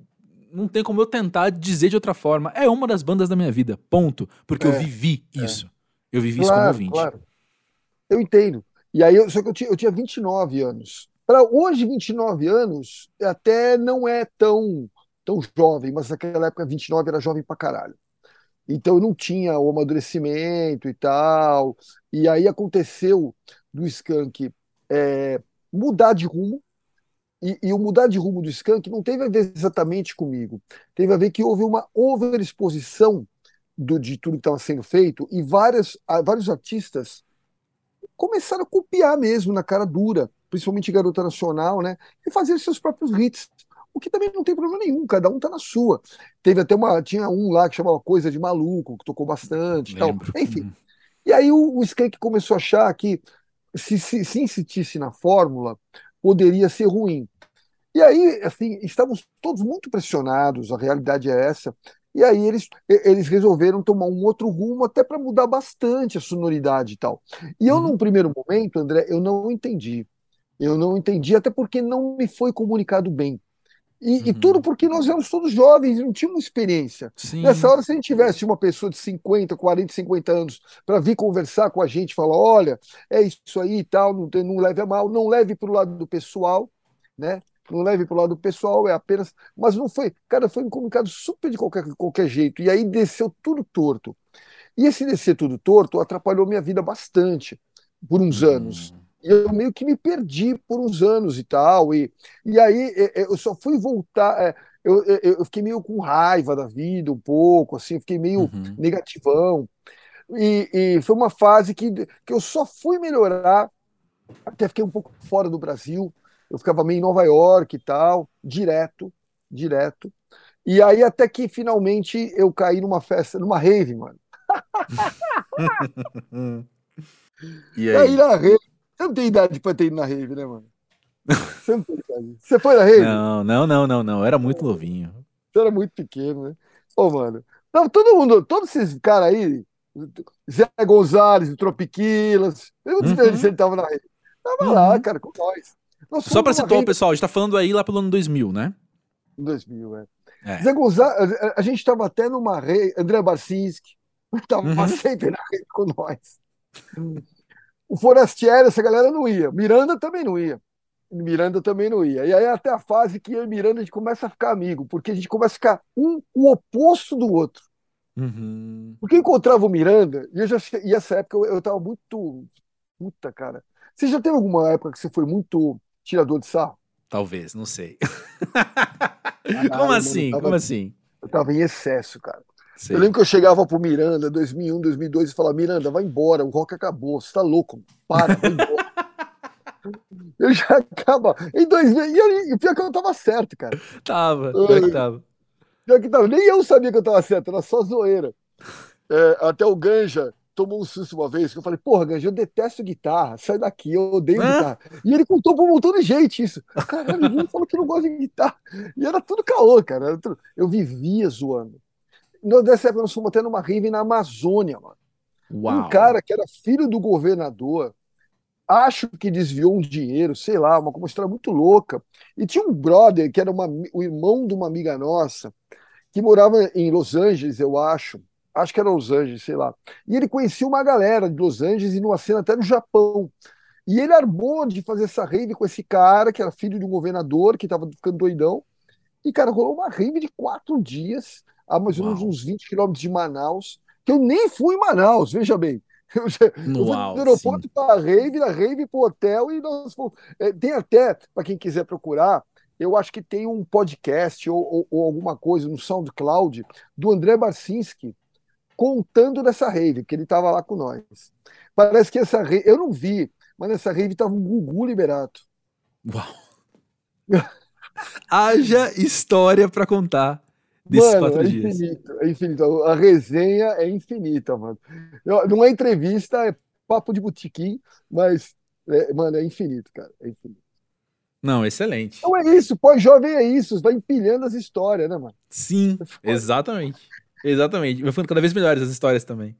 Não 0.52 0.66
tem 0.66 0.82
como 0.82 1.00
eu 1.00 1.06
tentar 1.06 1.50
dizer 1.50 1.90
de 1.90 1.96
outra 1.96 2.14
forma. 2.14 2.50
É 2.54 2.68
uma 2.68 2.86
das 2.86 3.02
bandas 3.02 3.28
da 3.28 3.36
minha 3.36 3.52
vida, 3.52 3.76
ponto. 3.90 4.28
Porque 4.46 4.66
eu 4.66 4.72
É, 4.72 4.72
vivi 4.72 5.24
isso. 5.32 5.70
Eu 6.10 6.22
vivi 6.22 6.40
isso 6.40 6.52
como 6.52 6.66
Claro, 6.66 6.68
ouvinte. 6.68 7.10
claro. 7.10 7.22
Eu 8.10 8.20
entendo. 8.20 8.64
E 8.94 9.02
aí, 9.04 9.16
eu, 9.16 9.30
só 9.30 9.42
que 9.42 9.48
eu 9.50 9.52
tinha, 9.54 9.70
eu 9.70 9.76
tinha 9.76 9.90
29 9.92 10.62
anos. 10.62 11.08
Para 11.28 11.44
hoje, 11.44 11.86
29 11.86 12.48
anos, 12.48 13.10
até 13.22 13.78
não 13.78 14.08
é 14.08 14.24
tão, 14.38 14.90
tão 15.26 15.40
jovem, 15.56 15.92
mas 15.92 16.08
naquela 16.08 16.46
época, 16.48 16.64
29 16.66 17.10
era 17.10 17.20
jovem 17.20 17.44
pra 17.44 17.56
caralho. 17.56 17.94
Então, 18.68 19.00
não 19.00 19.14
tinha 19.14 19.58
o 19.58 19.70
amadurecimento 19.70 20.88
e 20.88 20.94
tal. 20.94 21.76
E 22.12 22.28
aí 22.28 22.48
aconteceu 22.48 23.34
do 23.74 23.86
Skank 23.86 24.52
é, 24.90 25.42
mudar 25.72 26.14
de 26.14 26.26
rumo. 26.26 26.62
E, 27.42 27.58
e 27.62 27.72
o 27.72 27.78
mudar 27.78 28.08
de 28.08 28.18
rumo 28.18 28.42
do 28.42 28.48
Skank 28.50 28.90
não 28.90 29.02
teve 29.02 29.24
a 29.24 29.28
ver 29.28 29.52
exatamente 29.56 30.16
comigo. 30.16 30.62
Teve 30.94 31.12
a 31.14 31.18
ver 31.18 31.30
que 31.30 31.44
houve 31.44 31.64
uma 31.64 31.88
overexposição 31.94 33.26
do, 33.76 33.98
de 33.98 34.18
tudo 34.18 34.34
que 34.34 34.40
estava 34.40 34.58
sendo 34.58 34.82
feito 34.82 35.28
e 35.30 35.42
várias, 35.42 35.98
vários 36.24 36.50
artistas 36.50 37.24
começaram 38.16 38.64
a 38.64 38.66
copiar 38.66 39.16
mesmo 39.16 39.52
na 39.52 39.62
cara 39.62 39.84
dura, 39.86 40.30
principalmente 40.50 40.92
Garota 40.92 41.22
Nacional, 41.22 41.80
né? 41.80 41.96
E 42.26 42.30
fazer 42.30 42.58
seus 42.58 42.78
próprios 42.78 43.10
hits. 43.12 43.48
O 43.92 44.00
que 44.00 44.10
também 44.10 44.30
não 44.32 44.44
tem 44.44 44.54
problema 44.54 44.78
nenhum, 44.78 45.06
cada 45.06 45.28
um 45.28 45.40
tá 45.40 45.48
na 45.48 45.58
sua. 45.58 46.00
Teve 46.42 46.60
até 46.60 46.74
uma. 46.74 47.02
Tinha 47.02 47.28
um 47.28 47.50
lá 47.50 47.68
que 47.68 47.76
chamava 47.76 47.98
Coisa 48.00 48.30
de 48.30 48.38
Maluco, 48.38 48.96
que 48.98 49.04
tocou 49.04 49.26
bastante 49.26 49.94
e 49.94 49.98
tal. 49.98 50.08
Lembro. 50.08 50.32
Enfim. 50.36 50.60
Uhum. 50.60 50.72
E 51.26 51.32
aí 51.32 51.50
o, 51.50 51.78
o 51.78 51.82
Skank 51.82 52.18
começou 52.18 52.54
a 52.54 52.58
achar 52.58 52.92
que 52.94 53.20
se, 53.76 53.98
se, 53.98 54.24
se 54.24 54.40
insistisse 54.40 54.98
na 54.98 55.10
fórmula, 55.10 55.76
poderia 56.22 56.68
ser 56.68 56.86
ruim. 56.86 57.28
E 57.94 58.02
aí, 58.02 58.40
assim, 58.44 58.78
estávamos 58.82 59.26
todos 59.40 59.62
muito 59.62 59.90
pressionados, 59.90 60.70
a 60.70 60.76
realidade 60.76 61.30
é 61.30 61.46
essa. 61.46 61.74
E 62.14 62.22
aí 62.22 62.46
eles, 62.46 62.68
eles 62.88 63.28
resolveram 63.28 63.82
tomar 63.82 64.06
um 64.06 64.24
outro 64.24 64.48
rumo 64.48 64.84
até 64.84 65.04
para 65.04 65.18
mudar 65.18 65.46
bastante 65.46 66.18
a 66.18 66.20
sonoridade 66.20 66.94
e 66.94 66.96
tal. 66.96 67.22
E 67.60 67.68
eu, 67.68 67.76
uhum. 67.76 67.82
num 67.82 67.96
primeiro 67.96 68.32
momento, 68.34 68.78
André, 68.78 69.06
eu 69.08 69.20
não 69.20 69.50
entendi. 69.50 70.06
Eu 70.58 70.76
não 70.76 70.96
entendi, 70.96 71.36
até 71.36 71.50
porque 71.50 71.80
não 71.80 72.16
me 72.16 72.26
foi 72.26 72.52
comunicado 72.52 73.10
bem. 73.10 73.40
E, 74.00 74.18
uhum. 74.18 74.22
e 74.26 74.34
tudo 74.34 74.60
porque 74.60 74.88
nós 74.88 75.06
éramos 75.06 75.28
todos 75.28 75.52
jovens, 75.52 75.98
não 75.98 76.12
tínhamos 76.12 76.44
experiência. 76.44 77.12
Sim. 77.16 77.42
Nessa 77.42 77.68
hora, 77.68 77.82
se 77.82 77.90
a 77.90 77.94
gente 77.94 78.04
tivesse 78.04 78.44
uma 78.44 78.56
pessoa 78.56 78.90
de 78.90 78.96
50, 78.96 79.56
40, 79.56 79.92
50 79.92 80.32
anos 80.32 80.60
para 80.86 81.00
vir 81.00 81.16
conversar 81.16 81.70
com 81.70 81.82
a 81.82 81.86
gente, 81.86 82.14
falar: 82.14 82.36
olha, 82.36 82.78
é 83.10 83.20
isso 83.22 83.60
aí 83.60 83.78
e 83.78 83.84
tal, 83.84 84.14
não, 84.14 84.30
não 84.44 84.56
leve 84.58 84.80
a 84.80 84.86
mal, 84.86 85.08
não 85.08 85.28
leve 85.28 85.54
para 85.56 85.70
o 85.70 85.72
lado 85.72 85.96
do 85.96 86.06
pessoal, 86.06 86.70
né? 87.16 87.40
Não 87.70 87.82
leve 87.82 88.06
para 88.06 88.14
o 88.14 88.20
lado 88.20 88.36
pessoal, 88.36 88.88
é 88.88 88.92
apenas. 88.92 89.34
Mas 89.56 89.76
não 89.76 89.88
foi. 89.88 90.12
Cara, 90.28 90.48
foi 90.48 90.62
um 90.62 90.70
comunicado 90.70 91.08
super 91.08 91.50
de 91.50 91.58
qualquer, 91.58 91.84
qualquer 91.96 92.28
jeito. 92.28 92.62
E 92.62 92.70
aí 92.70 92.84
desceu 92.84 93.34
tudo 93.42 93.62
torto. 93.64 94.16
E 94.76 94.86
esse 94.86 95.04
descer 95.04 95.36
tudo 95.36 95.58
torto 95.58 96.00
atrapalhou 96.00 96.46
minha 96.46 96.62
vida 96.62 96.80
bastante 96.80 97.60
por 98.08 98.22
uns 98.22 98.42
uhum. 98.42 98.50
anos 98.50 98.94
eu 99.22 99.52
meio 99.52 99.72
que 99.72 99.84
me 99.84 99.96
perdi 99.96 100.56
por 100.66 100.80
uns 100.80 101.02
anos 101.02 101.38
e 101.38 101.44
tal. 101.44 101.94
E, 101.94 102.12
e 102.44 102.58
aí 102.58 103.12
eu 103.14 103.36
só 103.36 103.54
fui 103.54 103.78
voltar. 103.78 104.40
É, 104.40 104.54
eu, 104.84 105.04
eu, 105.04 105.44
fiquei 105.44 105.62
meio 105.62 105.82
com 105.82 106.00
raiva 106.00 106.56
da 106.56 106.66
vida 106.66 107.12
um 107.12 107.18
pouco, 107.18 107.76
assim, 107.76 108.00
fiquei 108.00 108.18
meio 108.18 108.42
uhum. 108.42 108.74
negativão. 108.78 109.68
E, 110.30 110.70
e, 110.72 111.02
foi 111.02 111.16
uma 111.16 111.30
fase 111.30 111.74
que, 111.74 111.90
que 112.24 112.32
eu 112.32 112.40
só 112.40 112.64
fui 112.64 112.98
melhorar, 112.98 113.70
até 114.44 114.68
fiquei 114.68 114.84
um 114.84 114.90
pouco 114.90 115.12
fora 115.20 115.50
do 115.50 115.58
Brasil. 115.58 116.14
Eu 116.50 116.58
ficava 116.58 116.84
meio 116.84 116.98
em 116.98 117.02
Nova 117.02 117.24
York 117.24 117.76
e 117.76 117.78
tal, 117.78 118.28
direto, 118.42 119.12
direto. 119.50 120.12
E 120.64 120.80
aí 120.82 121.02
até 121.02 121.28
que 121.28 121.48
finalmente 121.48 122.32
eu 122.36 122.52
caí 122.52 122.80
numa 122.80 123.00
festa, 123.00 123.38
numa 123.38 123.58
rave, 123.58 123.94
mano. 123.94 124.18
e 127.76 127.90
aí? 127.90 127.96
aí 127.96 128.16
na 128.16 128.36
rave, 128.36 128.67
você 128.98 129.06
não 129.06 129.14
tem 129.14 129.26
idade 129.28 129.60
pra 129.60 129.72
ter 129.72 129.84
ido 129.84 129.96
na 129.96 130.04
rave, 130.04 130.34
né, 130.34 130.44
mano? 130.44 130.66
Você 131.28 131.76
não 131.76 131.82
tem 131.84 131.94
idade. 131.96 132.36
Você 132.40 132.58
foi 132.58 132.74
na 132.74 132.82
rave? 132.82 133.02
Não, 133.02 133.44
não, 133.44 133.66
não, 133.66 133.86
não, 133.86 134.02
não. 134.02 134.18
Eu 134.20 134.24
era 134.24 134.38
muito 134.38 134.64
novinho. 134.64 135.14
Você 135.52 135.60
era 135.60 135.70
muito 135.70 135.92
pequeno, 135.92 136.48
né? 136.48 136.56
Ô, 136.96 137.08
mano. 137.08 137.44
Não, 137.72 137.88
todo 137.88 138.16
mundo, 138.16 138.44
todos 138.44 138.74
esses 138.74 138.98
caras 139.00 139.28
aí, 139.28 139.64
Zé 140.50 140.68
Gonzalez, 140.84 141.54
Tropiquilas, 141.54 142.72
eu 142.84 143.00
não 143.00 143.14
sei 143.16 143.30
uhum. 143.30 143.36
se 143.36 143.46
ele 143.46 143.56
tava 143.56 143.76
na 143.76 143.86
rede. 143.86 144.08
Tava 144.42 144.68
uhum. 144.68 144.74
lá, 144.74 144.98
cara, 144.98 145.20
com 145.20 145.30
nós. 145.38 145.76
nós 146.10 146.24
Só 146.24 146.42
pra 146.42 146.52
situar 146.52 146.80
o 146.80 146.84
pessoal, 146.84 147.10
a 147.10 147.14
gente 147.14 147.20
tá 147.20 147.28
falando 147.28 147.56
aí 147.56 147.72
lá 147.72 147.84
pelo 147.84 147.98
ano 147.98 148.10
2000, 148.10 148.52
né? 148.52 148.74
2000, 149.36 149.96
é. 149.96 150.06
é. 150.44 150.62
Zé 150.62 150.72
Gonzalez, 150.72 151.32
a 151.56 151.62
gente 151.62 151.84
tava 151.84 152.06
até 152.06 152.28
numa 152.28 152.58
rede, 152.58 152.94
André 152.98 153.22
Barcinski, 153.22 153.96
tava 154.48 154.66
uhum. 154.66 154.88
sempre 154.88 155.30
na 155.30 155.38
rede 155.52 155.66
com 155.72 155.86
nós. 155.96 156.40
O 157.88 157.96
Forestieri, 157.96 158.68
essa 158.68 158.82
galera 158.82 159.10
não 159.10 159.26
ia. 159.26 159.50
Miranda 159.50 159.98
também 159.98 160.22
não 160.24 160.38
ia. 160.38 160.60
Miranda 161.10 161.62
também 161.62 161.88
não 161.88 162.04
ia. 162.04 162.26
E 162.26 162.32
aí 162.34 162.46
até 162.46 162.70
a 162.70 162.78
fase 162.78 163.18
que 163.18 163.32
eu 163.32 163.44
e 163.44 163.46
Miranda 163.46 163.80
a 163.80 163.82
gente 163.82 163.90
começa 163.90 164.26
a 164.26 164.30
ficar 164.30 164.50
amigo, 164.50 164.84
porque 164.84 165.10
a 165.10 165.14
gente 165.14 165.28
começa 165.28 165.54
a 165.54 165.54
ficar 165.54 165.82
um 165.96 166.22
o 166.34 166.50
oposto 166.50 167.16
do 167.16 167.32
outro. 167.32 167.62
Uhum. 168.16 168.96
Porque 169.00 169.16
eu 169.16 169.20
encontrava 169.20 169.64
o 169.64 169.68
Miranda, 169.68 170.28
e, 170.32 170.40
eu 170.40 170.46
já, 170.46 170.56
e 170.84 170.94
essa 170.94 171.16
época 171.16 171.36
eu, 171.36 171.54
eu 171.54 171.62
tava 171.62 171.78
muito. 171.80 172.46
Puta, 172.98 173.32
cara. 173.32 173.64
Você 173.94 174.08
já 174.08 174.20
teve 174.20 174.34
alguma 174.36 174.70
época 174.72 174.92
que 174.92 174.98
você 174.98 175.08
foi 175.08 175.24
muito 175.24 175.80
tirador 176.04 176.40
de 176.40 176.46
sarro? 176.46 176.78
Talvez, 177.08 177.54
não 177.54 177.64
sei. 177.64 177.96
Como 179.76 179.92
assim? 179.92 180.30
Tava, 180.30 180.42
Como 180.42 180.54
assim? 180.54 180.94
Eu 181.22 181.28
tava 181.28 181.52
em 181.52 181.60
excesso, 181.60 182.20
cara. 182.20 182.42
Sim. 182.78 182.92
Eu 182.92 183.00
lembro 183.00 183.14
que 183.14 183.20
eu 183.20 183.24
chegava 183.24 183.66
pro 183.66 183.80
Miranda, 183.80 184.30
2001, 184.30 184.80
2002, 184.80 185.30
e 185.30 185.34
falava: 185.34 185.56
Miranda, 185.56 185.90
vai 185.90 186.04
embora, 186.04 186.44
o 186.44 186.48
rock 186.48 186.76
acabou, 186.76 187.20
você 187.20 187.32
tá 187.32 187.42
louco, 187.42 187.82
para, 188.06 188.36
vai 188.36 188.52
embora. 188.52 188.86
eu 190.38 190.54
já 190.54 190.76
acaba. 190.76 191.34
Em 191.52 191.66
2000, 191.66 192.06
e, 192.06 192.52
e 192.52 192.56
pior 192.56 192.76
que 192.76 192.80
eu 192.80 192.92
tava 192.92 193.12
certo, 193.12 193.56
cara. 193.56 193.76
Tava, 194.04 194.52
pior 194.52 194.80
que 194.80 194.90
tava. 194.92 195.24
Pior 195.84 196.00
que 196.00 196.08
tava. 196.08 196.28
Nem 196.28 196.46
eu 196.46 196.62
sabia 196.62 196.92
que 196.92 196.98
eu 196.98 197.02
tava 197.02 197.20
certo, 197.20 197.50
era 197.50 197.60
só 197.62 197.82
zoeira. 197.82 198.32
É, 199.10 199.38
até 199.40 199.66
o 199.66 199.74
Ganja 199.74 200.32
tomou 200.54 200.80
um 200.80 200.84
susto 200.84 201.16
uma 201.16 201.28
vez, 201.28 201.52
que 201.52 201.58
eu 201.58 201.62
falei, 201.62 201.78
porra, 201.82 202.04
Ganja, 202.04 202.28
eu 202.28 202.32
detesto 202.32 202.84
guitarra, 202.84 203.36
sai 203.38 203.58
daqui, 203.58 203.92
eu 203.92 204.12
odeio 204.12 204.40
Hã? 204.40 204.52
guitarra. 204.52 204.78
E 205.04 205.12
ele 205.12 205.26
contou 205.26 205.56
pra 205.56 205.64
um 205.64 205.68
montão 205.68 205.90
de 205.92 206.02
gente 206.02 206.44
isso. 206.44 206.62
Caralho, 206.86 207.24
ele 207.24 207.48
falou 207.48 207.66
que 207.66 207.76
não 207.76 207.86
gosta 207.86 208.08
de 208.08 208.18
guitarra. 208.18 208.56
E 208.96 209.04
era 209.04 209.20
tudo 209.20 209.42
caô, 209.42 209.82
cara. 209.82 210.16
Tudo... 210.16 210.38
Eu 210.56 210.68
vivia 210.68 211.28
zoando. 211.28 211.80
Época 212.42 213.02
nós 213.02 213.12
fomos 213.12 213.28
até 213.28 213.42
numa 213.42 213.60
rave 213.60 213.90
na 213.90 214.00
Amazônia, 214.00 214.78
mano. 214.80 214.96
Uau. 215.50 215.78
Um 215.78 215.88
cara 215.88 216.20
que 216.20 216.32
era 216.32 216.44
filho 216.62 216.86
do 216.86 217.00
governador, 217.00 217.94
acho 218.66 219.08
que 219.08 219.30
desviou 219.30 219.76
um 219.76 219.80
dinheiro, 219.80 220.36
sei 220.36 220.58
lá, 220.58 220.78
uma, 220.78 220.90
uma 220.90 221.06
história 221.06 221.28
muito 221.28 221.50
louca. 221.50 222.02
E 222.36 222.46
tinha 222.46 222.64
um 222.64 222.72
brother 222.72 223.32
que 223.32 223.40
era 223.40 223.50
uma, 223.50 223.66
o 223.92 224.02
irmão 224.02 224.46
de 224.46 224.54
uma 224.54 224.66
amiga 224.66 224.98
nossa, 224.98 225.52
que 226.12 226.20
morava 226.20 226.70
em 226.74 226.90
Los 226.90 227.14
Angeles, 227.14 227.58
eu 227.58 227.78
acho. 227.78 228.20
Acho 228.54 228.74
que 228.74 228.80
era 228.80 228.90
Los 228.90 229.10
Angeles, 229.10 229.42
sei 229.42 229.56
lá. 229.56 229.74
E 230.06 230.16
ele 230.16 230.28
conhecia 230.28 230.66
uma 230.66 230.82
galera 230.82 231.30
de 231.30 231.36
Los 231.36 231.62
Angeles 231.62 231.94
e 231.94 232.00
numa 232.00 232.18
cena 232.18 232.40
até 232.40 232.56
no 232.56 232.62
Japão. 232.62 233.30
E 233.86 234.00
ele 234.00 234.12
armou 234.12 234.66
de 234.66 234.82
fazer 234.82 235.04
essa 235.04 235.24
rave 235.24 235.54
com 235.54 235.64
esse 235.64 235.82
cara, 235.82 236.32
que 236.32 236.42
era 236.42 236.50
filho 236.50 236.78
de 236.78 236.84
um 236.84 236.88
governador, 236.88 237.56
que 237.56 237.66
estava 237.66 237.88
ficando 237.88 238.18
doidão. 238.18 238.62
E, 239.24 239.32
cara, 239.32 239.50
rolou 239.50 239.74
uma 239.74 239.88
rave 239.88 240.20
de 240.20 240.28
quatro 240.36 240.82
dias 240.82 241.42
a 241.68 241.78
mais 241.78 241.98
ou 241.98 242.06
menos 242.06 242.22
uns 242.22 242.42
20 242.44 242.68
quilômetros 242.68 243.00
de 243.00 243.08
Manaus, 243.08 243.80
que 244.04 244.12
eu 244.12 244.18
nem 244.18 244.48
fui 244.48 244.74
em 244.74 244.78
Manaus, 244.78 245.32
veja 245.32 245.56
bem. 245.56 245.82
Eu, 246.14 246.24
eu 246.74 246.86
Uau, 246.86 247.12
do 247.12 247.20
aeroporto 247.20 247.68
para 247.68 247.92
a 247.92 248.00
rave, 248.00 248.38
da 248.38 248.50
rave 248.50 248.86
para 248.86 248.98
o 248.98 249.04
hotel, 249.04 249.50
e 249.50 249.60
nós 249.60 249.92
fomos. 249.92 250.14
É, 250.38 250.50
tem 250.50 250.72
até, 250.72 251.14
para 251.34 251.44
quem 251.44 251.58
quiser 251.58 251.84
procurar, 251.84 252.42
eu 252.78 252.96
acho 252.96 253.12
que 253.12 253.20
tem 253.20 253.46
um 253.46 253.62
podcast 253.62 254.48
ou, 254.48 254.56
ou, 254.56 254.86
ou, 254.90 255.04
alguma 255.04 255.36
coisa 255.36 255.68
no 255.68 255.76
SoundCloud 255.76 256.64
do 256.96 257.12
André 257.12 257.36
Barcinski 257.36 258.16
contando 258.74 259.42
dessa 259.42 259.68
rave, 259.68 260.02
que 260.02 260.14
ele 260.14 260.22
estava 260.22 260.50
lá 260.50 260.62
com 260.62 260.76
nós. 260.76 261.02
Parece 261.74 262.10
que 262.10 262.18
essa 262.18 262.42
rave, 262.42 262.62
eu 262.64 262.78
não 262.78 262.90
vi, 262.90 263.30
mas 263.58 263.68
nessa 263.68 263.92
rave 263.92 264.12
estava 264.12 264.32
um 264.32 264.40
Gugu 264.40 264.86
Liberato. 264.86 265.42
Uau! 266.10 266.24
Haja 268.30 268.92
história 268.92 269.68
para 269.68 269.84
contar 269.84 270.42
desses 270.88 271.14
mano, 271.14 271.20
quatro 271.20 271.40
é 271.40 271.44
dias. 271.44 271.74
Infinito, 271.74 272.12
é 272.20 272.30
infinito. 272.30 272.82
A 272.84 272.94
resenha 272.94 273.66
é 273.78 273.88
infinita, 273.88 274.56
mano. 274.56 274.78
Não 275.24 275.64
é 275.64 275.70
entrevista, 275.70 276.46
é 276.46 276.54
papo 276.86 277.12
de 277.12 277.20
botiquim, 277.20 277.80
mas, 278.10 278.54
é, 278.88 279.12
mano, 279.12 279.36
é 279.36 279.44
infinito, 279.44 279.90
cara. 279.94 280.10
É 280.20 280.28
infinito. 280.28 280.62
Não, 281.42 281.64
excelente. 281.64 282.18
Então 282.18 282.36
é 282.36 282.56
isso, 282.56 282.76
pós-jovem 282.76 283.32
é 283.32 283.42
isso, 283.42 283.80
vai 283.80 283.92
empilhando 283.92 284.44
as 284.44 284.54
histórias, 284.54 285.08
né, 285.08 285.16
mano? 285.16 285.34
Sim, 285.48 285.96
é 286.22 286.32
exatamente. 286.32 286.98
Exatamente. 287.44 288.02
Vai 288.02 288.10
ficando 288.10 288.28
cada 288.28 288.40
vez 288.40 288.52
melhores 288.52 288.82
as 288.82 288.90
histórias 288.90 289.22
também. 289.22 289.56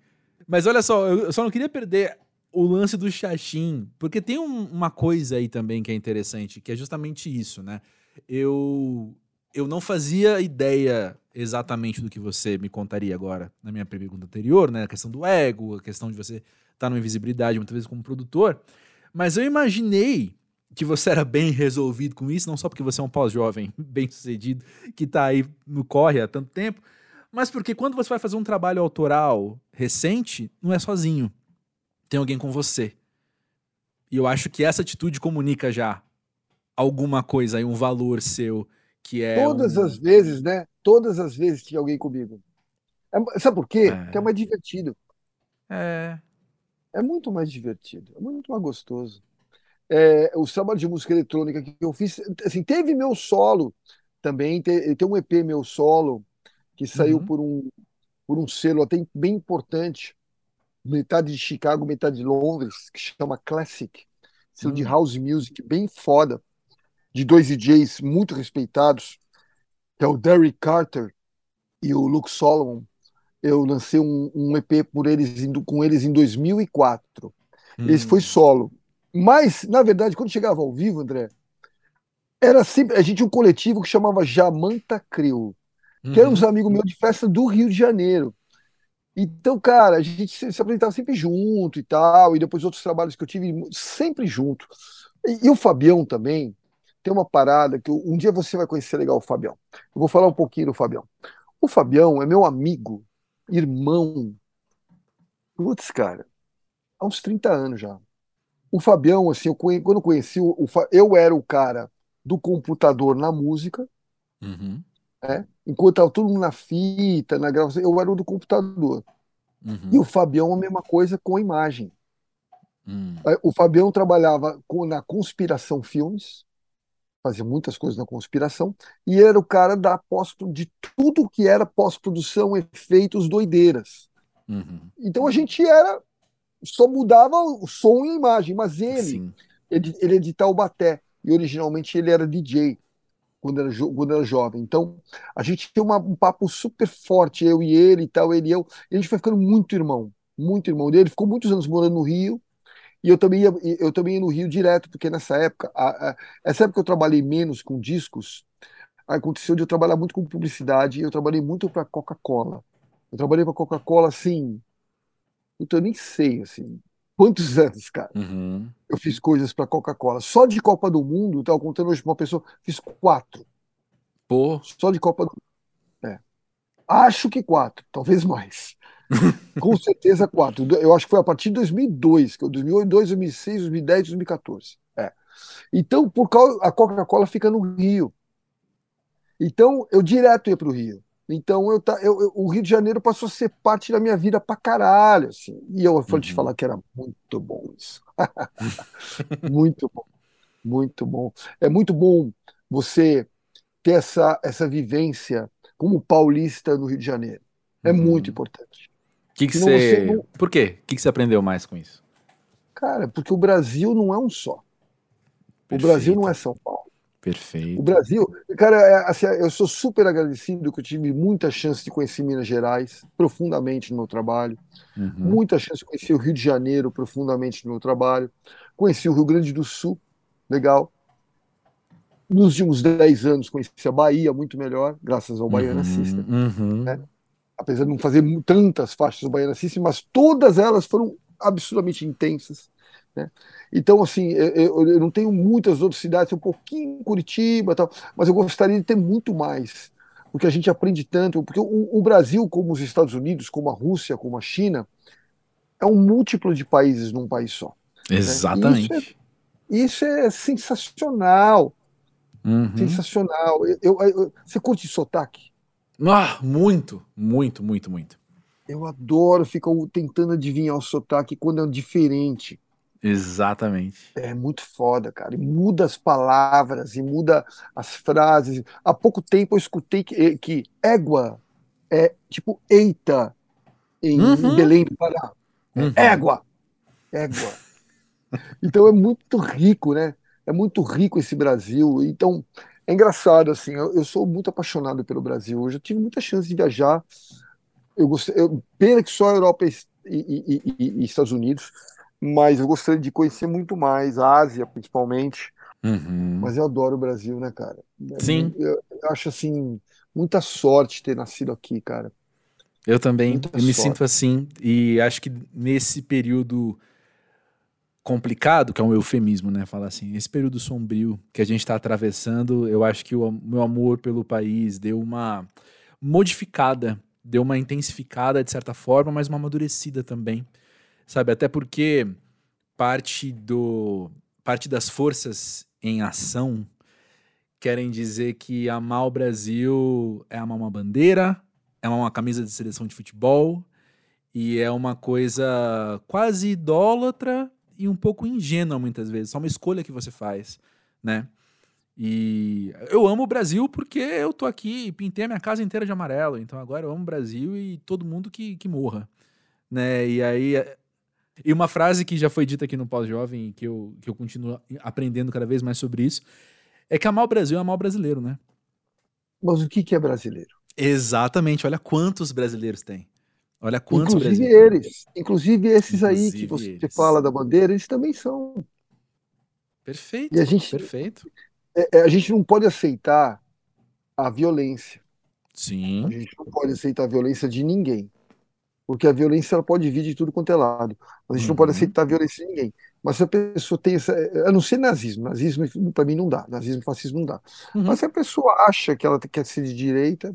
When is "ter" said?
203.83-203.93, 248.85-248.97, 311.03-311.17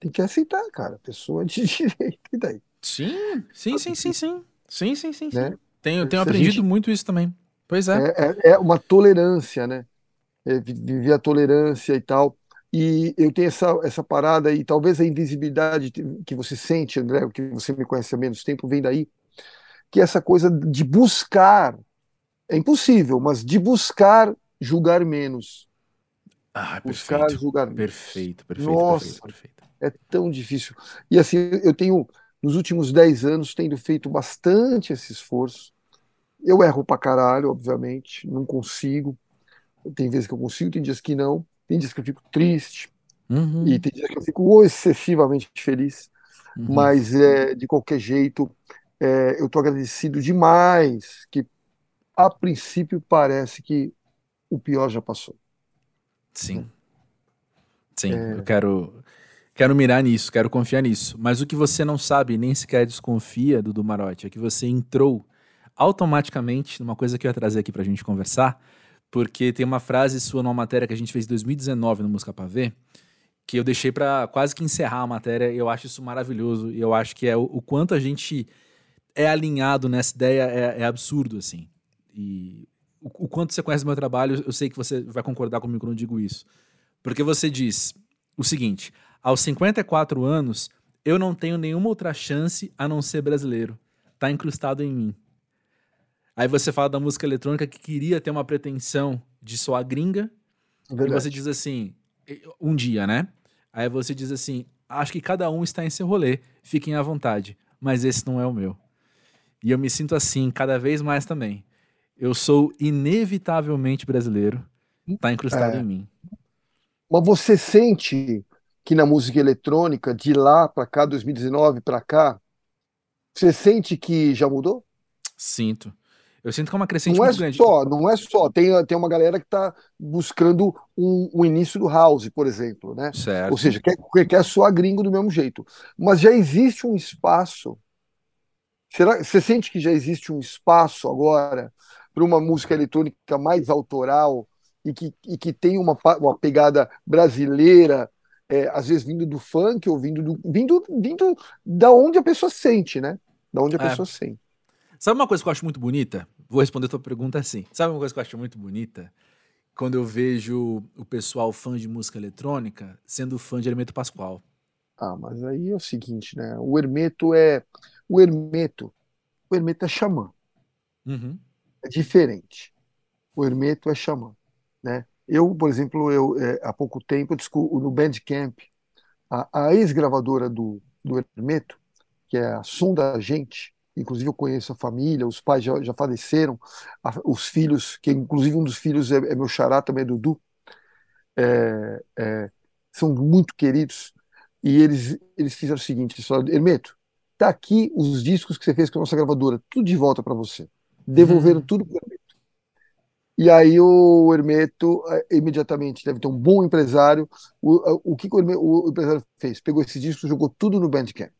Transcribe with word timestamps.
tem 0.00 0.10
que 0.10 0.22
aceitar, 0.22 0.64
cara. 0.72 0.98
Pessoa 1.00 1.44
de 1.44 1.64
direita. 1.66 2.18
E 2.32 2.38
daí? 2.38 2.62
Sim, 2.82 3.44
sim, 3.52 3.78
sim, 3.78 3.94
sim, 3.94 4.12
sim. 4.12 4.44
Sim, 4.68 4.94
sim, 4.94 5.12
sim. 5.12 5.30
Né? 5.32 5.58
Tenho, 5.82 6.06
tenho 6.06 6.22
aprendido 6.22 6.62
gente... 6.62 6.64
muito 6.64 6.90
isso 6.90 7.04
também. 7.04 7.34
Pois 7.68 7.88
é. 7.88 7.98
É, 7.98 8.50
é, 8.50 8.52
é 8.52 8.58
uma 8.58 8.78
tolerância, 8.78 9.66
né? 9.66 9.86
É, 10.46 10.60
viver 10.60 11.12
a 11.14 11.18
tolerância 11.18 11.94
e 11.94 12.00
tal. 12.00 12.38
E 12.72 13.14
eu 13.18 13.32
tenho 13.32 13.48
essa, 13.48 13.78
essa 13.84 14.04
parada, 14.04 14.52
e 14.52 14.64
talvez 14.64 15.00
a 15.00 15.04
invisibilidade 15.06 15.92
que 16.26 16.34
você 16.36 16.56
sente, 16.56 17.00
André, 17.00 17.28
que 17.30 17.42
você 17.50 17.72
me 17.72 17.84
conhece 17.86 18.14
há 18.14 18.18
menos 18.18 18.44
tempo, 18.44 18.68
vem 18.68 18.82
daí, 18.82 19.08
que 19.90 20.00
essa 20.00 20.22
coisa 20.22 20.50
de 20.50 20.84
buscar, 20.84 21.78
é 22.48 22.56
impossível, 22.56 23.20
mas 23.20 23.44
de 23.44 23.58
buscar 23.58 24.34
julgar 24.60 25.04
menos. 25.04 25.68
Ah, 26.54 26.80
buscar 26.84 27.30
perfeito, 27.30 27.34
julgar 27.34 27.70
menos. 27.70 27.94
Perfeito, 28.04 28.46
perfeito. 28.46 28.84
Nossa, 28.84 29.20
perfeito, 29.20 29.22
perfeito. 29.22 29.59
É 29.80 29.90
tão 30.08 30.30
difícil. 30.30 30.74
E 31.10 31.18
assim, 31.18 31.36
eu 31.62 31.74
tenho, 31.74 32.06
nos 32.42 32.56
últimos 32.56 32.92
10 32.92 33.24
anos, 33.24 33.54
tendo 33.54 33.76
feito 33.76 34.08
bastante 34.10 34.92
esse 34.92 35.12
esforço. 35.12 35.72
Eu 36.42 36.62
erro 36.62 36.84
pra 36.84 36.98
caralho, 36.98 37.50
obviamente, 37.50 38.28
não 38.28 38.44
consigo. 38.44 39.16
Tem 39.94 40.10
vezes 40.10 40.26
que 40.26 40.34
eu 40.34 40.38
consigo, 40.38 40.70
tem 40.70 40.82
dias 40.82 41.00
que 41.00 41.14
não. 41.14 41.44
Tem 41.66 41.78
dias 41.78 41.92
que 41.92 42.00
eu 42.00 42.04
fico 42.04 42.22
triste 42.30 42.92
uhum. 43.28 43.66
e 43.66 43.78
tem 43.78 43.92
dias 43.94 44.08
que 44.08 44.18
eu 44.18 44.22
fico 44.22 44.64
excessivamente 44.64 45.50
feliz. 45.56 46.10
Uhum. 46.56 46.74
Mas, 46.74 47.14
é, 47.14 47.54
de 47.54 47.66
qualquer 47.66 47.98
jeito, 47.98 48.50
é, 48.98 49.40
eu 49.40 49.46
estou 49.46 49.60
agradecido 49.60 50.20
demais 50.20 51.26
que, 51.30 51.46
a 52.16 52.28
princípio, 52.28 53.00
parece 53.00 53.62
que 53.62 53.92
o 54.50 54.58
pior 54.58 54.88
já 54.88 55.00
passou. 55.00 55.36
Sim. 56.34 56.70
Sim, 57.96 58.14
é... 58.14 58.32
eu 58.34 58.42
quero, 58.42 59.04
quero 59.54 59.74
mirar 59.74 60.02
nisso, 60.02 60.30
quero 60.30 60.48
confiar 60.48 60.82
nisso. 60.82 61.16
Mas 61.18 61.40
o 61.40 61.46
que 61.46 61.56
você 61.56 61.84
não 61.84 61.98
sabe, 61.98 62.38
nem 62.38 62.54
sequer 62.54 62.86
desconfia, 62.86 63.62
do 63.62 63.84
Marotti, 63.84 64.26
é 64.26 64.30
que 64.30 64.38
você 64.38 64.66
entrou 64.66 65.26
automaticamente 65.76 66.80
numa 66.80 66.94
coisa 66.94 67.18
que 67.18 67.26
eu 67.26 67.30
ia 67.30 67.34
trazer 67.34 67.60
aqui 67.60 67.72
para 67.72 67.82
a 67.82 67.84
gente 67.84 68.04
conversar, 68.04 68.60
porque 69.10 69.52
tem 69.52 69.64
uma 69.64 69.80
frase 69.80 70.20
sua 70.20 70.42
numa 70.42 70.54
matéria 70.54 70.86
que 70.86 70.94
a 70.94 70.96
gente 70.96 71.12
fez 71.12 71.24
em 71.24 71.28
2019 71.28 72.02
no 72.02 72.08
Música 72.08 72.32
Pra 72.32 72.46
Ver, 72.46 72.74
que 73.46 73.58
eu 73.58 73.64
deixei 73.64 73.90
para 73.90 74.28
quase 74.28 74.54
que 74.54 74.62
encerrar 74.62 75.00
a 75.00 75.06
matéria, 75.06 75.50
e 75.50 75.56
eu 75.56 75.68
acho 75.68 75.86
isso 75.86 76.02
maravilhoso, 76.02 76.70
e 76.70 76.80
eu 76.80 76.94
acho 76.94 77.16
que 77.16 77.26
é 77.26 77.36
o, 77.36 77.42
o 77.44 77.60
quanto 77.62 77.94
a 77.94 77.98
gente 77.98 78.46
é 79.14 79.28
alinhado 79.28 79.88
nessa 79.88 80.14
ideia 80.14 80.42
é, 80.42 80.82
é 80.82 80.84
absurdo, 80.84 81.38
assim. 81.38 81.68
E 82.14 82.68
o, 83.00 83.24
o, 83.24 83.28
quanto 83.28 83.52
você 83.52 83.62
conhece 83.62 83.84
meu 83.84 83.96
trabalho, 83.96 84.42
eu 84.46 84.52
sei 84.52 84.68
que 84.68 84.76
você 84.76 85.02
vai 85.02 85.22
concordar 85.22 85.60
comigo 85.60 85.80
quando 85.80 85.92
eu 85.92 85.96
digo 85.96 86.20
isso. 86.20 86.44
Porque 87.02 87.22
você 87.22 87.48
diz 87.48 87.94
o 88.36 88.44
seguinte: 88.44 88.92
aos 89.22 89.40
54 89.40 90.24
anos, 90.24 90.70
eu 91.04 91.18
não 91.18 91.34
tenho 91.34 91.58
nenhuma 91.58 91.88
outra 91.88 92.12
chance 92.12 92.72
a 92.76 92.88
não 92.88 93.02
ser 93.02 93.22
brasileiro. 93.22 93.78
Tá 94.18 94.30
incrustado 94.30 94.82
em 94.82 94.92
mim. 94.92 95.14
Aí 96.36 96.48
você 96.48 96.72
fala 96.72 96.88
da 96.88 97.00
música 97.00 97.26
eletrônica 97.26 97.66
que 97.66 97.78
queria 97.78 98.20
ter 98.20 98.30
uma 98.30 98.44
pretensão 98.44 99.20
de 99.42 99.58
soar 99.58 99.84
gringa. 99.84 100.30
Verdade. 100.88 101.10
E 101.10 101.14
você 101.14 101.30
diz 101.30 101.46
assim, 101.46 101.94
um 102.60 102.74
dia, 102.74 103.06
né? 103.06 103.28
Aí 103.72 103.88
você 103.88 104.14
diz 104.14 104.32
assim: 104.32 104.66
acho 104.88 105.12
que 105.12 105.20
cada 105.20 105.50
um 105.50 105.62
está 105.62 105.84
em 105.84 105.90
seu 105.90 106.06
rolê, 106.06 106.40
fiquem 106.62 106.94
à 106.94 107.02
vontade, 107.02 107.56
mas 107.80 108.04
esse 108.04 108.26
não 108.26 108.40
é 108.40 108.46
o 108.46 108.52
meu. 108.52 108.76
E 109.62 109.70
eu 109.70 109.78
me 109.78 109.90
sinto 109.90 110.14
assim 110.14 110.50
cada 110.50 110.78
vez 110.78 111.02
mais 111.02 111.24
também. 111.24 111.64
Eu 112.16 112.34
sou 112.34 112.72
inevitavelmente 112.78 114.04
brasileiro, 114.04 114.64
tá 115.20 115.32
incrustado 115.32 115.76
é. 115.76 115.80
em 115.80 115.84
mim. 115.84 116.08
Mas 117.10 117.24
você 117.24 117.56
sente 117.56 118.44
que 118.84 118.94
na 118.94 119.06
música 119.06 119.38
eletrônica, 119.38 120.14
de 120.14 120.32
lá 120.32 120.68
para 120.68 120.86
cá, 120.86 121.04
2019 121.04 121.80
para 121.80 122.00
cá, 122.00 122.40
você 123.34 123.52
sente 123.52 123.96
que 123.96 124.34
já 124.34 124.48
mudou? 124.48 124.84
Sinto. 125.36 125.92
Eu 126.42 126.52
sinto 126.52 126.70
que 126.70 126.74
é 126.74 126.78
uma 126.78 126.86
crescente 126.86 127.18
não 127.18 127.24
é 127.24 127.32
grande. 127.32 127.56
Só, 127.56 127.84
não 127.84 128.08
é 128.08 128.16
só, 128.16 128.50
tem, 128.50 128.84
tem 128.86 128.96
uma 128.96 129.08
galera 129.08 129.38
que 129.38 129.44
está 129.44 129.74
buscando 129.98 130.74
um, 130.96 131.28
um, 131.34 131.44
início 131.44 131.78
do 131.78 131.86
house, 131.86 132.28
por 132.30 132.46
exemplo, 132.46 132.94
né? 132.94 133.12
Certo. 133.12 133.52
Ou 133.52 133.58
seja, 133.58 133.80
quer, 133.80 134.26
quer 134.26 134.42
soar 134.42 134.72
gringo 134.72 135.02
do 135.02 135.10
mesmo 135.10 135.30
jeito. 135.30 135.64
Mas 135.98 136.20
já 136.20 136.30
existe 136.30 136.86
um 136.86 136.96
espaço. 136.96 137.78
Será, 138.88 139.22
você 139.22 139.40
sente 139.40 139.70
que 139.70 139.78
já 139.78 139.92
existe 139.92 140.32
um 140.32 140.40
espaço 140.40 141.08
agora 141.08 141.72
para 142.12 142.24
uma 142.24 142.40
música 142.40 142.74
eletrônica 142.74 143.38
mais 143.38 143.68
autoral 143.68 144.48
e 144.84 144.94
que, 144.94 145.14
e 145.28 145.36
que 145.36 145.52
tem 145.52 145.78
uma, 145.78 145.96
uma 146.18 146.38
pegada 146.38 146.90
brasileira, 147.06 148.10
é, 148.50 148.68
às 148.68 148.88
vezes 148.88 149.04
vindo 149.04 149.24
do 149.24 149.38
funk 149.38 149.88
ou 149.88 149.98
vindo, 149.98 150.22
do, 150.22 150.40
vindo, 150.44 150.84
vindo 151.00 151.36
da 151.64 151.92
onde 151.92 152.18
a 152.18 152.22
pessoa 152.22 152.50
sente, 152.50 153.00
né? 153.00 153.18
Da 153.52 153.62
onde 153.62 153.76
a 153.76 153.84
é. 153.84 153.88
pessoa 153.88 154.04
sente. 154.04 154.40
Sabe 154.98 155.18
uma 155.18 155.26
coisa 155.28 155.42
que 155.42 155.48
eu 155.48 155.52
acho 155.52 155.64
muito 155.64 155.78
bonita? 155.78 156.28
Vou 156.48 156.60
responder 156.60 156.86
a 156.86 156.90
tua 156.90 157.00
pergunta 157.00 157.38
assim. 157.38 157.64
Sabe 157.72 157.92
uma 157.92 157.98
coisa 158.00 158.12
que 158.12 158.18
eu 158.18 158.22
acho 158.22 158.36
muito 158.36 158.58
bonita? 158.58 159.10
Quando 159.74 159.94
eu 159.94 160.04
vejo 160.04 160.82
o 160.96 161.04
pessoal 161.04 161.52
fã 161.52 161.76
de 161.76 161.88
música 161.88 162.18
eletrônica 162.18 162.98
sendo 163.06 163.38
fã 163.38 163.60
de 163.60 163.68
Hermeto 163.68 163.94
Pascoal. 163.94 164.42
Ah, 164.98 165.16
mas 165.16 165.42
aí 165.42 165.70
é 165.70 165.74
o 165.74 165.80
seguinte, 165.80 166.36
né? 166.36 166.56
O 166.58 166.78
Hermeto 166.78 167.32
é. 167.32 167.64
O 168.08 168.20
Hermeto. 168.20 168.92
O 169.48 169.54
Hermeto 169.54 169.84
é 169.84 169.88
xamã. 169.88 170.30
Uhum. 171.06 171.38
É 171.82 171.88
diferente. 171.88 172.74
O 173.34 173.44
Hermeto 173.44 173.88
é 173.88 173.94
xamã. 173.94 174.36
Né? 174.82 175.06
Eu, 175.30 175.54
por 175.54 175.68
exemplo, 175.68 176.10
eu, 176.10 176.36
é, 176.40 176.58
há 176.60 176.72
pouco 176.72 177.00
tempo, 177.02 177.36
no 177.54 177.90
Bandcamp, 177.90 178.58
a, 179.30 179.68
a 179.68 179.74
ex-gravadora 179.74 180.50
do, 180.50 180.82
do 181.04 181.24
Hermeto, 181.36 181.78
que 182.28 182.36
é 182.36 182.46
a 182.46 182.64
Som 182.64 182.94
da 182.94 183.20
Gente, 183.20 183.72
inclusive 183.96 184.28
eu 184.28 184.34
conheço 184.34 184.72
a 184.72 184.76
família, 184.76 185.24
os 185.24 185.40
pais 185.40 185.62
já, 185.62 185.80
já 185.84 185.94
faleceram, 185.94 186.58
a, 187.02 187.12
os 187.24 187.46
filhos, 187.46 187.96
que 187.98 188.10
inclusive 188.10 188.56
um 188.56 188.64
dos 188.64 188.76
filhos 188.76 189.12
é, 189.12 189.18
é 189.18 189.34
meu 189.36 189.46
xará 189.46 189.80
também, 189.80 190.02
é 190.02 190.04
Dudu, 190.04 190.40
é, 191.36 192.02
é, 192.18 192.50
são 192.92 193.14
muito 193.14 193.54
queridos, 193.54 194.12
e 194.64 194.82
eles, 194.82 195.16
eles 195.36 195.54
fizeram 195.54 195.76
o 195.76 195.78
seguinte, 195.78 196.16
eles 196.16 196.26
falaram, 196.26 196.48
Hermeto, 196.48 196.96
tá 197.38 197.48
aqui 197.48 197.92
os 197.94 198.24
discos 198.24 198.58
que 198.58 198.64
você 198.64 198.74
fez 198.74 198.90
com 198.90 198.98
a 198.98 199.02
nossa 199.02 199.14
gravadora, 199.14 199.62
tudo 199.70 199.86
de 199.86 199.96
volta 199.96 200.24
para 200.24 200.34
você. 200.34 200.68
Devolveram 201.06 201.60
uhum. 201.60 201.66
tudo 201.66 201.86
para. 201.86 202.00
E 203.40 203.48
aí 203.48 203.80
o 203.80 204.34
Hermeto 204.34 205.02
é, 205.08 205.36
imediatamente 205.38 206.04
deve 206.04 206.20
ter 206.20 206.28
um 206.28 206.36
bom 206.36 206.62
empresário. 206.62 207.26
O, 207.62 208.12
o 208.12 208.14
que, 208.14 208.28
que 208.28 208.36
o, 208.36 208.38
Hermeto, 208.38 208.60
o 208.62 208.90
empresário 208.90 209.24
fez? 209.38 209.58
Pegou 209.62 209.82
esse 209.82 209.98
disco, 209.98 210.28
jogou 210.28 210.50
tudo 210.50 210.78
no 210.78 210.90
Bandcamp. 210.90 211.32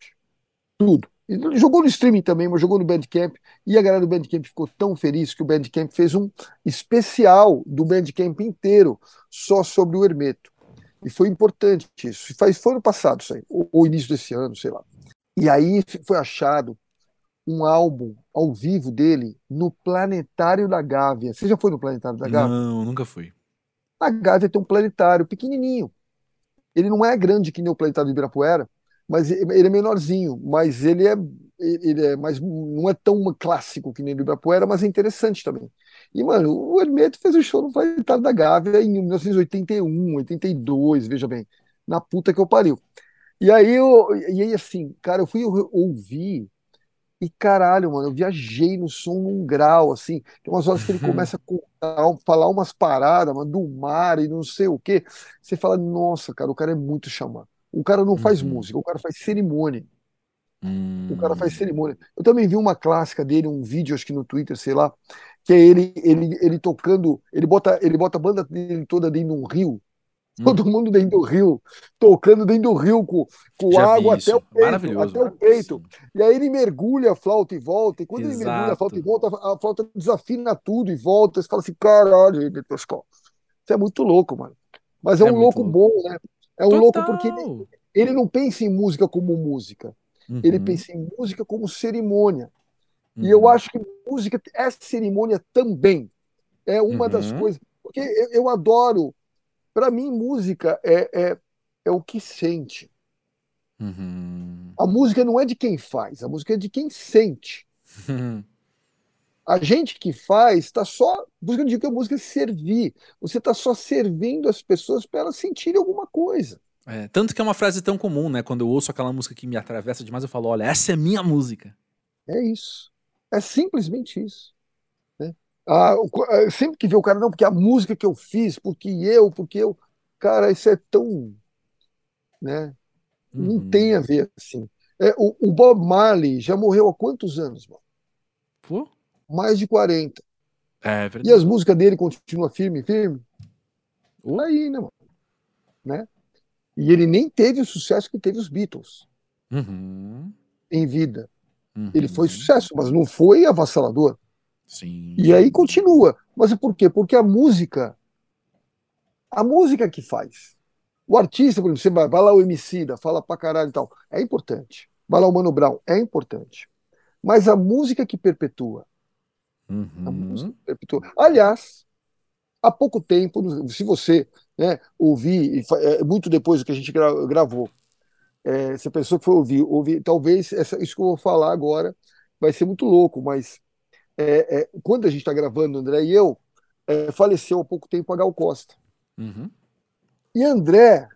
Tudo. 0.78 1.06
Ele 1.28 1.58
jogou 1.58 1.82
no 1.82 1.88
streaming 1.88 2.22
também, 2.22 2.48
mas 2.48 2.58
jogou 2.58 2.78
no 2.78 2.86
Bandcamp. 2.86 3.36
E 3.66 3.76
a 3.76 3.82
galera 3.82 4.00
do 4.00 4.08
Bandcamp 4.08 4.46
ficou 4.46 4.66
tão 4.66 4.96
feliz 4.96 5.34
que 5.34 5.42
o 5.42 5.44
Bandcamp 5.44 5.92
fez 5.92 6.14
um 6.14 6.30
especial 6.64 7.62
do 7.66 7.84
Bandcamp 7.84 8.40
inteiro 8.40 8.98
só 9.28 9.62
sobre 9.62 9.98
o 9.98 10.02
Hermeto. 10.02 10.50
E 11.04 11.10
foi 11.10 11.28
importante 11.28 11.86
isso. 12.02 12.34
Foi 12.62 12.72
no 12.72 12.80
passado, 12.80 13.20
isso 13.20 13.34
aí, 13.34 13.42
ou, 13.46 13.68
ou 13.70 13.86
início 13.86 14.08
desse 14.08 14.32
ano, 14.32 14.56
sei 14.56 14.70
lá. 14.70 14.82
E 15.38 15.50
aí 15.50 15.82
foi 16.06 16.16
achado 16.16 16.78
um 17.50 17.64
álbum 17.64 18.14
ao 18.34 18.52
vivo 18.52 18.90
dele 18.90 19.36
no 19.48 19.70
Planetário 19.70 20.68
da 20.68 20.80
Gávea. 20.80 21.34
Você 21.34 21.48
já 21.48 21.56
foi 21.56 21.70
no 21.70 21.78
Planetário 21.78 22.18
da 22.18 22.28
Gávea? 22.28 22.48
Não, 22.48 22.84
nunca 22.84 23.04
fui. 23.04 23.32
A 23.98 24.10
Gávea 24.10 24.48
tem 24.48 24.60
um 24.60 24.64
planetário 24.64 25.26
pequenininho. 25.26 25.90
Ele 26.74 26.88
não 26.88 27.04
é 27.04 27.16
grande 27.16 27.52
que 27.52 27.60
nem 27.60 27.70
o 27.70 27.76
Planetário 27.76 28.06
de 28.06 28.12
Ibirapuera, 28.12 28.68
mas 29.08 29.30
ele 29.30 29.66
é 29.66 29.70
menorzinho, 29.70 30.40
mas 30.42 30.84
ele 30.84 31.06
é 31.06 31.14
ele 31.58 32.06
é 32.06 32.16
mais 32.16 32.40
não 32.40 32.88
é 32.88 32.94
tão 32.94 33.22
clássico 33.38 33.92
que 33.92 34.02
nem 34.02 34.14
o 34.14 34.16
Ibirapuera, 34.16 34.66
mas 34.66 34.82
é 34.82 34.86
interessante 34.86 35.44
também. 35.44 35.70
E 36.14 36.24
mano, 36.24 36.56
o 36.56 36.80
Hermeto 36.80 37.18
fez 37.20 37.34
o 37.34 37.42
show 37.42 37.62
no 37.62 37.72
Planetário 37.72 38.22
da 38.22 38.32
Gávea 38.32 38.80
em 38.80 38.90
1981, 38.90 40.14
82, 40.16 41.06
veja 41.06 41.28
bem, 41.28 41.46
na 41.86 42.00
puta 42.00 42.32
que 42.32 42.40
eu 42.40 42.46
pariu. 42.46 42.80
E 43.40 43.50
aí 43.50 43.74
eu, 43.74 44.08
e 44.28 44.42
aí 44.42 44.54
assim, 44.54 44.94
cara, 45.02 45.22
eu 45.22 45.26
fui 45.26 45.44
ouvir 45.44 46.48
E 47.20 47.28
caralho, 47.30 47.92
mano, 47.92 48.08
eu 48.08 48.14
viajei 48.14 48.78
no 48.78 48.88
som 48.88 49.20
num 49.22 49.44
grau, 49.46 49.92
assim. 49.92 50.20
Tem 50.42 50.52
umas 50.52 50.66
horas 50.66 50.82
que 50.82 50.90
ele 50.90 50.98
começa 51.00 51.36
a 51.36 51.40
contar, 51.40 52.18
falar 52.24 52.48
umas 52.48 52.72
paradas, 52.72 53.34
mano, 53.34 53.50
do 53.50 53.68
mar 53.68 54.18
e 54.18 54.26
não 54.28 54.42
sei 54.42 54.68
o 54.68 54.78
quê. 54.78 55.04
Você 55.42 55.54
fala, 55.56 55.76
nossa, 55.76 56.34
cara, 56.34 56.50
o 56.50 56.54
cara 56.54 56.72
é 56.72 56.74
muito 56.74 57.10
xamã. 57.10 57.46
O 57.70 57.84
cara 57.84 58.04
não 58.06 58.16
faz 58.16 58.42
Uhum. 58.42 58.42
música, 58.42 58.78
o 58.78 58.82
cara 58.82 58.98
faz 58.98 59.18
cerimônia. 59.18 59.84
O 61.08 61.16
cara 61.16 61.34
faz 61.36 61.54
Hum. 61.54 61.56
cerimônia. 61.56 61.98
Eu 62.16 62.22
também 62.22 62.46
vi 62.46 62.54
uma 62.56 62.74
clássica 62.76 63.24
dele, 63.24 63.48
um 63.48 63.62
vídeo, 63.62 63.94
acho 63.94 64.06
que 64.06 64.12
no 64.12 64.24
Twitter, 64.24 64.56
sei 64.56 64.74
lá, 64.74 64.92
que 65.44 65.52
é 65.52 65.58
ele, 65.58 65.92
ele, 65.96 66.38
ele 66.40 66.58
tocando, 66.58 67.20
ele 67.32 67.46
bota, 67.46 67.78
ele 67.82 67.98
bota 67.98 68.16
a 68.18 68.20
banda 68.20 68.44
dele 68.44 68.86
toda 68.86 69.10
dentro 69.10 69.34
de 69.34 69.34
um 69.42 69.44
rio, 69.46 69.82
Hum. 70.40 70.56
todo 70.56 70.66
mundo 70.66 70.90
dentro 70.90 71.10
do 71.18 71.22
rio, 71.22 71.62
tocando 71.98 72.46
dentro 72.46 72.62
do 72.72 72.74
rio 72.74 73.04
com, 73.04 73.26
com 73.56 73.76
Já 73.76 73.84
água 73.84 74.14
até 74.14 74.34
o 74.34 74.40
peito, 74.40 74.98
até 75.00 75.22
o 75.22 75.30
peito. 75.30 75.82
E 76.14 76.22
aí 76.22 76.34
ele 76.36 76.50
mergulha 76.50 77.12
a 77.12 77.16
flauta 77.16 77.54
e 77.54 77.58
volta, 77.58 78.02
e 78.02 78.06
quando 78.06 78.24
ele 78.26 78.36
mergulha 78.36 78.72
a 78.72 78.76
Exato. 78.76 78.76
flauta 78.76 78.98
e 78.98 79.02
volta, 79.02 79.28
a 79.28 79.58
flauta 79.60 79.88
desafina 79.94 80.54
tudo 80.56 80.90
e 80.90 80.96
volta. 80.96 81.42
Você 81.42 81.48
fala 81.48 81.62
assim, 81.62 81.74
caralho, 81.78 82.42
Igor 82.42 82.64
Toscó, 82.64 83.04
Isso 83.64 83.72
é 83.72 83.76
muito 83.76 84.02
louco, 84.02 84.36
mano. 84.36 84.56
Mas 85.02 85.20
é, 85.20 85.24
É 85.24 85.32
um 85.32 85.36
louco 85.36 85.62
louco. 85.62 85.64
bom, 85.64 85.90
né? 86.04 86.18
É 86.58 86.66
um 86.66 86.74
louco 86.76 87.04
porque 87.04 87.28
ele, 87.28 87.50
Total. 87.50 87.68
ele 87.94 88.12
não 88.12 88.26
pensa 88.28 88.64
em 88.64 88.68
música 88.70 89.08
como 89.08 89.36
música, 89.36 89.96
ele 90.42 90.60
Uhum. 90.60 90.60
pensa 90.60 90.92
em 90.92 91.08
música 91.18 91.44
como 91.44 91.68
cerimônia. 91.68 92.50
E 93.20 93.28
eu 93.30 93.46
Uhum. 93.46 93.48
acho 93.48 93.70
que 93.70 93.80
música 94.06 94.40
é 94.54 94.70
cerimônia 94.70 95.44
também. 95.52 96.10
É 96.66 96.82
uma 96.82 97.08
das 97.08 97.32
Uhum. 97.32 97.32
coisas. 97.32 97.60
Porque 97.82 98.00
eu, 98.00 98.30
eu 98.32 98.48
adoro. 98.48 99.14
Para 99.72 99.90
mim, 99.90 100.10
música 100.10 100.80
é, 100.82 101.10
é, 101.12 101.38
é 101.84 101.90
o 101.90 102.02
que 102.02 102.20
sente. 102.20 102.90
Uhum. 103.80 104.72
A 104.78 104.86
música 104.86 105.24
não 105.24 105.40
é 105.40 105.44
de 105.44 105.54
quem 105.54 105.78
faz, 105.78 106.22
a 106.22 106.28
música 106.28 106.54
é 106.54 106.56
de 106.56 106.68
quem 106.68 106.90
sente. 106.90 107.66
A 109.46 109.58
gente 109.58 109.98
que 109.98 110.12
faz 110.12 110.66
está 110.66 110.84
só. 110.84 111.26
Isso 111.42 111.78
que 111.80 111.86
a 111.86 111.90
música 111.90 112.14
é 112.14 112.18
servir. 112.18 112.94
Você 113.20 113.38
está 113.38 113.52
só 113.52 113.74
servindo 113.74 114.48
as 114.48 114.62
pessoas 114.62 115.04
para 115.04 115.20
elas 115.20 115.36
sentirem 115.36 115.76
alguma 115.76 116.06
coisa. 116.06 116.60
É, 116.86 117.08
tanto 117.08 117.34
que 117.34 117.40
é 117.40 117.44
uma 117.44 117.54
frase 117.54 117.82
tão 117.82 117.98
comum, 117.98 118.28
né? 118.28 118.44
Quando 118.44 118.60
eu 118.60 118.68
ouço 118.68 118.92
aquela 118.92 119.12
música 119.12 119.34
que 119.34 119.48
me 119.48 119.56
atravessa 119.56 120.04
demais, 120.04 120.22
eu 120.22 120.28
falo: 120.28 120.48
olha, 120.48 120.62
essa 120.62 120.92
é 120.92 120.96
minha 120.96 121.20
música. 121.20 121.76
É 122.28 122.40
isso. 122.40 122.92
É 123.32 123.40
simplesmente 123.40 124.24
isso. 124.24 124.54
Ah, 125.66 125.94
ah, 125.94 126.50
sempre 126.50 126.76
que 126.78 126.88
vê 126.88 126.96
o 126.96 127.02
cara, 127.02 127.18
não, 127.18 127.30
porque 127.30 127.44
a 127.44 127.50
música 127.50 127.94
que 127.96 128.04
eu 128.06 128.14
fiz, 128.14 128.58
porque 128.58 128.88
eu, 128.88 129.30
porque 129.30 129.58
eu. 129.58 129.78
Cara, 130.18 130.50
isso 130.50 130.68
é 130.68 130.76
tão. 130.90 131.34
Né? 132.40 132.74
Não 133.32 133.60
Uhum. 133.60 133.70
tem 133.70 133.94
a 133.96 134.00
ver 134.00 134.30
assim. 134.38 134.68
É, 135.00 135.10
o, 135.18 135.36
o 135.40 135.52
Bob 135.52 135.84
Marley 135.86 136.40
já 136.40 136.56
morreu 136.56 136.88
há 136.88 136.94
quantos 136.94 137.38
anos, 137.38 137.66
mano? 137.66 137.82
Pô, 138.62 138.88
Mais 139.28 139.58
de 139.58 139.66
40. 139.66 140.22
é 140.82 141.08
E 141.22 141.32
verdade. 141.32 141.32
as 141.32 141.44
músicas 141.44 141.76
dele 141.76 141.96
continuam 141.96 142.50
firme, 142.50 142.82
firme? 142.82 143.20
Tá 144.22 144.44
aí, 144.44 144.70
né, 144.70 144.78
mano? 144.78 144.92
Né? 145.84 146.08
E 146.76 146.92
ele 146.92 147.06
nem 147.06 147.28
teve 147.30 147.60
o 147.60 147.66
sucesso 147.66 148.10
que 148.10 148.18
teve 148.18 148.38
os 148.38 148.48
Beatles 148.48 149.06
Uhum. 149.50 150.34
em 150.70 150.86
vida. 150.86 151.28
Uhum. 151.76 151.92
Ele 151.94 152.08
foi 152.08 152.28
sucesso, 152.28 152.70
mas 152.76 152.90
não 152.92 153.06
foi 153.06 153.46
avassalador. 153.46 154.18
Sim. 154.76 155.16
E 155.16 155.32
aí 155.34 155.50
continua. 155.50 156.16
Mas 156.36 156.54
por 156.54 156.74
quê? 156.74 156.88
Porque 156.90 157.16
a 157.16 157.22
música, 157.22 157.96
a 159.30 159.44
música 159.44 159.88
que 159.88 160.02
faz. 160.02 160.56
O 161.06 161.16
artista, 161.18 161.60
por 161.60 161.68
exemplo, 161.68 161.82
você 161.82 161.90
vai, 161.90 162.08
vai 162.08 162.22
lá 162.22 162.32
o 162.32 162.40
Emicida, 162.40 162.96
fala 162.96 163.22
pra 163.22 163.36
caralho 163.36 163.70
e 163.70 163.72
tal, 163.72 163.90
é 164.10 164.20
importante. 164.20 164.88
Vai 165.08 165.20
lá 165.20 165.26
o 165.28 165.32
Mano 165.32 165.50
Brown, 165.52 165.78
é 165.86 165.98
importante. 165.98 166.68
Mas 167.22 167.48
a 167.48 167.56
música 167.56 168.06
que 168.06 168.18
perpetua, 168.18 168.86
a 170.04 170.10
Uhum. 170.10 170.12
música 170.12 170.52
que 170.52 170.64
perpetua. 170.64 171.00
Aliás, 171.18 171.84
há 172.62 172.70
pouco 172.72 173.00
tempo, 173.02 173.68
se 173.68 173.84
você 173.84 174.28
né, 174.58 174.80
ouvir, 174.98 175.64
é, 175.82 176.04
muito 176.04 176.30
depois 176.30 176.60
do 176.62 176.66
que 176.66 176.72
a 176.72 176.74
gente 176.76 176.92
gra- 176.92 177.26
gravou, 177.28 177.70
é, 178.44 178.76
se 178.78 178.88
a 178.88 178.90
pessoa 178.90 179.18
que 179.18 179.24
for 179.24 179.36
ouvir, 179.36 179.62
ouvir 179.62 180.02
talvez 180.02 180.52
essa, 180.52 180.82
isso 180.82 180.94
que 180.96 181.02
eu 181.02 181.06
vou 181.06 181.16
falar 181.16 181.52
agora 181.52 181.96
vai 182.40 182.52
ser 182.52 182.64
muito 182.66 182.84
louco, 182.86 183.22
mas 183.22 183.60
é, 184.16 184.60
é, 184.62 184.68
quando 184.82 185.06
a 185.06 185.10
gente 185.10 185.20
está 185.20 185.32
gravando, 185.32 185.78
André 185.78 186.04
e 186.04 186.12
eu, 186.12 186.38
é, 186.86 187.10
faleceu 187.12 187.60
há 187.60 187.64
pouco 187.64 187.88
tempo 187.88 188.12
a 188.12 188.16
Gal 188.16 188.32
Costa. 188.32 188.74
Uhum. 189.18 189.50
E 190.34 190.44
André, 190.44 191.08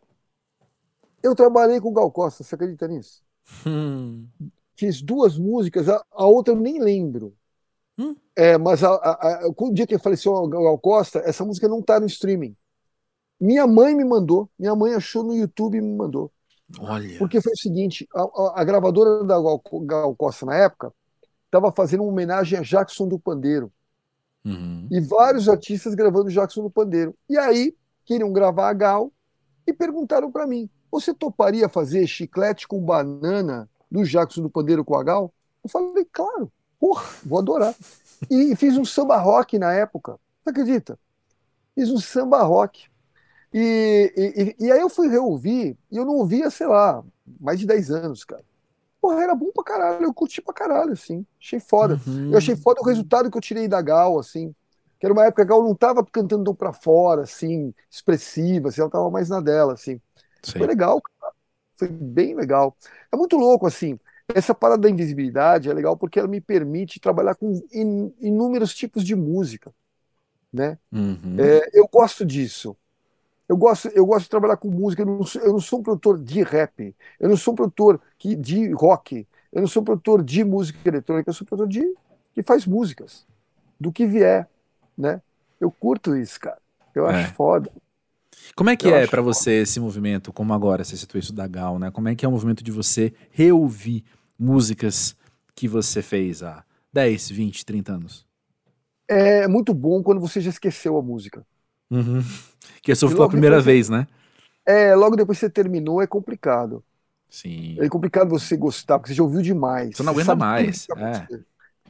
eu 1.23 1.35
trabalhei 1.35 1.81
com 1.81 1.93
Gal 1.93 2.11
Costa, 2.11 2.43
você 2.45 2.55
acredita 2.55 2.87
nisso? 2.89 3.23
Hum. 3.67 4.27
Fiz 4.77 5.01
duas 5.01 5.39
músicas, 5.39 5.89
a, 5.89 6.05
a 6.11 6.27
outra 6.27 6.53
eu 6.55 6.59
nem 6.59 6.81
lembro. 6.81 7.35
Hum. 7.99 8.17
É, 8.37 8.59
mas 8.59 8.83
a, 8.83 8.91
a, 8.93 9.49
o 9.57 9.73
dia 9.73 9.87
que 9.87 9.99
faleceu 9.99 10.37
a 10.37 10.49
Gal 10.49 10.79
Costa, 10.79 11.21
essa 11.25 11.45
música 11.45 11.69
não 11.69 11.79
está 11.81 12.01
no 12.01 12.07
streaming. 12.07 12.57
Minha 13.41 13.67
mãe 13.67 13.95
me 13.95 14.05
mandou, 14.05 14.49
minha 14.59 14.75
mãe 14.75 14.95
achou 14.95 15.23
no 15.23 15.35
YouTube 15.35 15.79
e 15.79 15.81
me 15.81 15.95
mandou. 15.97 16.33
Olha. 16.81 17.19
Porque 17.19 17.41
foi 17.41 17.53
o 17.53 17.57
seguinte: 17.57 18.09
a, 18.15 18.23
a- 18.23 18.61
a 18.61 18.65
gravadora 18.65 19.25
da 19.25 19.41
Gal, 19.41 19.63
Gal 19.85 20.17
Costa 20.17 20.47
na 20.47 20.57
época 20.57 20.93
estava 21.55 21.71
fazendo 21.71 22.03
uma 22.03 22.11
homenagem 22.11 22.59
a 22.59 22.63
Jackson 22.63 23.07
do 23.07 23.19
Pandeiro. 23.19 23.73
Uhum. 24.45 24.89
E 24.91 25.01
vários 25.01 25.49
artistas 25.49 25.95
gravando 25.95 26.31
Jackson 26.31 26.63
do 26.63 26.71
Pandeiro. 26.71 27.15
E 27.29 27.39
aí, 27.39 27.75
queriam 28.05 28.33
gravar 28.33 28.69
a 28.69 28.73
Gal 28.73 29.13
e 29.67 29.73
perguntaram 29.73 30.31
para 30.31 30.47
mim: 30.47 30.69
você 30.91 31.15
toparia 31.15 31.69
fazer 31.69 32.07
chiclete 32.07 32.67
com 32.67 32.81
banana 32.81 33.69
do 33.91 34.05
Jackson 34.05 34.43
do 34.43 34.51
Pandeiro 34.51 34.85
com 34.85 34.97
a 34.97 35.05
Gal? 35.05 35.33
Eu 35.63 35.71
falei, 35.71 36.07
claro, 36.13 36.53
porra, 36.79 37.05
vou 37.25 37.39
adorar. 37.39 37.75
E 38.31 38.55
fiz 38.57 38.77
um 38.77 38.85
samba 38.85 39.17
rock 39.17 39.59
na 39.59 39.73
época. 39.73 40.19
Você 40.43 40.51
acredita? 40.51 40.99
Fiz 41.75 41.91
um 41.91 41.99
samba 41.99 42.43
rock. 42.43 42.87
E, 43.53 44.55
e, 44.59 44.67
e 44.67 44.73
aí 44.73 44.81
eu 44.81 44.91
fui 44.91 45.09
reouvir, 45.09 45.79
e 45.91 45.97
eu 45.97 46.05
não 46.05 46.15
ouvia, 46.15 46.51
sei 46.51 46.67
lá, 46.67 47.05
mais 47.41 47.61
de 47.61 47.67
10 47.67 47.91
anos, 47.93 48.25
cara. 48.25 48.45
Porra, 49.05 49.23
era 49.23 49.35
bom 49.35 49.51
pra 49.53 49.63
caralho, 49.65 50.05
eu 50.05 50.15
curti 50.15 50.41
pra 50.41 50.55
caralho, 50.55 50.93
assim. 50.93 51.27
Achei 51.41 51.61
foda. 51.61 52.01
Uhum. 52.07 52.31
Eu 52.31 52.39
achei 52.39 52.57
foda 52.57 52.81
o 52.81 52.85
resultado 52.85 53.31
que 53.31 53.37
eu 53.37 53.41
tirei 53.41 53.69
da 53.69 53.83
Gal, 53.83 54.19
assim. 54.19 54.55
Que 54.99 55.07
era 55.07 55.13
uma 55.13 55.25
época 55.27 55.45
que 55.45 55.53
a 55.53 55.57
Gal 55.57 55.63
não 55.63 55.75
tava 55.75 56.05
cantando 56.07 56.45
tão 56.45 56.55
pra 56.55 56.73
fora, 56.73 57.23
assim, 57.23 57.75
expressiva, 57.91 58.69
assim, 58.69 58.81
ela 58.81 58.91
tava 58.91 59.11
mais 59.11 59.29
na 59.29 59.41
dela, 59.41 59.75
assim. 59.75 60.01
Sei. 60.43 60.61
Foi 60.61 60.67
legal, 60.67 61.01
cara. 61.03 61.33
Foi 61.77 61.89
bem 61.89 62.35
legal. 62.37 62.77
É 63.13 63.17
muito 63.17 63.37
louco, 63.37 63.67
assim. 63.67 63.99
Essa 64.35 64.55
parada 64.55 64.83
da 64.83 64.91
invisibilidade 64.91 65.69
é 65.71 65.75
legal 65.75 65.97
porque 65.97 66.19
ela 66.19 66.29
me 66.29 66.41
permite 66.41 67.01
trabalhar 67.01 67.35
com 67.35 67.53
in- 67.73 68.15
inúmeros 68.21 68.75
tipos 68.75 69.05
de 69.05 69.15
música, 69.17 69.75
né? 70.53 70.79
Uhum. 70.93 71.39
É, 71.39 71.79
eu 71.79 71.89
gosto 71.89 72.25
disso. 72.27 72.77
Eu 73.49 73.57
gosto, 73.57 73.89
eu 73.89 74.07
gosto 74.07 74.25
de 74.25 74.31
trabalhar 74.31 74.57
com 74.57 74.71
música. 74.71 75.03
Eu 75.03 75.07
não, 75.07 75.25
sou, 75.25 75.43
eu 75.43 75.53
não 75.53 75.61
sou 75.61 75.81
um 75.81 75.83
produtor 75.83 76.19
de 76.19 76.43
rap. 76.43 76.95
Eu 77.21 77.29
não 77.29 77.37
sou 77.37 77.53
um 77.53 77.57
produtor 77.57 78.01
que, 78.19 78.35
de 78.35 78.71
rock. 78.73 79.27
Eu 79.53 79.61
não 79.61 79.69
sou 79.69 79.83
um 79.83 79.85
produtor 79.85 80.23
de 80.23 80.45
música 80.45 80.79
eletrônica. 80.89 81.29
Eu 81.29 81.35
sou 81.35 81.45
um 81.45 81.49
produtor 81.49 81.69
de 81.69 81.95
que 82.35 82.43
faz 82.43 82.67
músicas. 82.67 83.27
Do 83.79 83.93
que 83.93 84.07
vier, 84.07 84.49
né? 84.97 85.21
Eu 85.61 85.71
curto 85.71 86.17
isso, 86.17 86.41
cara. 86.41 86.59
Eu 86.95 87.07
É. 87.09 87.25
acho 87.25 87.35
foda. 87.35 87.71
Como 88.57 88.71
é 88.71 88.77
que 88.77 88.87
Eu 88.89 88.95
é 88.95 89.07
foda. 89.07 89.23
você 89.23 89.53
esse 89.63 89.79
movimento, 89.81 90.33
como 90.33 90.53
agora 90.55 90.85
você 90.85 90.97
citou 90.97 91.19
isso 91.19 91.33
da 91.33 91.47
Gal, 91.47 91.79
né? 91.79 91.91
Como 91.91 92.09
é 92.09 92.15
que 92.15 92.25
é 92.25 92.29
o 92.29 92.33
movimento 92.33 92.63
de 92.65 92.71
você 92.73 93.13
reouvir 93.31 94.05
músicas 94.39 95.17
que 95.55 95.69
você 95.69 96.03
fez 96.03 96.43
há 96.43 96.65
10, 96.93 97.31
20, 97.31 97.65
30 97.65 97.93
anos? 97.93 98.27
É 99.09 99.47
muito 99.47 99.75
bom 99.75 100.03
quando 100.03 100.21
você 100.21 100.41
já 100.41 100.51
esqueceu 100.51 100.97
a 100.97 101.03
música. 101.03 101.47
Uhum. 101.91 102.22
Que 102.82 102.95
só 102.95 103.07
E 103.07 103.11
foi 103.11 103.16
a 103.16 103.20
logo 103.20 103.30
primeira 103.30 103.57
depois- 103.57 103.64
vez, 103.64 103.89
né? 103.89 104.07
É, 104.66 104.95
logo 104.95 105.16
depois 105.16 105.39
que 105.39 105.47
você 105.47 105.51
terminou, 105.51 106.01
é 106.03 106.07
complicado. 106.07 106.82
Sim. 107.28 107.76
É 107.80 107.89
complicado 107.89 108.28
você 108.30 108.57
gostar, 108.57 108.99
porque 108.99 109.09
você 109.11 109.14
já 109.16 109.22
ouviu 109.22 109.43
demais. 109.43 109.97
Você 109.97 110.03
não 110.03 110.12
aguenta 110.12 110.32
tudo 110.32 110.39
mais, 110.41 110.87
é. 110.97 111.39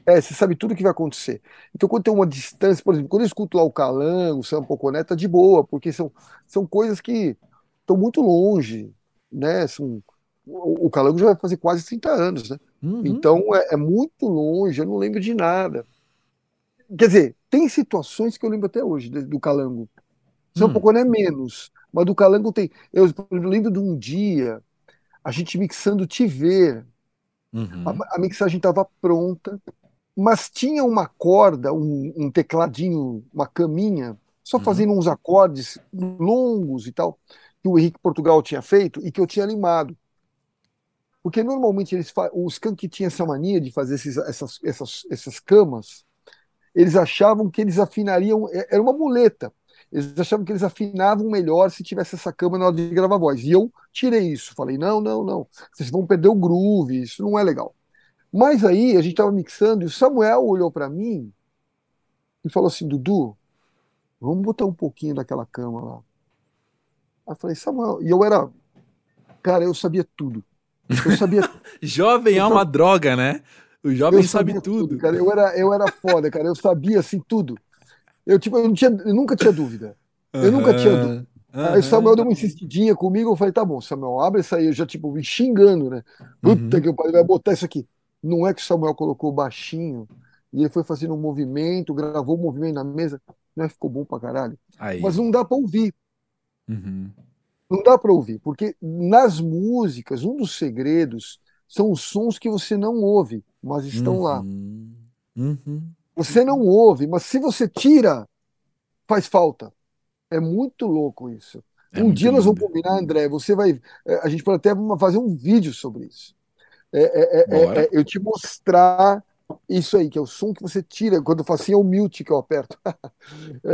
É, 0.07 0.20
você 0.20 0.34
sabe 0.34 0.55
tudo 0.55 0.74
que 0.74 0.82
vai 0.82 0.90
acontecer. 0.92 1.40
Então, 1.74 1.88
quando 1.88 2.03
tem 2.05 2.12
uma 2.12 2.26
distância, 2.26 2.82
por 2.84 2.92
exemplo, 2.95 3.09
quando 3.09 3.22
eu 3.22 3.26
escuto 3.26 3.57
lá 3.57 3.62
o 3.62 3.72
Calango, 3.72 4.40
o 4.40 4.45
Samba 4.45 4.66
Poconé, 4.66 5.03
tá 5.03 5.14
de 5.14 5.26
boa, 5.26 5.64
porque 5.64 5.92
são, 5.92 6.12
são 6.47 6.66
coisas 6.66 7.01
que 7.01 7.36
estão 7.80 7.97
muito 7.97 8.20
longe, 8.20 8.92
né? 9.32 9.66
São, 9.66 10.03
o, 10.47 10.86
o 10.86 10.90
Calango 10.90 11.18
já 11.18 11.26
vai 11.26 11.36
fazer 11.36 11.57
quase 11.57 11.86
30 11.86 12.11
anos, 12.11 12.51
né? 12.51 12.59
Uhum. 12.82 13.03
Então, 13.05 13.42
é, 13.55 13.74
é 13.74 13.76
muito 13.76 14.26
longe, 14.28 14.78
eu 14.80 14.86
não 14.86 14.97
lembro 14.97 15.20
de 15.20 15.32
nada. 15.32 15.86
Quer 16.99 17.07
dizer, 17.07 17.36
tem 17.55 17.69
situações 17.69 18.37
que 18.37 18.45
eu 18.47 18.51
lembro 18.51 18.67
até 18.67 18.83
hoje 18.83 19.11
do 19.11 19.41
Calango. 19.41 19.89
São 20.55 20.71
Hum. 20.71 20.73
Poconé 20.73 21.05
menos, 21.05 21.73
mas 21.93 22.07
do 22.07 22.15
Calango 22.15 22.53
tem. 22.53 22.71
Eu, 22.93 23.07
lembro 23.33 23.71
de 23.73 23.79
um 23.79 23.99
dia, 23.99 24.63
a 25.25 25.33
gente 25.33 25.59
mixando 25.59 26.07
Te 26.07 26.27
Ver, 26.27 26.87
Uhum. 27.53 28.05
a, 28.11 28.17
a 28.17 28.19
mixagem 28.19 28.57
estava 28.59 28.85
pronta, 29.01 29.61
mas 30.17 30.51
tinha 30.51 30.85
uma 30.85 31.09
corda, 31.09 31.73
um, 31.73 32.13
um 32.17 32.31
tecladinho, 32.31 33.25
uma 33.33 33.47
caminha, 33.49 34.19
só 34.45 34.59
Uhum. 34.59 34.61
fazendo 34.61 34.95
uns 34.95 35.07
acordes 35.09 35.79
longos 35.93 36.87
e 36.87 36.93
tal, 36.93 37.19
que 37.63 37.69
o 37.69 37.79
Henrique 37.79 38.01
Portugal 38.01 38.43
tinha 38.43 38.63
feito 38.63 39.01
e 39.07 39.13
que 39.13 39.21
eu 39.21 39.27
tinha 39.27 39.45
animado. 39.45 39.97
Porque 41.23 41.43
normalmente 41.43 41.95
eles 41.95 42.13
os 42.35 42.55
Skank 42.55 42.89
tinham 42.89 43.07
essa 43.09 43.25
mania 43.25 43.61
de 43.61 43.73
fazer 43.73 43.95
esses, 43.95 44.17
essas, 44.19 44.59
essas, 44.63 45.03
essas 45.11 45.41
camas, 45.41 46.05
eles 46.75 46.97
achavam 46.97 47.51
que 47.51 47.61
eles 47.61 47.79
afinariam, 47.79 48.49
é, 48.51 48.68
era 48.70 48.83
uma 48.83 48.93
muleta. 48.93 49.53
Eles 49.93 50.18
achavam 50.18 50.45
que 50.45 50.53
eles 50.53 50.62
afinavam 50.62 51.31
melhor 51.31 51.70
se 51.70 51.85
tivesse 51.85 52.16
essa 52.16 52.33
cama 52.33 52.59
na 52.59 52.66
hora 52.66 52.75
de 52.75 52.89
gravar 52.89 53.16
voz. 53.16 53.45
E 53.45 53.53
eu 53.53 53.72
tirei 53.93 54.33
isso. 54.33 54.55
Falei, 54.57 54.77
não, 54.77 55.01
não, 55.01 55.25
não. 55.25 55.47
Vocês 55.72 55.91
vão 55.91 56.07
perder 56.07 56.29
o 56.29 56.35
groove, 56.35 57.03
isso 57.03 57.22
não 57.22 57.39
é 57.39 57.45
legal. 57.45 57.75
Mas 58.33 58.64
aí 58.64 58.97
a 58.97 59.01
gente 59.01 59.12
estava 59.12 59.31
mixando 59.31 59.85
e 59.85 59.87
o 59.87 59.91
Samuel 59.91 60.45
olhou 60.45 60.70
para 60.70 60.91
mim 60.91 61.33
e 62.45 62.51
falou 62.51 62.66
assim, 62.66 62.89
Dudu, 62.89 63.37
vamos 64.20 64.43
botar 64.43 64.64
um 64.64 64.75
pouquinho 64.75 65.14
daquela 65.14 65.47
cama 65.47 65.81
lá. 65.81 65.97
Aí 67.27 67.33
eu 67.33 67.37
falei, 67.37 67.55
Samuel, 67.55 68.03
e 68.03 68.11
eu 68.11 68.25
era, 68.25 68.51
cara, 69.41 69.62
eu 69.62 69.72
sabia 69.72 70.05
tudo. 70.16 70.43
Eu 70.89 71.16
sabia. 71.16 71.49
Jovem 71.81 72.39
é 72.39 72.45
uma 72.45 72.64
droga, 72.64 73.14
né? 73.14 73.43
O 73.85 73.95
jovem 73.95 74.22
sabe 74.22 74.55
tudo. 74.55 74.89
tudo. 74.89 74.99
cara. 74.99 75.14
Eu 75.14 75.30
era, 75.30 75.59
eu 75.59 75.72
era 75.72 75.91
foda, 75.93 76.30
cara. 76.30 76.47
Eu 76.47 76.55
sabia 76.55 77.01
assim 77.01 77.20
tudo. 77.20 77.57
Eu, 78.26 78.39
tipo, 78.39 78.57
eu, 78.57 78.72
tinha, 78.72 78.91
eu 78.91 79.14
nunca 79.14 79.37
tinha 79.37 79.53
dúvida. 79.53 79.95
Eu 80.32 80.51
nunca 80.51 80.74
tinha 80.74 80.97
dúvida. 80.97 81.26
Uhum. 81.55 81.64
Aí 81.66 81.78
o 81.78 81.82
Samuel 81.82 82.16
deu 82.16 82.24
uma 82.24 82.32
insistidinha 82.32 82.97
comigo, 82.97 83.30
eu 83.30 83.37
falei, 83.37 83.53
tá 83.53 83.64
bom, 83.64 83.80
Samuel, 83.80 84.20
abre 84.20 84.41
isso 84.41 84.57
aí. 84.57 84.66
Eu 84.66 84.72
já, 84.72 84.85
tipo, 84.87 85.12
me 85.12 85.22
xingando, 85.22 85.91
né? 85.91 86.03
Puta 86.41 86.76
uhum. 86.76 86.82
que 86.82 86.89
o 86.89 86.95
pai 86.95 87.12
vai 87.12 87.22
botar 87.22 87.53
isso 87.53 87.64
aqui. 87.64 87.87
Não 88.22 88.47
é 88.47 88.55
que 88.55 88.62
o 88.62 88.64
Samuel 88.64 88.95
colocou 88.95 89.30
baixinho 89.30 90.09
e 90.53 90.61
ele 90.61 90.70
foi 90.70 90.82
fazendo 90.82 91.14
um 91.14 91.20
movimento, 91.20 91.93
gravou 91.93 92.37
o 92.37 92.41
um 92.41 92.43
movimento 92.43 92.74
na 92.74 92.85
mesa. 92.85 93.20
Não 93.55 93.66
é, 93.66 93.68
ficou 93.68 93.91
bom 93.91 94.05
pra 94.05 94.18
caralho. 94.18 94.59
Aí. 94.78 95.01
Mas 95.01 95.16
não 95.16 95.30
dá 95.30 95.45
pra 95.45 95.57
ouvir. 95.57 95.95
Uhum. 96.68 97.11
Não 97.70 97.82
dá 97.82 97.99
para 97.99 98.12
ouvir, 98.12 98.39
porque 98.41 98.74
nas 98.80 99.41
músicas, 99.41 100.24
um 100.24 100.37
dos 100.37 100.57
segredos 100.57 101.39
são 101.68 101.91
os 101.91 102.03
sons 102.03 102.39
que 102.39 102.49
você 102.49 102.76
não 102.76 102.95
ouve, 103.03 103.45
mas 103.65 103.87
estão 103.87 104.17
uhum. 104.17 104.23
lá. 104.23 104.41
Uhum. 105.37 105.83
Você 106.15 106.45
não 106.45 106.61
ouve, 106.61 107.07
mas 107.07 107.25
se 107.25 107.39
você 107.39 107.67
tira, 107.67 108.29
faz 109.09 109.27
falta. 109.27 109.73
É 110.31 110.39
muito 110.39 110.87
louco 110.87 111.31
isso. 111.31 111.62
É 111.93 112.03
um 112.03 112.12
dia 112.12 112.31
nós 112.31 112.45
vamos 112.45 112.61
combinar, 112.61 112.99
André. 112.99 113.29
Você 113.29 113.55
vai. 113.55 113.81
É, 114.05 114.17
a 114.17 114.29
gente 114.29 114.43
pode 114.43 114.57
até 114.57 114.71
fazer 114.99 115.19
um 115.19 115.35
vídeo 115.35 115.73
sobre 115.73 116.07
isso. 116.07 116.35
É, 116.93 117.03
é, 117.03 117.41
é, 117.41 117.81
é 117.85 117.89
eu 117.93 118.05
te 118.05 118.19
mostrar 118.19 119.23
isso 119.69 119.97
aí, 119.97 120.09
que 120.09 120.19
é 120.19 120.21
o 120.21 120.27
som 120.27 120.53
que 120.53 120.62
você 120.62 120.83
tira. 120.83 121.23
Quando 121.23 121.41
eu 121.41 121.45
faço 121.45 121.62
assim, 121.65 121.73
é 121.73 121.77
o 121.77 121.85
mute 121.85 122.25
que 122.25 122.33
eu 122.33 122.37
aperto. 122.37 122.79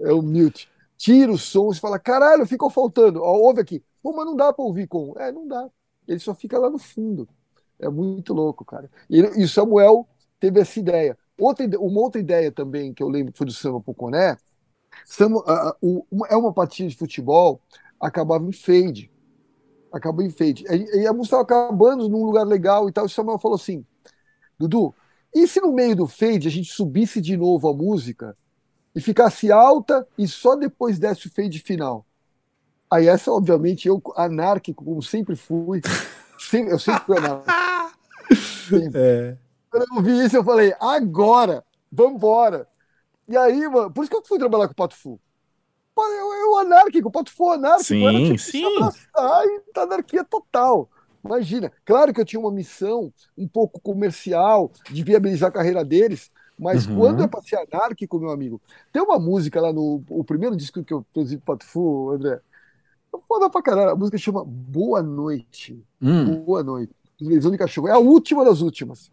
é, 0.00 0.12
o 0.12 0.22
mute 0.22 0.68
tira 0.96 1.32
o 1.32 1.38
som 1.38 1.70
e 1.70 1.76
fala: 1.76 1.98
caralho, 1.98 2.46
ficou 2.46 2.68
faltando. 2.68 3.22
Ó, 3.22 3.32
ouve 3.38 3.60
aqui. 3.60 3.82
Pô, 4.02 4.12
mas 4.12 4.26
não 4.26 4.36
dá 4.36 4.52
para 4.52 4.64
ouvir 4.64 4.86
com. 4.88 5.14
É, 5.16 5.32
não 5.32 5.46
dá. 5.46 5.68
Ele 6.06 6.18
só 6.18 6.34
fica 6.34 6.58
lá 6.58 6.68
no 6.68 6.78
fundo. 6.78 7.28
É 7.78 7.88
muito 7.88 8.32
louco, 8.32 8.64
cara. 8.64 8.90
E, 9.08 9.20
e 9.42 9.48
Samuel 9.48 10.08
teve 10.38 10.60
essa 10.60 10.78
ideia. 10.78 11.18
Outra, 11.38 11.66
uma 11.78 12.00
outra 12.00 12.20
ideia 12.20 12.52
também 12.52 12.94
que 12.94 13.02
eu 13.02 13.08
lembro 13.08 13.32
que 13.32 13.38
foi 13.38 13.46
do 13.46 13.52
Samba 13.52 13.80
Poconé, 13.80 14.36
Sam, 15.04 15.34
uh, 15.34 16.06
é 16.28 16.36
uma 16.36 16.52
partida 16.52 16.88
de 16.88 16.96
futebol, 16.96 17.60
acabava 18.00 18.44
em 18.44 18.52
fade. 18.52 19.10
Acabou 19.92 20.24
em 20.24 20.30
fade. 20.30 20.64
E, 20.70 21.02
e 21.02 21.06
a 21.06 21.12
música 21.12 21.36
estava 21.36 21.42
acabando 21.42 22.08
num 22.08 22.24
lugar 22.24 22.44
legal 22.44 22.88
e 22.88 22.92
tal. 22.92 23.06
E 23.06 23.10
Samuel 23.10 23.38
falou 23.38 23.56
assim: 23.56 23.84
Dudu, 24.58 24.94
e 25.34 25.46
se 25.48 25.60
no 25.60 25.72
meio 25.72 25.96
do 25.96 26.06
fade 26.06 26.46
a 26.46 26.50
gente 26.50 26.72
subisse 26.72 27.20
de 27.20 27.36
novo 27.36 27.68
a 27.68 27.74
música 27.74 28.36
e 28.94 29.00
ficasse 29.00 29.50
alta 29.50 30.06
e 30.16 30.28
só 30.28 30.54
depois 30.54 30.98
desse 30.98 31.26
o 31.26 31.30
fade 31.30 31.58
final. 31.58 32.06
Aí 32.90 33.08
essa, 33.08 33.32
obviamente, 33.32 33.88
eu, 33.88 34.00
anárquico, 34.14 34.84
como 34.84 35.02
sempre 35.02 35.34
fui, 35.34 35.80
sempre, 36.38 36.72
eu 36.72 36.78
sempre 36.78 37.04
fui 37.04 37.18
anárquico. 37.18 37.63
É. 38.94 39.36
Quando 39.70 39.86
eu 39.96 40.02
vi 40.02 40.24
isso, 40.24 40.36
eu 40.36 40.44
falei, 40.44 40.74
agora, 40.80 41.64
vambora. 41.90 42.68
E 43.28 43.36
aí, 43.36 43.68
mano, 43.68 43.90
por 43.90 44.02
isso 44.02 44.10
que 44.10 44.16
eu 44.16 44.24
fui 44.24 44.38
trabalhar 44.38 44.66
com 44.66 44.72
o 44.72 44.76
Pato 44.76 44.96
Fu. 44.96 45.18
Eu, 45.96 46.34
eu 46.34 46.58
anárquico, 46.58 47.08
o 47.08 47.12
Pato 47.12 47.32
Fu 47.32 47.50
anárquico. 47.50 47.84
Sim, 47.84 48.06
era, 48.06 48.18
tipo, 48.24 48.38
sim. 48.38 48.76
Abraçar 48.76 49.46
e 49.46 49.60
tá 49.72 49.82
anarquia 49.82 50.24
total. 50.24 50.88
Imagina, 51.24 51.72
claro 51.84 52.12
que 52.12 52.20
eu 52.20 52.24
tinha 52.24 52.38
uma 52.38 52.52
missão 52.52 53.12
um 53.36 53.48
pouco 53.48 53.80
comercial 53.80 54.70
de 54.90 55.02
viabilizar 55.02 55.48
a 55.48 55.52
carreira 55.52 55.82
deles, 55.82 56.30
mas 56.58 56.86
uhum. 56.86 56.98
quando 56.98 57.22
é 57.22 57.26
pra 57.26 57.40
ser 57.40 57.56
anárquico, 57.56 58.18
meu 58.18 58.30
amigo, 58.30 58.60
tem 58.92 59.02
uma 59.02 59.18
música 59.18 59.60
lá 59.60 59.72
no 59.72 60.04
o 60.08 60.22
primeiro 60.22 60.54
disco 60.54 60.84
que 60.84 60.92
eu 60.92 61.04
produzi 61.12 61.38
pro 61.38 61.56
Patufu, 61.56 62.10
André. 62.10 62.40
É 63.14 63.18
foda 63.26 63.48
pra 63.48 63.62
caralho. 63.62 63.90
A 63.90 63.96
música 63.96 64.18
chama 64.18 64.44
Boa 64.44 65.02
Noite. 65.02 65.82
Hum. 66.02 66.42
Boa 66.42 66.62
Noite. 66.62 66.94
Única 67.28 67.64
Cachorro. 67.64 67.88
É 67.88 67.92
a 67.92 67.98
última 67.98 68.44
das 68.44 68.60
últimas. 68.60 69.10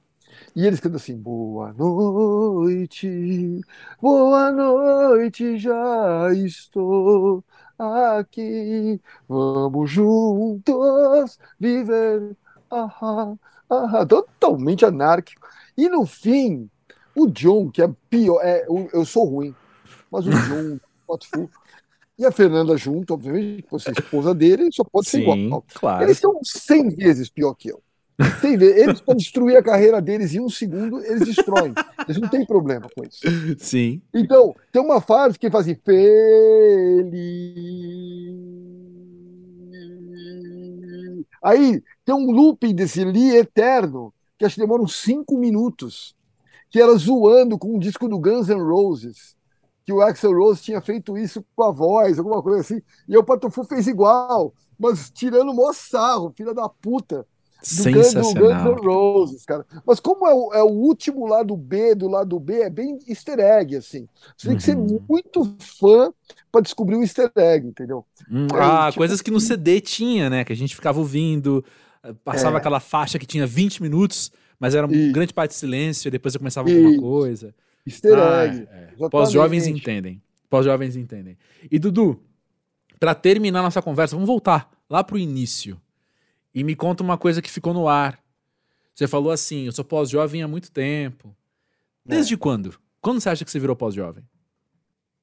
E 0.55 0.65
eles 0.65 0.79
cantam 0.79 0.97
assim: 0.97 1.17
Boa 1.17 1.73
noite, 1.73 3.61
boa 4.01 4.51
noite, 4.51 5.57
já 5.57 6.33
estou 6.33 7.43
aqui. 7.77 8.99
Vamos 9.27 9.89
juntos 9.89 11.39
viver. 11.59 12.35
Ahá, 12.69 13.33
ahá. 13.69 14.05
Totalmente 14.05 14.85
anárquico. 14.85 15.47
E 15.77 15.87
no 15.89 16.05
fim, 16.05 16.69
o 17.15 17.27
John, 17.27 17.69
que 17.69 17.81
é 17.81 17.89
pior, 18.09 18.41
é, 18.43 18.65
eu 18.67 19.05
sou 19.05 19.25
ruim, 19.25 19.55
mas 20.11 20.25
o 20.27 20.31
John, 20.31 20.79
o 21.07 21.17
e 22.21 22.25
a 22.25 22.31
Fernanda 22.31 22.77
junto, 22.77 23.15
obviamente, 23.15 23.65
você 23.69 23.89
é 23.89 23.93
esposa 23.93 24.35
dele, 24.35 24.69
só 24.71 24.83
pode 24.83 25.09
Sim, 25.09 25.23
ser 25.23 25.27
igual. 25.27 25.65
Claro. 25.73 26.03
Eles 26.03 26.19
são 26.19 26.39
100 26.43 26.89
vezes 26.89 27.29
pior 27.29 27.55
que 27.55 27.69
eu. 27.71 27.81
Tem, 28.41 28.53
eles 28.53 29.01
podem 29.01 29.17
destruir 29.17 29.57
a 29.57 29.63
carreira 29.63 30.01
deles 30.01 30.33
em 30.33 30.39
um 30.39 30.49
segundo, 30.49 31.03
eles 31.03 31.25
destroem. 31.27 31.73
Eles 32.07 32.21
não 32.21 32.29
têm 32.29 32.45
problema 32.45 32.87
com 32.95 33.03
isso. 33.03 33.21
Sim. 33.57 34.01
Então, 34.13 34.55
tem 34.71 34.81
uma 34.81 35.01
fase 35.01 35.37
que 35.39 35.49
faz 35.49 35.65
assim, 35.65 35.75
feliz. 35.83 37.11
Aí 41.43 41.81
tem 42.05 42.13
um 42.13 42.31
looping 42.31 42.75
desse 42.75 43.03
li 43.03 43.35
eterno, 43.35 44.13
que 44.37 44.45
acho 44.45 44.55
que 44.55 44.61
demora 44.61 44.81
uns 44.81 44.95
cinco 44.95 45.37
minutos 45.37 46.15
que 46.69 46.81
era 46.81 46.95
zoando 46.95 47.59
com 47.59 47.75
um 47.75 47.79
disco 47.79 48.07
do 48.07 48.17
Guns 48.17 48.47
N' 48.47 48.63
Roses, 48.63 49.35
que 49.85 49.91
o 49.91 50.01
Axel 50.01 50.31
Rose 50.31 50.61
tinha 50.61 50.79
feito 50.79 51.17
isso 51.17 51.43
com 51.53 51.63
a 51.63 51.71
voz, 51.71 52.17
alguma 52.17 52.41
coisa 52.41 52.61
assim, 52.61 52.81
e 53.09 53.17
o 53.17 53.23
Patufu 53.23 53.65
fez 53.65 53.87
igual, 53.87 54.53
mas 54.79 55.11
tirando 55.11 55.49
o 55.51 55.55
maior 55.55 55.73
sarro, 55.73 56.33
filha 56.35 56.53
da 56.53 56.69
puta. 56.69 57.27
Do 57.61 57.91
Guns, 57.91 58.13
do 58.13 58.33
Guns 58.33 58.63
N' 58.63 58.85
Roses, 58.85 59.45
cara. 59.45 59.65
Mas 59.85 59.99
como 59.99 60.27
é 60.27 60.33
o, 60.33 60.53
é 60.53 60.63
o, 60.63 60.69
último 60.71 61.27
lado 61.27 61.55
B 61.55 61.93
do 61.93 62.07
lado 62.07 62.39
B, 62.39 62.61
é 62.61 62.69
bem 62.69 62.97
easter 63.07 63.39
egg, 63.39 63.75
assim. 63.75 64.07
Você 64.35 64.47
tem 64.47 64.57
que 64.57 64.63
ser 64.63 64.75
uhum. 64.75 64.99
muito 65.07 65.55
fã 65.59 66.11
para 66.51 66.61
descobrir 66.61 66.95
o 66.95 67.01
easter 67.01 67.31
egg, 67.35 67.67
entendeu? 67.67 68.03
Hum, 68.31 68.47
é, 68.53 68.59
ah, 68.59 68.87
tipo, 68.87 68.97
coisas 68.97 69.21
que 69.21 69.29
no 69.29 69.39
CD 69.39 69.79
tinha, 69.79 70.27
né? 70.29 70.43
Que 70.43 70.53
a 70.53 70.55
gente 70.55 70.75
ficava 70.75 70.97
ouvindo, 70.99 71.63
passava 72.23 72.57
é. 72.57 72.59
aquela 72.59 72.79
faixa 72.79 73.19
que 73.19 73.27
tinha 73.27 73.45
20 73.45 73.83
minutos, 73.83 74.31
mas 74.59 74.73
era 74.73 74.91
e... 74.91 75.11
grande 75.11 75.33
parte 75.33 75.51
de 75.51 75.57
silêncio, 75.57 76.07
e 76.07 76.11
depois 76.11 76.33
eu 76.33 76.39
começava 76.39 76.69
e... 76.69 76.75
alguma 76.75 76.99
coisa. 76.99 77.53
Easter 77.85 78.17
ah, 78.17 78.45
egg. 78.45 78.67
É. 78.71 79.09
Pós-jovens 79.09 79.67
entendem. 79.67 80.21
Pós-jovens 80.49 80.95
entendem. 80.95 81.37
E 81.71 81.77
Dudu, 81.77 82.19
para 82.99 83.13
terminar 83.13 83.61
nossa 83.61 83.81
conversa, 83.81 84.15
vamos 84.15 84.27
voltar 84.27 84.69
lá 84.89 85.03
pro 85.03 85.17
início. 85.17 85.79
E 86.53 86.63
me 86.63 86.75
conta 86.75 87.03
uma 87.03 87.17
coisa 87.17 87.41
que 87.41 87.49
ficou 87.49 87.73
no 87.73 87.87
ar. 87.87 88.21
Você 88.93 89.07
falou 89.07 89.31
assim: 89.31 89.65
eu 89.65 89.71
sou 89.71 89.85
pós-jovem 89.85 90.43
há 90.43 90.47
muito 90.47 90.71
tempo. 90.71 91.35
Desde 92.05 92.33
é. 92.33 92.37
quando? 92.37 92.79
Quando 92.99 93.19
você 93.19 93.29
acha 93.29 93.45
que 93.45 93.51
você 93.51 93.59
virou 93.59 93.75
pós-jovem? 93.75 94.23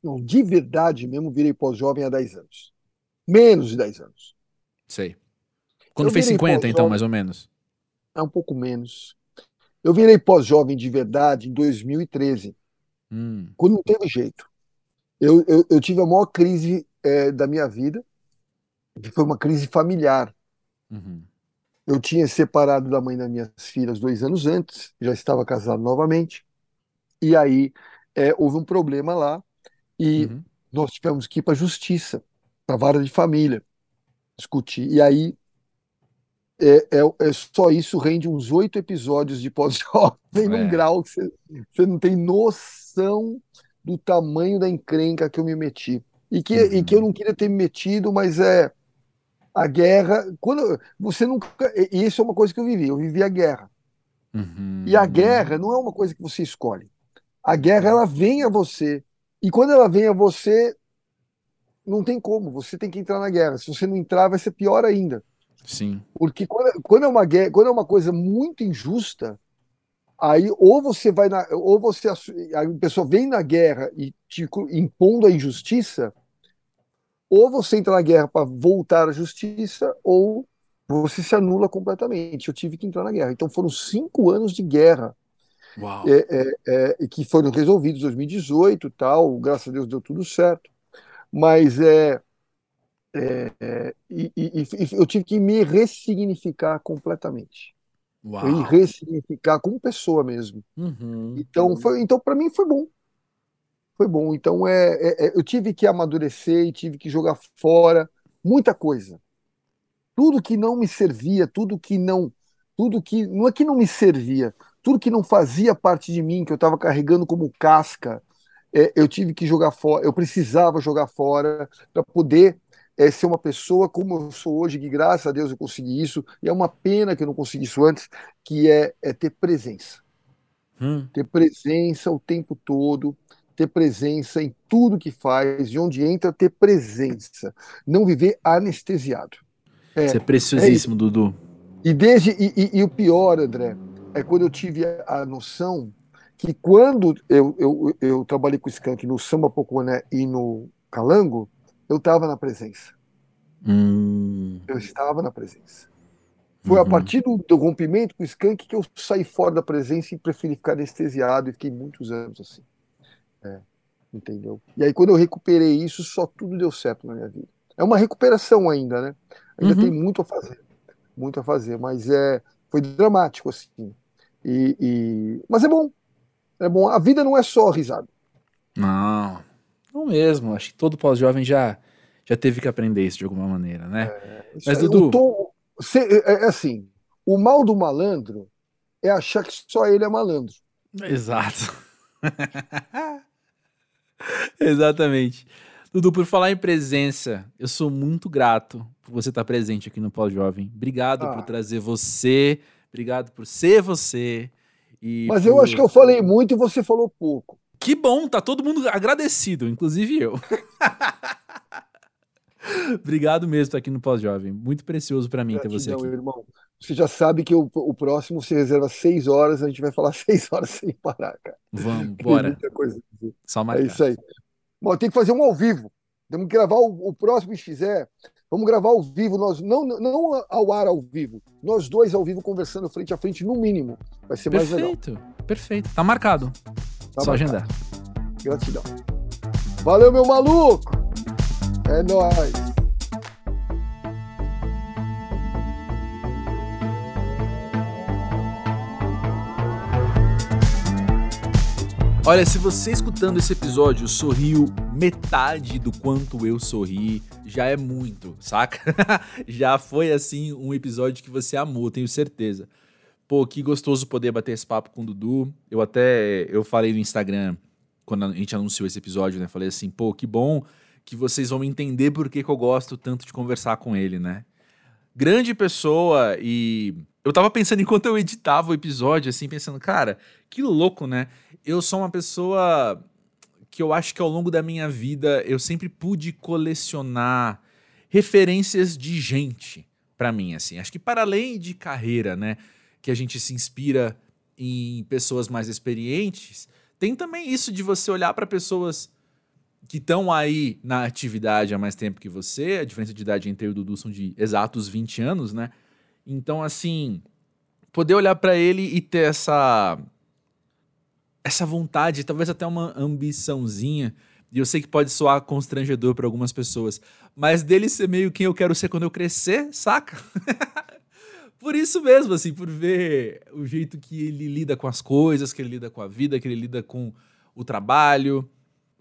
Não, 0.02 0.16
de 0.16 0.42
verdade 0.42 1.06
mesmo, 1.06 1.30
virei 1.30 1.52
pós-jovem 1.52 2.04
há 2.04 2.08
10 2.08 2.36
anos. 2.36 2.72
Menos 3.26 3.70
de 3.70 3.76
10 3.76 4.00
anos. 4.00 4.34
Sei. 4.86 5.16
Quando 5.92 6.08
eu 6.08 6.12
fez 6.12 6.26
50, 6.26 6.68
então, 6.68 6.88
mais 6.88 7.02
ou 7.02 7.08
menos? 7.08 7.48
É 8.14 8.22
um 8.22 8.28
pouco 8.28 8.54
menos. 8.54 9.16
Eu 9.82 9.92
virei 9.92 10.18
pós-jovem 10.18 10.76
de 10.76 10.88
verdade 10.88 11.48
em 11.48 11.52
2013, 11.52 12.56
hum. 13.10 13.48
quando 13.56 13.74
não 13.74 13.82
teve 13.82 14.08
jeito. 14.08 14.48
Eu, 15.20 15.44
eu, 15.48 15.64
eu 15.68 15.80
tive 15.80 16.00
a 16.00 16.06
maior 16.06 16.26
crise 16.26 16.86
é, 17.02 17.32
da 17.32 17.46
minha 17.46 17.68
vida, 17.68 18.04
que 19.02 19.10
foi 19.10 19.24
uma 19.24 19.36
crise 19.36 19.66
familiar. 19.66 20.34
Uhum. 20.90 21.22
Eu 21.86 22.00
tinha 22.00 22.26
separado 22.28 22.90
da 22.90 23.00
mãe 23.00 23.16
das 23.16 23.30
minhas 23.30 23.50
filhas 23.58 23.98
dois 23.98 24.22
anos 24.22 24.46
antes, 24.46 24.92
já 25.00 25.12
estava 25.12 25.44
casado 25.44 25.82
novamente, 25.82 26.44
e 27.20 27.34
aí 27.34 27.72
é, 28.14 28.34
houve 28.36 28.58
um 28.58 28.64
problema 28.64 29.14
lá, 29.14 29.42
e 29.98 30.26
uhum. 30.26 30.44
nós 30.72 30.90
tivemos 30.92 31.26
que 31.26 31.40
ir 31.40 31.42
para 31.42 31.54
a 31.54 31.56
justiça, 31.56 32.22
para 32.66 32.76
a 32.76 32.78
vara 32.78 33.02
de 33.02 33.10
família, 33.10 33.62
discutir. 34.36 34.86
E 34.88 35.00
aí 35.00 35.36
é, 36.60 36.76
é, 36.90 37.28
é, 37.28 37.32
só 37.32 37.70
isso 37.70 37.98
rende 37.98 38.28
uns 38.28 38.50
oito 38.50 38.78
episódios 38.78 39.40
de 39.40 39.48
pós-jovem 39.48 40.18
é. 40.34 40.48
num 40.48 40.68
grau 40.68 41.02
que 41.02 41.10
você, 41.10 41.86
não 41.86 41.98
tem 41.98 42.16
noção 42.16 43.40
do 43.84 43.96
tamanho 43.96 44.58
da 44.58 44.68
encrenca 44.68 45.30
que 45.30 45.38
eu 45.38 45.44
me 45.44 45.54
meti. 45.54 46.04
E 46.30 46.42
que, 46.42 46.60
uhum. 46.60 46.72
e 46.72 46.84
que 46.84 46.94
eu 46.94 47.00
não 47.00 47.12
queria 47.12 47.34
ter 47.34 47.48
me 47.48 47.54
metido, 47.54 48.12
mas 48.12 48.38
é. 48.38 48.72
A 49.54 49.66
guerra, 49.66 50.24
quando 50.40 50.80
você 50.98 51.26
nunca. 51.26 51.48
E 51.90 52.04
isso 52.04 52.20
é 52.20 52.24
uma 52.24 52.34
coisa 52.34 52.52
que 52.52 52.60
eu 52.60 52.64
vivi, 52.64 52.88
eu 52.88 52.96
vivi 52.96 53.22
a 53.22 53.28
guerra. 53.28 53.70
Uhum. 54.34 54.84
E 54.86 54.96
a 54.96 55.06
guerra 55.06 55.58
não 55.58 55.72
é 55.72 55.78
uma 55.78 55.92
coisa 55.92 56.14
que 56.14 56.22
você 56.22 56.42
escolhe. 56.42 56.88
A 57.42 57.56
guerra, 57.56 57.88
ela 57.88 58.06
vem 58.06 58.42
a 58.44 58.48
você. 58.48 59.02
E 59.42 59.50
quando 59.50 59.72
ela 59.72 59.88
vem 59.88 60.06
a 60.06 60.12
você, 60.12 60.76
não 61.86 62.04
tem 62.04 62.20
como, 62.20 62.50
você 62.50 62.76
tem 62.76 62.90
que 62.90 62.98
entrar 62.98 63.18
na 63.18 63.30
guerra. 63.30 63.58
Se 63.58 63.66
você 63.66 63.86
não 63.86 63.96
entrar, 63.96 64.28
vai 64.28 64.38
ser 64.38 64.50
pior 64.50 64.84
ainda. 64.84 65.22
Sim. 65.64 66.02
Porque 66.14 66.46
quando, 66.46 66.82
quando 66.82 67.04
é 67.04 67.08
uma 67.08 67.24
guerra, 67.24 67.50
quando 67.50 67.68
é 67.68 67.70
uma 67.70 67.84
coisa 67.84 68.12
muito 68.12 68.62
injusta, 68.62 69.38
aí 70.20 70.50
ou 70.58 70.82
você 70.82 71.12
vai 71.12 71.28
na, 71.28 71.46
ou 71.52 71.78
você 71.78 72.08
a 72.08 72.16
pessoa 72.80 73.06
vem 73.06 73.26
na 73.26 73.42
guerra 73.42 73.90
e 73.96 74.14
te 74.28 74.48
impondo 74.70 75.26
a 75.26 75.30
injustiça, 75.30 76.12
ou 77.30 77.50
você 77.50 77.76
entra 77.76 77.92
na 77.92 78.02
guerra 78.02 78.28
para 78.28 78.44
voltar 78.44 79.08
à 79.08 79.12
justiça, 79.12 79.94
ou 80.02 80.46
você 80.86 81.22
se 81.22 81.34
anula 81.34 81.68
completamente. 81.68 82.48
Eu 82.48 82.54
tive 82.54 82.76
que 82.76 82.86
entrar 82.86 83.04
na 83.04 83.12
guerra. 83.12 83.32
Então 83.32 83.48
foram 83.48 83.68
cinco 83.68 84.30
anos 84.30 84.52
de 84.52 84.62
guerra. 84.62 85.14
É, 86.08 86.26
é, 86.66 86.96
é, 87.04 87.06
que 87.06 87.24
foram 87.24 87.50
resolvidos 87.50 88.00
em 88.00 88.02
2018 88.02 88.90
tal, 88.90 89.38
graças 89.38 89.68
a 89.68 89.72
Deus 89.72 89.86
deu 89.86 90.00
tudo 90.00 90.24
certo. 90.24 90.68
Mas 91.30 91.78
é, 91.78 92.20
é, 93.14 93.52
é 93.60 93.94
e, 94.10 94.32
e, 94.36 94.62
e, 94.62 94.96
eu 94.96 95.06
tive 95.06 95.24
que 95.24 95.38
me 95.38 95.62
ressignificar 95.62 96.80
completamente. 96.80 97.74
Uau. 98.24 98.48
E 98.48 98.62
ressignificar 98.64 99.60
como 99.60 99.78
pessoa 99.78 100.24
mesmo. 100.24 100.64
Uhum. 100.76 101.34
Então, 101.36 101.76
foi, 101.76 102.00
então 102.00 102.18
para 102.18 102.34
mim 102.34 102.50
foi 102.50 102.66
bom. 102.66 102.86
Foi 103.98 104.06
bom. 104.06 104.32
Então 104.32 104.66
é, 104.66 104.94
é, 104.94 105.26
é, 105.26 105.32
eu 105.36 105.42
tive 105.42 105.74
que 105.74 105.86
amadurecer 105.86 106.66
e 106.66 106.72
tive 106.72 106.96
que 106.96 107.10
jogar 107.10 107.36
fora 107.56 108.08
muita 108.42 108.72
coisa. 108.72 109.20
Tudo 110.14 110.40
que 110.40 110.56
não 110.56 110.76
me 110.76 110.88
servia, 110.88 111.46
tudo 111.46 111.78
que 111.78 111.98
não, 111.98 112.32
tudo 112.76 113.02
que 113.02 113.26
não 113.26 113.48
é 113.48 113.52
que 113.52 113.64
não 113.64 113.76
me 113.76 113.86
servia, 113.86 114.54
tudo 114.82 114.98
que 114.98 115.10
não 115.10 115.24
fazia 115.24 115.74
parte 115.74 116.12
de 116.12 116.22
mim, 116.22 116.44
que 116.44 116.52
eu 116.52 116.56
estava 116.56 116.78
carregando 116.78 117.26
como 117.26 117.52
casca, 117.58 118.22
é, 118.72 118.92
eu 118.96 119.08
tive 119.08 119.34
que 119.34 119.46
jogar 119.46 119.72
fora, 119.72 120.04
eu 120.04 120.12
precisava 120.12 120.80
jogar 120.80 121.08
fora 121.08 121.68
para 121.92 122.02
poder 122.04 122.58
é, 122.96 123.10
ser 123.10 123.26
uma 123.26 123.38
pessoa 123.38 123.88
como 123.88 124.16
eu 124.16 124.30
sou 124.30 124.60
hoje, 124.60 124.78
que 124.78 124.88
graças 124.88 125.26
a 125.26 125.32
Deus 125.32 125.50
eu 125.50 125.56
consegui 125.56 126.00
isso, 126.02 126.24
e 126.42 126.48
é 126.48 126.52
uma 126.52 126.68
pena 126.68 127.16
que 127.16 127.22
eu 127.22 127.26
não 127.26 127.34
consegui 127.34 127.64
isso 127.64 127.84
antes, 127.84 128.08
que 128.44 128.70
é, 128.70 128.94
é 129.02 129.12
ter 129.12 129.30
presença. 129.30 130.00
Hum. 130.80 131.08
Ter 131.12 131.24
presença 131.24 132.10
o 132.10 132.20
tempo 132.20 132.56
todo, 132.64 133.16
ter 133.58 133.66
presença 133.66 134.40
em 134.40 134.54
tudo 134.68 134.96
que 134.96 135.10
faz, 135.10 135.68
de 135.68 135.80
onde 135.80 136.04
entra, 136.04 136.32
ter 136.32 136.48
presença. 136.48 137.52
Não 137.84 138.06
viver 138.06 138.38
anestesiado. 138.44 139.36
É, 139.96 140.06
Isso 140.06 140.16
é 140.16 140.20
preciosíssimo, 140.20 140.94
é 140.94 140.98
Dudu. 140.98 141.34
E, 141.84 141.92
desde, 141.92 142.30
e, 142.30 142.52
e, 142.56 142.78
e, 142.78 142.82
o 142.84 142.88
pior, 142.88 143.40
André, 143.40 143.76
é 144.14 144.22
quando 144.22 144.42
eu 144.42 144.50
tive 144.50 144.86
a, 144.86 145.22
a 145.22 145.26
noção 145.26 145.92
que 146.36 146.54
quando 146.54 147.16
eu, 147.28 147.56
eu, 147.58 147.96
eu 148.00 148.24
trabalhei 148.24 148.60
com 148.60 148.68
o 148.68 148.72
Skank 148.72 149.04
no 149.04 149.18
Samba 149.18 149.50
Poconé 149.50 150.04
e 150.12 150.24
no 150.24 150.68
Calango, 150.88 151.48
eu 151.88 151.96
estava 151.96 152.28
na 152.28 152.36
presença. 152.36 152.92
Hum. 153.66 154.60
Eu 154.68 154.78
estava 154.78 155.20
na 155.20 155.32
presença. 155.32 155.88
Foi 156.62 156.76
uhum. 156.76 156.82
a 156.82 156.86
partir 156.88 157.22
do, 157.22 157.38
do, 157.38 157.56
rompimento 157.56 158.14
com 158.14 158.22
o 158.22 158.26
Skank 158.26 158.68
que 158.68 158.76
eu 158.76 158.84
saí 158.94 159.24
fora 159.24 159.56
da 159.56 159.62
presença 159.62 160.14
e 160.14 160.18
preferi 160.18 160.54
ficar 160.54 160.74
anestesiado 160.74 161.50
e 161.50 161.52
fiquei 161.52 161.72
muitos 161.72 162.12
anos 162.12 162.40
assim. 162.40 162.62
É, 163.42 163.60
entendeu? 164.12 164.60
E 164.76 164.84
aí, 164.84 164.92
quando 164.92 165.10
eu 165.10 165.16
recuperei 165.16 165.82
isso, 165.82 166.02
só 166.02 166.26
tudo 166.26 166.58
deu 166.58 166.70
certo 166.70 167.06
na 167.06 167.14
minha 167.14 167.28
vida. 167.28 167.48
É 167.76 167.84
uma 167.84 167.96
recuperação 167.96 168.68
ainda, 168.68 169.00
né? 169.00 169.14
Ainda 169.56 169.74
uhum. 169.74 169.80
tem 169.82 169.90
muito 169.90 170.22
a 170.22 170.24
fazer. 170.24 170.60
Muito 171.16 171.40
a 171.40 171.42
fazer, 171.42 171.78
mas 171.78 172.08
é, 172.10 172.42
foi 172.68 172.80
dramático, 172.80 173.48
assim. 173.48 173.94
E, 174.44 174.76
e, 174.80 175.44
Mas 175.48 175.64
é 175.64 175.68
bom, 175.68 175.90
é 176.60 176.68
bom. 176.68 176.88
A 176.88 176.98
vida 176.98 177.24
não 177.24 177.36
é 177.36 177.42
só 177.42 177.70
risada. 177.70 178.06
Não, 178.76 179.42
não 179.92 180.06
mesmo. 180.06 180.54
Acho 180.54 180.70
que 180.70 180.76
todo 180.76 180.96
pós-jovem 180.96 181.44
já, 181.44 181.78
já 182.24 182.36
teve 182.36 182.60
que 182.60 182.68
aprender 182.68 183.04
isso 183.04 183.18
de 183.18 183.24
alguma 183.24 183.48
maneira, 183.48 183.86
né? 183.88 184.04
É, 184.04 184.44
Mas, 184.64 184.78
Dudu. 184.78 185.10
Tom, 185.10 185.52
é, 185.96 186.32
é 186.32 186.44
assim: 186.46 186.88
o 187.26 187.36
mal 187.36 187.64
do 187.64 187.74
malandro 187.74 188.48
é 189.02 189.10
achar 189.10 189.44
que 189.44 189.52
só 189.66 189.86
ele 189.86 190.04
é 190.04 190.08
malandro. 190.08 190.54
Exato. 191.02 191.76
Exatamente. 194.58 195.46
Dudu, 195.92 196.12
por 196.12 196.26
falar 196.26 196.50
em 196.50 196.56
presença, 196.56 197.44
eu 197.58 197.66
sou 197.66 197.90
muito 197.90 198.28
grato 198.28 198.86
por 199.02 199.12
você 199.12 199.30
estar 199.30 199.44
presente 199.44 199.88
aqui 199.88 200.00
no 200.00 200.10
Pós-Jovem. 200.10 200.70
Obrigado 200.74 201.24
ah. 201.24 201.32
por 201.32 201.44
trazer 201.44 201.80
você, 201.80 202.60
obrigado 202.92 203.32
por 203.32 203.46
ser 203.46 203.80
você. 203.80 204.50
Mas 205.26 205.42
por... 205.42 205.48
eu 205.48 205.60
acho 205.60 205.74
que 205.74 205.80
eu 205.80 205.88
falei 205.88 206.20
muito 206.20 206.52
e 206.52 206.56
você 206.56 206.82
falou 206.82 207.08
pouco. 207.08 207.58
Que 207.80 207.94
bom, 207.94 208.28
tá 208.28 208.40
todo 208.40 208.64
mundo 208.64 208.88
agradecido, 208.88 209.68
inclusive 209.68 210.20
eu. 210.20 210.38
Obrigado 212.94 213.48
mesmo 213.48 213.62
por 213.62 213.68
estar 213.68 213.78
aqui 213.78 213.90
no 213.90 214.00
Pós-Jovem. 214.00 214.52
Muito 214.52 214.84
precioso 214.84 215.30
para 215.30 215.44
mim 215.44 215.54
Gratidão, 215.54 215.78
ter 215.78 215.84
você 215.84 215.92
aqui. 215.92 216.06
irmão. 216.06 216.44
Você 216.80 216.94
já 216.94 217.08
sabe 217.08 217.42
que 217.42 217.54
o, 217.54 217.68
o 217.74 217.92
próximo 217.92 218.40
se 218.40 218.54
reserva 218.54 218.88
seis 218.88 219.26
horas, 219.26 219.62
a 219.62 219.68
gente 219.68 219.80
vai 219.80 219.90
falar 219.90 220.12
seis 220.14 220.48
horas 220.52 220.70
sem 220.70 220.92
parar, 220.92 221.36
cara. 221.42 221.56
Vamos, 221.72 222.16
bora. 222.22 222.56
Só 223.46 223.64
marcar. 223.64 223.82
É 223.82 223.86
isso 223.86 224.04
aí. 224.04 224.16
Bom, 224.80 224.96
tem 224.96 225.08
que 225.08 225.14
fazer 225.14 225.32
um 225.32 225.42
ao 225.42 225.54
vivo. 225.54 225.90
Temos 226.30 226.46
que 226.46 226.56
gravar 226.56 226.76
o, 226.76 227.08
o 227.08 227.12
próximo 227.12 227.52
que 227.52 227.62
fizer. 227.62 228.08
Vamos 228.50 228.66
gravar 228.66 228.88
ao 228.88 229.02
vivo, 229.02 229.36
nós 229.36 229.60
não, 229.60 229.84
não 229.84 230.42
ao 230.48 230.72
ar 230.72 230.86
ao 230.86 231.02
vivo, 231.02 231.42
nós 231.62 231.86
dois 231.86 232.14
ao 232.14 232.24
vivo 232.24 232.40
conversando 232.40 232.88
frente 232.88 233.12
a 233.12 233.18
frente, 233.18 233.44
no 233.44 233.54
mínimo. 233.54 233.98
Vai 234.26 234.38
ser 234.38 234.48
perfeito, 234.48 234.70
mais 234.70 234.82
legal. 234.82 234.96
Perfeito, 234.96 235.44
perfeito. 235.44 235.94
Tá 235.94 236.02
marcado. 236.02 236.50
Tá 237.14 237.22
Só 237.22 237.32
marcado. 237.32 237.32
agendar. 237.32 237.68
Gratidão. 238.42 238.82
Valeu, 239.82 240.10
meu 240.10 240.24
maluco! 240.24 240.92
É 241.90 242.02
nóis! 242.02 242.67
Olha, 252.28 252.44
se 252.44 252.58
você 252.58 252.92
escutando 252.92 253.38
esse 253.38 253.54
episódio 253.54 254.06
sorriu 254.06 254.66
metade 254.92 255.78
do 255.78 255.90
quanto 255.90 256.46
eu 256.46 256.60
sorri, 256.60 257.22
já 257.46 257.64
é 257.64 257.74
muito, 257.74 258.36
saca? 258.38 258.94
já 259.48 259.78
foi 259.78 260.12
assim 260.12 260.52
um 260.52 260.74
episódio 260.74 261.24
que 261.24 261.30
você 261.30 261.56
amou, 261.56 261.90
tenho 261.90 262.06
certeza. 262.06 262.68
Pô, 263.26 263.46
que 263.46 263.62
gostoso 263.62 264.06
poder 264.06 264.30
bater 264.30 264.52
esse 264.52 264.66
papo 264.66 264.90
com 264.90 265.00
o 265.00 265.06
Dudu. 265.06 265.54
Eu 265.70 265.80
até 265.80 266.46
eu 266.50 266.62
falei 266.62 266.92
no 266.92 266.98
Instagram 266.98 267.56
quando 268.04 268.26
a 268.26 268.32
gente 268.32 268.54
anunciou 268.54 268.86
esse 268.86 268.98
episódio, 268.98 269.40
né? 269.40 269.48
Falei 269.48 269.68
assim, 269.68 269.88
pô, 269.88 270.12
que 270.12 270.26
bom 270.26 270.62
que 271.06 271.16
vocês 271.16 271.48
vão 271.48 271.64
entender 271.64 272.10
por 272.10 272.28
que, 272.28 272.42
que 272.42 272.50
eu 272.50 272.58
gosto 272.58 272.98
tanto 272.98 273.24
de 273.24 273.32
conversar 273.32 273.78
com 273.78 273.96
ele, 273.96 274.18
né? 274.18 274.44
Grande 275.16 275.54
pessoa 275.54 276.36
e 276.38 276.94
eu 277.28 277.32
tava 277.32 277.50
pensando 277.50 277.82
enquanto 277.82 278.06
eu 278.06 278.16
editava 278.16 278.70
o 278.70 278.74
episódio, 278.74 279.28
assim, 279.28 279.48
pensando, 279.48 279.78
cara, 279.78 280.16
que 280.48 280.62
louco, 280.62 281.06
né? 281.06 281.28
Eu 281.64 281.82
sou 281.82 282.00
uma 282.00 282.10
pessoa 282.10 283.04
que 283.70 283.82
eu 283.82 283.92
acho 283.92 284.14
que 284.14 284.22
ao 284.22 284.28
longo 284.28 284.50
da 284.50 284.62
minha 284.62 284.88
vida 284.88 285.42
eu 285.42 285.58
sempre 285.58 285.88
pude 285.88 286.32
colecionar 286.32 287.62
referências 288.08 288.96
de 288.96 289.20
gente 289.20 289.86
para 290.16 290.32
mim, 290.32 290.54
assim. 290.54 290.78
Acho 290.78 290.90
que 290.90 290.98
para 290.98 291.22
além 291.22 291.58
de 291.58 291.74
carreira, 291.74 292.34
né, 292.34 292.56
que 293.00 293.10
a 293.10 293.14
gente 293.14 293.38
se 293.38 293.54
inspira 293.54 294.18
em 294.56 295.04
pessoas 295.04 295.48
mais 295.48 295.68
experientes, 295.68 296.68
tem 296.98 297.14
também 297.14 297.48
isso 297.48 297.70
de 297.70 297.82
você 297.82 298.10
olhar 298.10 298.34
para 298.34 298.46
pessoas 298.46 299.10
que 299.86 299.98
estão 299.98 300.32
aí 300.32 300.78
na 300.82 301.04
atividade 301.04 301.72
há 301.72 301.78
mais 301.78 301.94
tempo 301.94 302.20
que 302.20 302.28
você, 302.28 302.78
a 302.80 302.84
diferença 302.84 303.14
de 303.14 303.22
idade 303.22 303.48
entre 303.48 303.66
eu 303.66 303.70
e 303.70 303.72
o 303.72 303.74
Dudu 303.74 303.96
são 303.96 304.10
de 304.10 304.34
exatos 304.36 304.88
20 304.88 305.22
anos, 305.22 305.52
né? 305.52 305.70
Então, 306.26 306.62
assim, 306.62 307.22
poder 307.92 308.14
olhar 308.14 308.34
para 308.34 308.56
ele 308.56 308.82
e 308.82 309.00
ter 309.00 309.28
essa 309.28 309.98
essa 311.48 311.66
vontade, 311.66 312.24
talvez 312.24 312.48
até 312.48 312.66
uma 312.66 312.92
ambiçãozinha, 312.96 314.14
e 314.52 314.58
eu 314.58 314.66
sei 314.66 314.80
que 314.80 314.88
pode 314.88 315.10
soar 315.10 315.40
constrangedor 315.42 316.14
para 316.14 316.26
algumas 316.26 316.52
pessoas, 316.52 317.00
mas 317.34 317.62
dele 317.62 317.88
ser 317.88 318.08
meio 318.08 318.30
quem 318.30 318.44
eu 318.44 318.54
quero 318.54 318.74
ser 318.74 318.88
quando 318.88 319.02
eu 319.02 319.10
crescer, 319.10 319.68
saca? 319.72 320.16
por 321.58 321.74
isso 321.74 322.00
mesmo, 322.02 322.32
assim, 322.32 322.52
por 322.52 322.68
ver 322.70 323.42
o 323.52 323.66
jeito 323.66 323.98
que 323.98 324.26
ele 324.26 324.46
lida 324.46 324.76
com 324.76 324.86
as 324.86 325.02
coisas, 325.02 325.52
que 325.52 325.60
ele 325.60 325.70
lida 325.70 325.90
com 325.90 326.00
a 326.00 326.06
vida, 326.06 326.38
que 326.38 326.46
ele 326.46 326.54
lida 326.54 326.82
com 326.82 327.12
o 327.54 327.64
trabalho, 327.64 328.48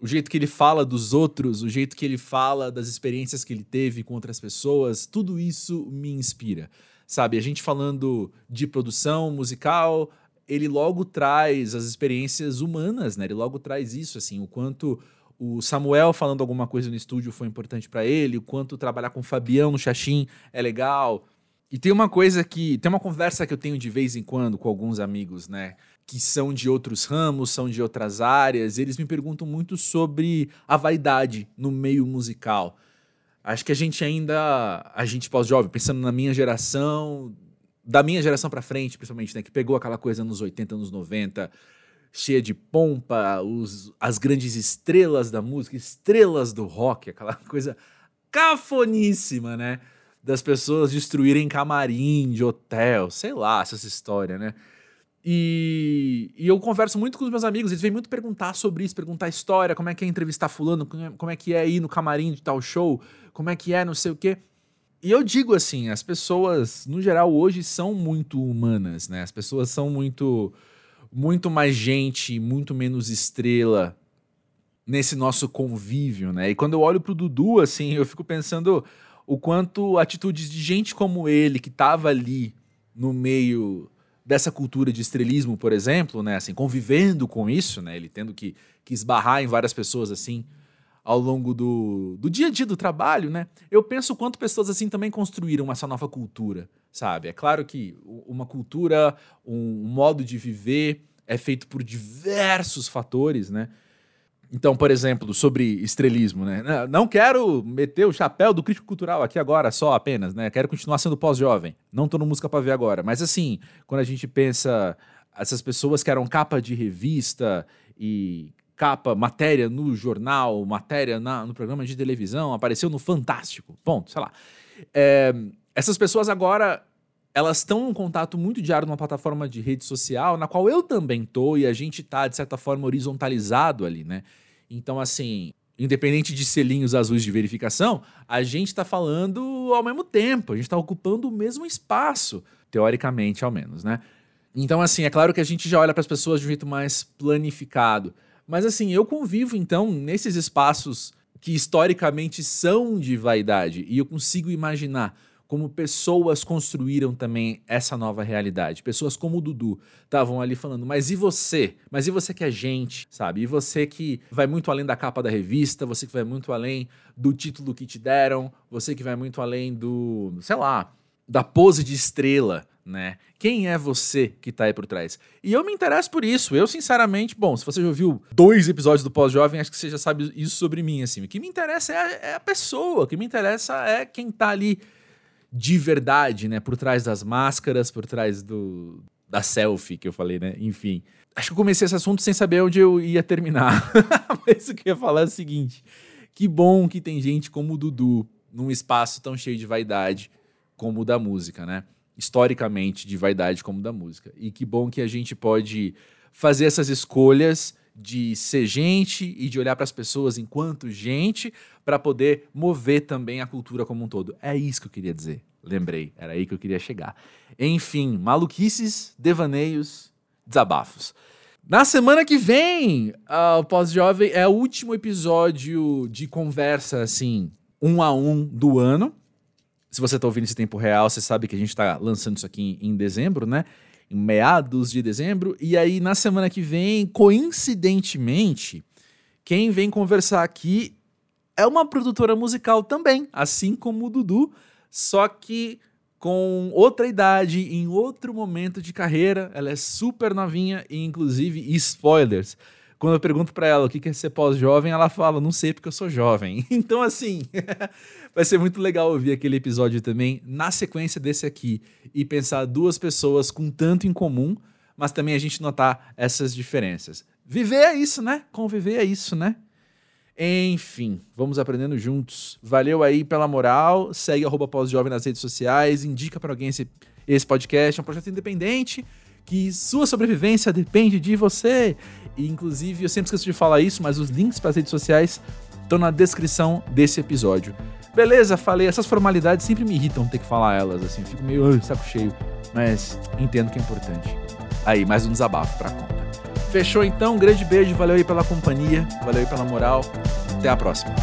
o 0.00 0.06
jeito 0.06 0.30
que 0.30 0.36
ele 0.36 0.46
fala 0.46 0.84
dos 0.84 1.12
outros, 1.12 1.62
o 1.62 1.68
jeito 1.68 1.96
que 1.96 2.04
ele 2.04 2.18
fala 2.18 2.70
das 2.70 2.88
experiências 2.88 3.44
que 3.44 3.52
ele 3.52 3.64
teve 3.64 4.02
com 4.02 4.14
outras 4.14 4.38
pessoas, 4.38 5.06
tudo 5.06 5.38
isso 5.38 5.86
me 5.90 6.10
inspira 6.10 6.70
sabe? 7.08 7.38
A 7.38 7.40
gente 7.40 7.62
falando 7.62 8.30
de 8.48 8.66
produção 8.66 9.30
musical, 9.30 10.10
ele 10.48 10.66
logo 10.66 11.04
traz 11.04 11.74
as 11.74 11.84
experiências 11.84 12.60
humanas, 12.60 13.16
né? 13.16 13.26
Ele 13.26 13.34
logo 13.34 13.58
traz 13.58 13.94
isso, 13.94 14.16
assim, 14.16 14.40
o 14.40 14.46
quanto 14.46 14.98
o 15.38 15.60
Samuel 15.60 16.12
falando 16.12 16.40
alguma 16.40 16.66
coisa 16.66 16.88
no 16.90 16.96
estúdio 16.96 17.30
foi 17.30 17.46
importante 17.46 17.88
para 17.88 18.04
ele, 18.04 18.38
o 18.38 18.42
quanto 18.42 18.76
trabalhar 18.76 19.10
com 19.10 19.20
o 19.20 19.22
Fabião 19.22 19.70
no 19.70 19.78
Xaxim 19.78 20.26
é 20.52 20.60
legal. 20.60 21.28
E 21.70 21.78
tem 21.78 21.92
uma 21.92 22.08
coisa 22.08 22.42
que. 22.42 22.78
Tem 22.78 22.88
uma 22.88 22.98
conversa 22.98 23.46
que 23.46 23.52
eu 23.52 23.58
tenho 23.58 23.76
de 23.76 23.90
vez 23.90 24.16
em 24.16 24.22
quando 24.22 24.56
com 24.56 24.68
alguns 24.68 24.98
amigos, 24.98 25.48
né? 25.48 25.76
Que 26.06 26.18
são 26.18 26.52
de 26.52 26.68
outros 26.68 27.04
ramos, 27.04 27.50
são 27.50 27.68
de 27.68 27.82
outras 27.82 28.22
áreas. 28.22 28.78
Eles 28.78 28.96
me 28.96 29.04
perguntam 29.04 29.46
muito 29.46 29.76
sobre 29.76 30.48
a 30.66 30.78
vaidade 30.78 31.46
no 31.56 31.70
meio 31.70 32.06
musical. 32.06 32.78
Acho 33.44 33.64
que 33.64 33.72
a 33.72 33.74
gente 33.74 34.02
ainda. 34.02 34.90
A 34.94 35.04
gente 35.04 35.28
pós-jovem, 35.28 35.70
pensando 35.70 36.00
na 36.00 36.10
minha 36.10 36.32
geração, 36.32 37.36
da 37.88 38.02
minha 38.02 38.20
geração 38.20 38.50
para 38.50 38.60
frente, 38.60 38.98
principalmente, 38.98 39.34
né? 39.34 39.42
Que 39.42 39.50
pegou 39.50 39.74
aquela 39.74 39.96
coisa 39.96 40.22
nos 40.22 40.42
80, 40.42 40.74
anos 40.74 40.90
90 40.90 41.50
cheia 42.12 42.40
de 42.40 42.52
pompa, 42.52 43.40
os, 43.42 43.92
as 43.98 44.18
grandes 44.18 44.56
estrelas 44.56 45.30
da 45.30 45.42
música, 45.42 45.76
estrelas 45.76 46.52
do 46.52 46.64
rock, 46.66 47.10
aquela 47.10 47.34
coisa 47.48 47.76
cafoníssima, 48.30 49.56
né? 49.56 49.80
Das 50.22 50.42
pessoas 50.42 50.90
destruírem 50.90 51.48
camarim 51.48 52.30
de 52.30 52.44
hotel, 52.44 53.10
sei 53.10 53.32
lá, 53.32 53.62
essa 53.62 53.74
história, 53.74 54.36
né? 54.36 54.54
E, 55.24 56.30
e, 56.36 56.46
eu 56.46 56.58
converso 56.60 56.98
muito 56.98 57.18
com 57.18 57.24
os 57.24 57.30
meus 57.30 57.44
amigos, 57.44 57.72
eles 57.72 57.82
vêm 57.82 57.90
muito 57.90 58.08
perguntar 58.08 58.54
sobre 58.54 58.84
isso, 58.84 58.94
perguntar 58.94 59.28
história, 59.28 59.74
como 59.74 59.88
é 59.88 59.94
que 59.94 60.04
é 60.04 60.08
entrevistar 60.08 60.48
fulano, 60.48 60.86
como 60.86 61.30
é 61.30 61.36
que 61.36 61.54
é 61.54 61.68
ir 61.68 61.80
no 61.80 61.88
camarim 61.88 62.32
de 62.32 62.42
tal 62.42 62.60
show, 62.60 63.00
como 63.32 63.50
é 63.50 63.56
que 63.56 63.72
é 63.72 63.84
não 63.84 63.94
sei 63.94 64.12
o 64.12 64.16
quê. 64.16 64.38
E 65.00 65.10
eu 65.10 65.22
digo 65.22 65.54
assim, 65.54 65.90
as 65.90 66.02
pessoas, 66.02 66.84
no 66.86 67.00
geral, 67.00 67.32
hoje 67.32 67.62
são 67.62 67.94
muito 67.94 68.42
humanas, 68.42 69.08
né? 69.08 69.22
As 69.22 69.30
pessoas 69.30 69.70
são 69.70 69.88
muito 69.90 70.52
muito 71.10 71.48
mais 71.48 71.74
gente, 71.74 72.38
muito 72.38 72.74
menos 72.74 73.08
estrela 73.08 73.96
nesse 74.86 75.16
nosso 75.16 75.48
convívio, 75.48 76.32
né? 76.32 76.50
E 76.50 76.54
quando 76.54 76.74
eu 76.74 76.80
olho 76.80 77.00
pro 77.00 77.14
Dudu, 77.14 77.60
assim, 77.60 77.92
eu 77.94 78.04
fico 78.04 78.24
pensando 78.24 78.84
o 79.26 79.38
quanto 79.38 79.98
atitudes 79.98 80.50
de 80.50 80.60
gente 80.60 80.94
como 80.94 81.28
ele, 81.28 81.58
que 81.58 81.70
tava 81.70 82.08
ali 82.08 82.54
no 82.94 83.12
meio 83.12 83.90
dessa 84.24 84.50
cultura 84.50 84.92
de 84.92 85.00
estrelismo, 85.00 85.56
por 85.56 85.72
exemplo, 85.72 86.22
né? 86.22 86.36
Assim, 86.36 86.52
convivendo 86.52 87.28
com 87.28 87.48
isso, 87.48 87.80
né? 87.80 87.96
Ele 87.96 88.08
tendo 88.08 88.34
que, 88.34 88.54
que 88.84 88.92
esbarrar 88.92 89.42
em 89.42 89.46
várias 89.46 89.72
pessoas 89.72 90.10
assim 90.10 90.44
ao 91.08 91.18
longo 91.18 91.54
do, 91.54 92.18
do 92.20 92.28
dia 92.28 92.48
a 92.48 92.50
dia 92.50 92.66
do 92.66 92.76
trabalho, 92.76 93.30
né? 93.30 93.46
Eu 93.70 93.82
penso 93.82 94.14
quanto 94.14 94.38
pessoas 94.38 94.68
assim 94.68 94.90
também 94.90 95.10
construíram 95.10 95.72
essa 95.72 95.86
nova 95.86 96.06
cultura, 96.06 96.68
sabe? 96.92 97.28
É 97.28 97.32
claro 97.32 97.64
que 97.64 97.96
uma 98.04 98.44
cultura, 98.44 99.16
um 99.42 99.84
modo 99.84 100.22
de 100.22 100.36
viver 100.36 101.06
é 101.26 101.38
feito 101.38 101.66
por 101.66 101.82
diversos 101.82 102.88
fatores, 102.88 103.48
né? 103.48 103.70
Então, 104.52 104.76
por 104.76 104.90
exemplo, 104.90 105.32
sobre 105.32 105.64
estrelismo, 105.80 106.44
né? 106.44 106.62
Não 106.90 107.08
quero 107.08 107.64
meter 107.64 108.06
o 108.06 108.12
chapéu 108.12 108.52
do 108.52 108.62
crítico 108.62 108.86
cultural 108.86 109.22
aqui 109.22 109.38
agora 109.38 109.70
só 109.70 109.94
apenas, 109.94 110.34
né? 110.34 110.50
Quero 110.50 110.68
continuar 110.68 110.98
sendo 110.98 111.16
pós-jovem. 111.16 111.74
Não 111.90 112.06
tô 112.06 112.18
no 112.18 112.26
música 112.26 112.50
para 112.50 112.60
ver 112.60 112.72
agora, 112.72 113.02
mas 113.02 113.22
assim, 113.22 113.58
quando 113.86 114.02
a 114.02 114.04
gente 114.04 114.28
pensa 114.28 114.94
essas 115.34 115.62
pessoas 115.62 116.02
que 116.02 116.10
eram 116.10 116.26
capa 116.26 116.60
de 116.60 116.74
revista 116.74 117.66
e 117.98 118.52
capa, 118.78 119.12
matéria 119.14 119.68
no 119.68 119.94
jornal, 119.96 120.64
matéria 120.64 121.18
na, 121.18 121.44
no 121.44 121.52
programa 121.52 121.84
de 121.84 121.96
televisão, 121.96 122.54
apareceu 122.54 122.88
no 122.88 122.98
Fantástico, 122.98 123.76
ponto, 123.84 124.12
sei 124.12 124.22
lá. 124.22 124.32
É, 124.94 125.34
essas 125.74 125.98
pessoas 125.98 126.28
agora, 126.28 126.86
elas 127.34 127.58
estão 127.58 127.90
em 127.90 127.92
contato 127.92 128.38
muito 128.38 128.62
diário 128.62 128.86
numa 128.86 128.96
plataforma 128.96 129.48
de 129.48 129.60
rede 129.60 129.84
social, 129.84 130.36
na 130.36 130.46
qual 130.46 130.68
eu 130.68 130.80
também 130.80 131.24
tô, 131.24 131.56
e 131.56 131.66
a 131.66 131.72
gente 131.72 132.04
tá, 132.04 132.28
de 132.28 132.36
certa 132.36 132.56
forma, 132.56 132.86
horizontalizado 132.86 133.84
ali, 133.84 134.04
né? 134.04 134.22
Então, 134.70 135.00
assim, 135.00 135.52
independente 135.76 136.32
de 136.32 136.44
selinhos 136.44 136.94
azuis 136.94 137.24
de 137.24 137.32
verificação, 137.32 138.02
a 138.28 138.44
gente 138.44 138.68
está 138.68 138.84
falando 138.84 139.72
ao 139.74 139.82
mesmo 139.82 140.04
tempo, 140.04 140.52
a 140.52 140.56
gente 140.56 140.66
está 140.66 140.76
ocupando 140.76 141.28
o 141.28 141.32
mesmo 141.32 141.66
espaço, 141.66 142.44
teoricamente, 142.70 143.44
ao 143.44 143.50
menos, 143.50 143.82
né? 143.82 144.00
Então, 144.54 144.80
assim, 144.80 145.02
é 145.02 145.10
claro 145.10 145.34
que 145.34 145.40
a 145.40 145.44
gente 145.44 145.68
já 145.68 145.80
olha 145.80 145.92
para 145.92 146.00
as 146.00 146.06
pessoas 146.06 146.40
de 146.40 146.46
um 146.46 146.48
jeito 146.48 146.66
mais 146.66 147.02
planificado. 147.02 148.14
Mas 148.48 148.64
assim, 148.64 148.90
eu 148.90 149.04
convivo 149.04 149.54
então 149.54 149.92
nesses 149.92 150.34
espaços 150.34 151.12
que 151.38 151.54
historicamente 151.54 152.42
são 152.42 152.98
de 152.98 153.14
vaidade 153.14 153.84
e 153.86 153.98
eu 153.98 154.06
consigo 154.06 154.50
imaginar 154.50 155.14
como 155.46 155.68
pessoas 155.68 156.44
construíram 156.44 157.14
também 157.14 157.62
essa 157.66 157.96
nova 157.96 158.22
realidade. 158.22 158.82
Pessoas 158.82 159.16
como 159.16 159.38
o 159.38 159.40
Dudu 159.40 159.78
estavam 160.04 160.42
ali 160.42 160.54
falando, 160.54 160.84
mas 160.84 161.10
e 161.10 161.16
você? 161.16 161.74
Mas 161.90 162.06
e 162.06 162.10
você 162.10 162.34
que 162.34 162.44
é 162.44 162.50
gente, 162.50 163.06
sabe? 163.10 163.42
E 163.42 163.46
você 163.46 163.86
que 163.86 164.20
vai 164.30 164.46
muito 164.46 164.70
além 164.70 164.84
da 164.84 164.94
capa 164.94 165.22
da 165.22 165.30
revista, 165.30 165.86
você 165.86 166.06
que 166.06 166.12
vai 166.12 166.24
muito 166.24 166.52
além 166.52 166.88
do 167.16 167.32
título 167.32 167.74
que 167.74 167.86
te 167.86 167.98
deram, 167.98 168.52
você 168.70 168.94
que 168.94 169.02
vai 169.02 169.16
muito 169.16 169.40
além 169.40 169.74
do, 169.74 170.34
sei 170.40 170.56
lá, 170.56 170.92
da 171.26 171.42
pose 171.42 171.82
de 171.82 171.94
estrela, 171.94 172.66
né? 172.88 173.18
Quem 173.38 173.68
é 173.68 173.76
você 173.76 174.32
que 174.40 174.50
tá 174.50 174.64
aí 174.64 174.72
por 174.72 174.86
trás? 174.86 175.18
E 175.42 175.52
eu 175.52 175.64
me 175.64 175.72
interesso 175.72 176.10
por 176.10 176.24
isso. 176.24 176.56
Eu, 176.56 176.66
sinceramente, 176.66 177.36
bom, 177.36 177.56
se 177.56 177.64
você 177.64 177.80
já 177.80 177.86
ouviu 177.86 178.22
dois 178.32 178.68
episódios 178.68 179.04
do 179.04 179.10
Pós-Jovem, 179.10 179.60
acho 179.60 179.70
que 179.70 179.76
você 179.76 179.90
já 179.90 179.98
sabe 179.98 180.32
isso 180.34 180.56
sobre 180.56 180.82
mim, 180.82 181.02
assim. 181.02 181.22
O 181.22 181.28
que 181.28 181.38
me 181.38 181.46
interessa 181.46 181.92
é 181.92 181.96
a, 181.96 182.12
é 182.30 182.34
a, 182.34 182.40
pessoa, 182.40 183.04
o 183.04 183.06
que 183.06 183.16
me 183.16 183.24
interessa 183.24 183.84
é 183.86 184.06
quem 184.06 184.30
tá 184.30 184.48
ali 184.48 184.80
de 185.52 185.78
verdade, 185.78 186.48
né? 186.48 186.58
Por 186.58 186.76
trás 186.76 187.04
das 187.04 187.22
máscaras, 187.22 187.90
por 187.90 188.06
trás 188.06 188.42
do 188.42 189.02
da 189.28 189.42
selfie 189.42 189.98
que 189.98 190.08
eu 190.08 190.12
falei, 190.12 190.38
né? 190.38 190.56
Enfim. 190.58 191.02
Acho 191.36 191.48
que 191.48 191.52
eu 191.52 191.56
comecei 191.56 191.84
esse 191.84 191.94
assunto 191.94 192.22
sem 192.22 192.32
saber 192.32 192.62
onde 192.62 192.78
eu 192.78 192.98
ia 192.98 193.22
terminar. 193.22 193.92
Mas 194.46 194.68
o 194.68 194.74
que 194.74 194.88
eu 194.88 194.94
ia 194.94 194.96
falar 194.96 195.20
é 195.20 195.24
o 195.24 195.30
seguinte: 195.30 195.84
que 196.34 196.48
bom 196.48 196.88
que 196.88 197.00
tem 197.00 197.20
gente 197.20 197.50
como 197.50 197.74
o 197.74 197.78
Dudu 197.78 198.26
num 198.50 198.70
espaço 198.70 199.20
tão 199.20 199.36
cheio 199.36 199.58
de 199.58 199.66
vaidade 199.66 200.30
como 200.76 201.02
o 201.02 201.04
da 201.04 201.18
música, 201.18 201.66
né? 201.66 201.84
Historicamente 202.18 203.06
de 203.06 203.16
vaidade 203.16 203.62
como 203.62 203.80
da 203.80 203.92
música. 203.92 204.32
E 204.36 204.50
que 204.50 204.66
bom 204.66 204.90
que 204.90 205.00
a 205.00 205.06
gente 205.06 205.36
pode 205.36 205.94
fazer 206.32 206.64
essas 206.64 206.88
escolhas 206.88 207.74
de 207.94 208.36
ser 208.36 208.66
gente 208.66 209.34
e 209.38 209.48
de 209.48 209.58
olhar 209.58 209.74
para 209.74 209.84
as 209.84 209.92
pessoas 209.92 210.36
enquanto 210.36 210.90
gente 210.90 211.52
para 211.84 211.98
poder 211.98 212.48
mover 212.52 213.06
também 213.06 213.40
a 213.40 213.46
cultura 213.46 213.86
como 213.86 214.04
um 214.04 214.08
todo. 214.08 214.36
É 214.42 214.56
isso 214.56 214.80
que 214.80 214.88
eu 214.88 214.92
queria 214.92 215.14
dizer. 215.14 215.42
Lembrei, 215.62 216.12
era 216.16 216.32
aí 216.32 216.46
que 216.46 216.54
eu 216.54 216.58
queria 216.58 216.78
chegar. 216.78 217.16
Enfim, 217.58 218.16
maluquices, 218.18 219.14
devaneios, 219.18 220.12
desabafos. 220.46 221.14
Na 221.68 221.84
semana 221.84 222.24
que 222.24 222.38
vem, 222.38 223.12
o 223.58 223.64
Pós-Jovem 223.64 224.30
é 224.32 224.46
o 224.46 224.52
último 224.52 224.94
episódio 224.94 226.08
de 226.08 226.26
conversa, 226.26 227.02
assim, 227.02 227.50
um 227.82 228.00
a 228.00 228.12
um 228.12 228.44
do 228.44 228.78
ano. 228.78 229.14
Se 229.90 230.00
você 230.00 230.16
está 230.16 230.26
ouvindo 230.26 230.44
esse 230.44 230.54
tempo 230.54 230.76
real, 230.76 231.08
você 231.08 231.20
sabe 231.20 231.48
que 231.48 231.56
a 231.56 231.58
gente 231.58 231.70
está 231.70 231.96
lançando 231.96 232.36
isso 232.36 232.46
aqui 232.46 232.78
em, 232.80 232.88
em 232.90 232.96
dezembro, 232.96 233.46
né? 233.46 233.64
Em 234.10 234.16
meados 234.16 234.90
de 234.90 235.02
dezembro. 235.02 235.56
E 235.60 235.76
aí, 235.76 236.00
na 236.00 236.14
semana 236.14 236.50
que 236.50 236.60
vem, 236.60 237.06
coincidentemente, 237.06 238.84
quem 239.44 239.70
vem 239.70 239.90
conversar 239.90 240.42
aqui 240.42 240.96
é 241.56 241.66
uma 241.66 241.88
produtora 241.88 242.36
musical 242.36 242.82
também, 242.82 243.26
assim 243.32 243.74
como 243.74 244.06
o 244.06 244.10
Dudu, 244.10 244.52
só 244.90 245.26
que 245.26 245.80
com 246.18 246.70
outra 246.74 247.06
idade, 247.06 247.60
em 247.60 247.86
outro 247.86 248.34
momento 248.34 248.82
de 248.82 248.92
carreira. 248.92 249.50
Ela 249.54 249.70
é 249.70 249.76
super 249.76 250.34
novinha 250.34 250.84
e, 250.90 251.04
inclusive, 251.04 251.60
spoilers. 251.76 252.56
Quando 252.98 253.14
eu 253.14 253.20
pergunto 253.20 253.54
para 253.54 253.66
ela 253.66 253.86
o 253.86 253.88
que 253.88 254.08
é 254.08 254.12
ser 254.12 254.30
pós-jovem, 254.30 254.90
ela 254.90 255.08
fala, 255.08 255.40
não 255.40 255.52
sei 255.52 255.72
porque 255.72 255.86
eu 255.86 255.92
sou 255.92 256.10
jovem. 256.10 256.66
Então, 256.70 257.02
assim, 257.02 257.42
vai 258.34 258.44
ser 258.44 258.58
muito 258.58 258.80
legal 258.80 259.10
ouvir 259.10 259.32
aquele 259.32 259.56
episódio 259.56 260.00
também 260.00 260.42
na 260.44 260.70
sequência 260.70 261.20
desse 261.20 261.46
aqui 261.46 261.80
e 262.14 262.24
pensar 262.24 262.64
duas 262.64 262.98
pessoas 262.98 263.50
com 263.50 263.70
tanto 263.70 264.06
em 264.06 264.12
comum, 264.12 264.56
mas 264.96 265.12
também 265.12 265.34
a 265.34 265.38
gente 265.38 265.62
notar 265.62 266.12
essas 266.16 266.54
diferenças. 266.54 267.24
Viver 267.46 267.76
é 267.76 267.94
isso, 267.94 268.20
né? 268.20 268.44
Conviver 268.50 268.96
é 268.96 269.04
isso, 269.04 269.36
né? 269.36 269.56
Enfim, 270.36 271.20
vamos 271.36 271.58
aprendendo 271.58 271.98
juntos. 271.98 272.58
Valeu 272.62 273.02
aí 273.02 273.24
pela 273.24 273.48
moral. 273.48 274.12
Segue 274.14 274.44
pós-jovem 274.70 275.10
nas 275.10 275.24
redes 275.24 275.40
sociais. 275.40 276.04
Indica 276.04 276.38
para 276.38 276.52
alguém 276.52 276.68
esse, 276.68 276.88
esse 277.26 277.46
podcast. 277.46 277.98
É 277.98 278.02
um 278.02 278.04
projeto 278.04 278.28
independente 278.28 279.04
que 279.48 279.72
sua 279.72 280.06
sobrevivência 280.06 280.70
depende 280.70 281.18
de 281.18 281.34
você. 281.34 281.96
E, 282.36 282.46
inclusive, 282.46 283.04
eu 283.04 283.08
sempre 283.08 283.28
esqueço 283.28 283.44
de 283.44 283.54
falar 283.54 283.80
isso, 283.80 284.02
mas 284.02 284.18
os 284.18 284.28
links 284.28 284.60
para 284.60 284.70
as 284.70 284.76
redes 284.76 284.90
sociais 284.90 285.40
estão 285.82 285.98
na 285.98 286.10
descrição 286.10 286.82
desse 286.90 287.18
episódio. 287.18 287.74
Beleza, 288.14 288.58
falei. 288.58 288.86
Essas 288.86 289.06
formalidades 289.06 289.64
sempre 289.64 289.86
me 289.86 289.94
irritam 289.94 290.28
ter 290.28 290.38
que 290.38 290.44
falar 290.44 290.78
elas, 290.78 291.02
assim. 291.02 291.24
Fico 291.24 291.42
meio 291.42 291.82
saco 291.82 292.04
cheio, 292.04 292.32
mas 292.74 293.18
entendo 293.38 293.70
que 293.70 293.78
é 293.78 293.82
importante. 293.82 294.36
Aí, 294.84 295.06
mais 295.06 295.24
um 295.24 295.32
desabafo 295.32 295.78
pra 295.78 295.90
conta. 295.90 296.18
Fechou 296.70 297.02
então? 297.02 297.36
Um 297.36 297.38
grande 297.38 297.64
beijo, 297.64 297.94
valeu 297.94 298.16
aí 298.16 298.24
pela 298.24 298.44
companhia, 298.44 299.08
valeu 299.24 299.40
aí 299.40 299.46
pela 299.46 299.64
moral. 299.64 300.02
Até 300.58 300.68
a 300.68 300.76
próxima. 300.76 301.14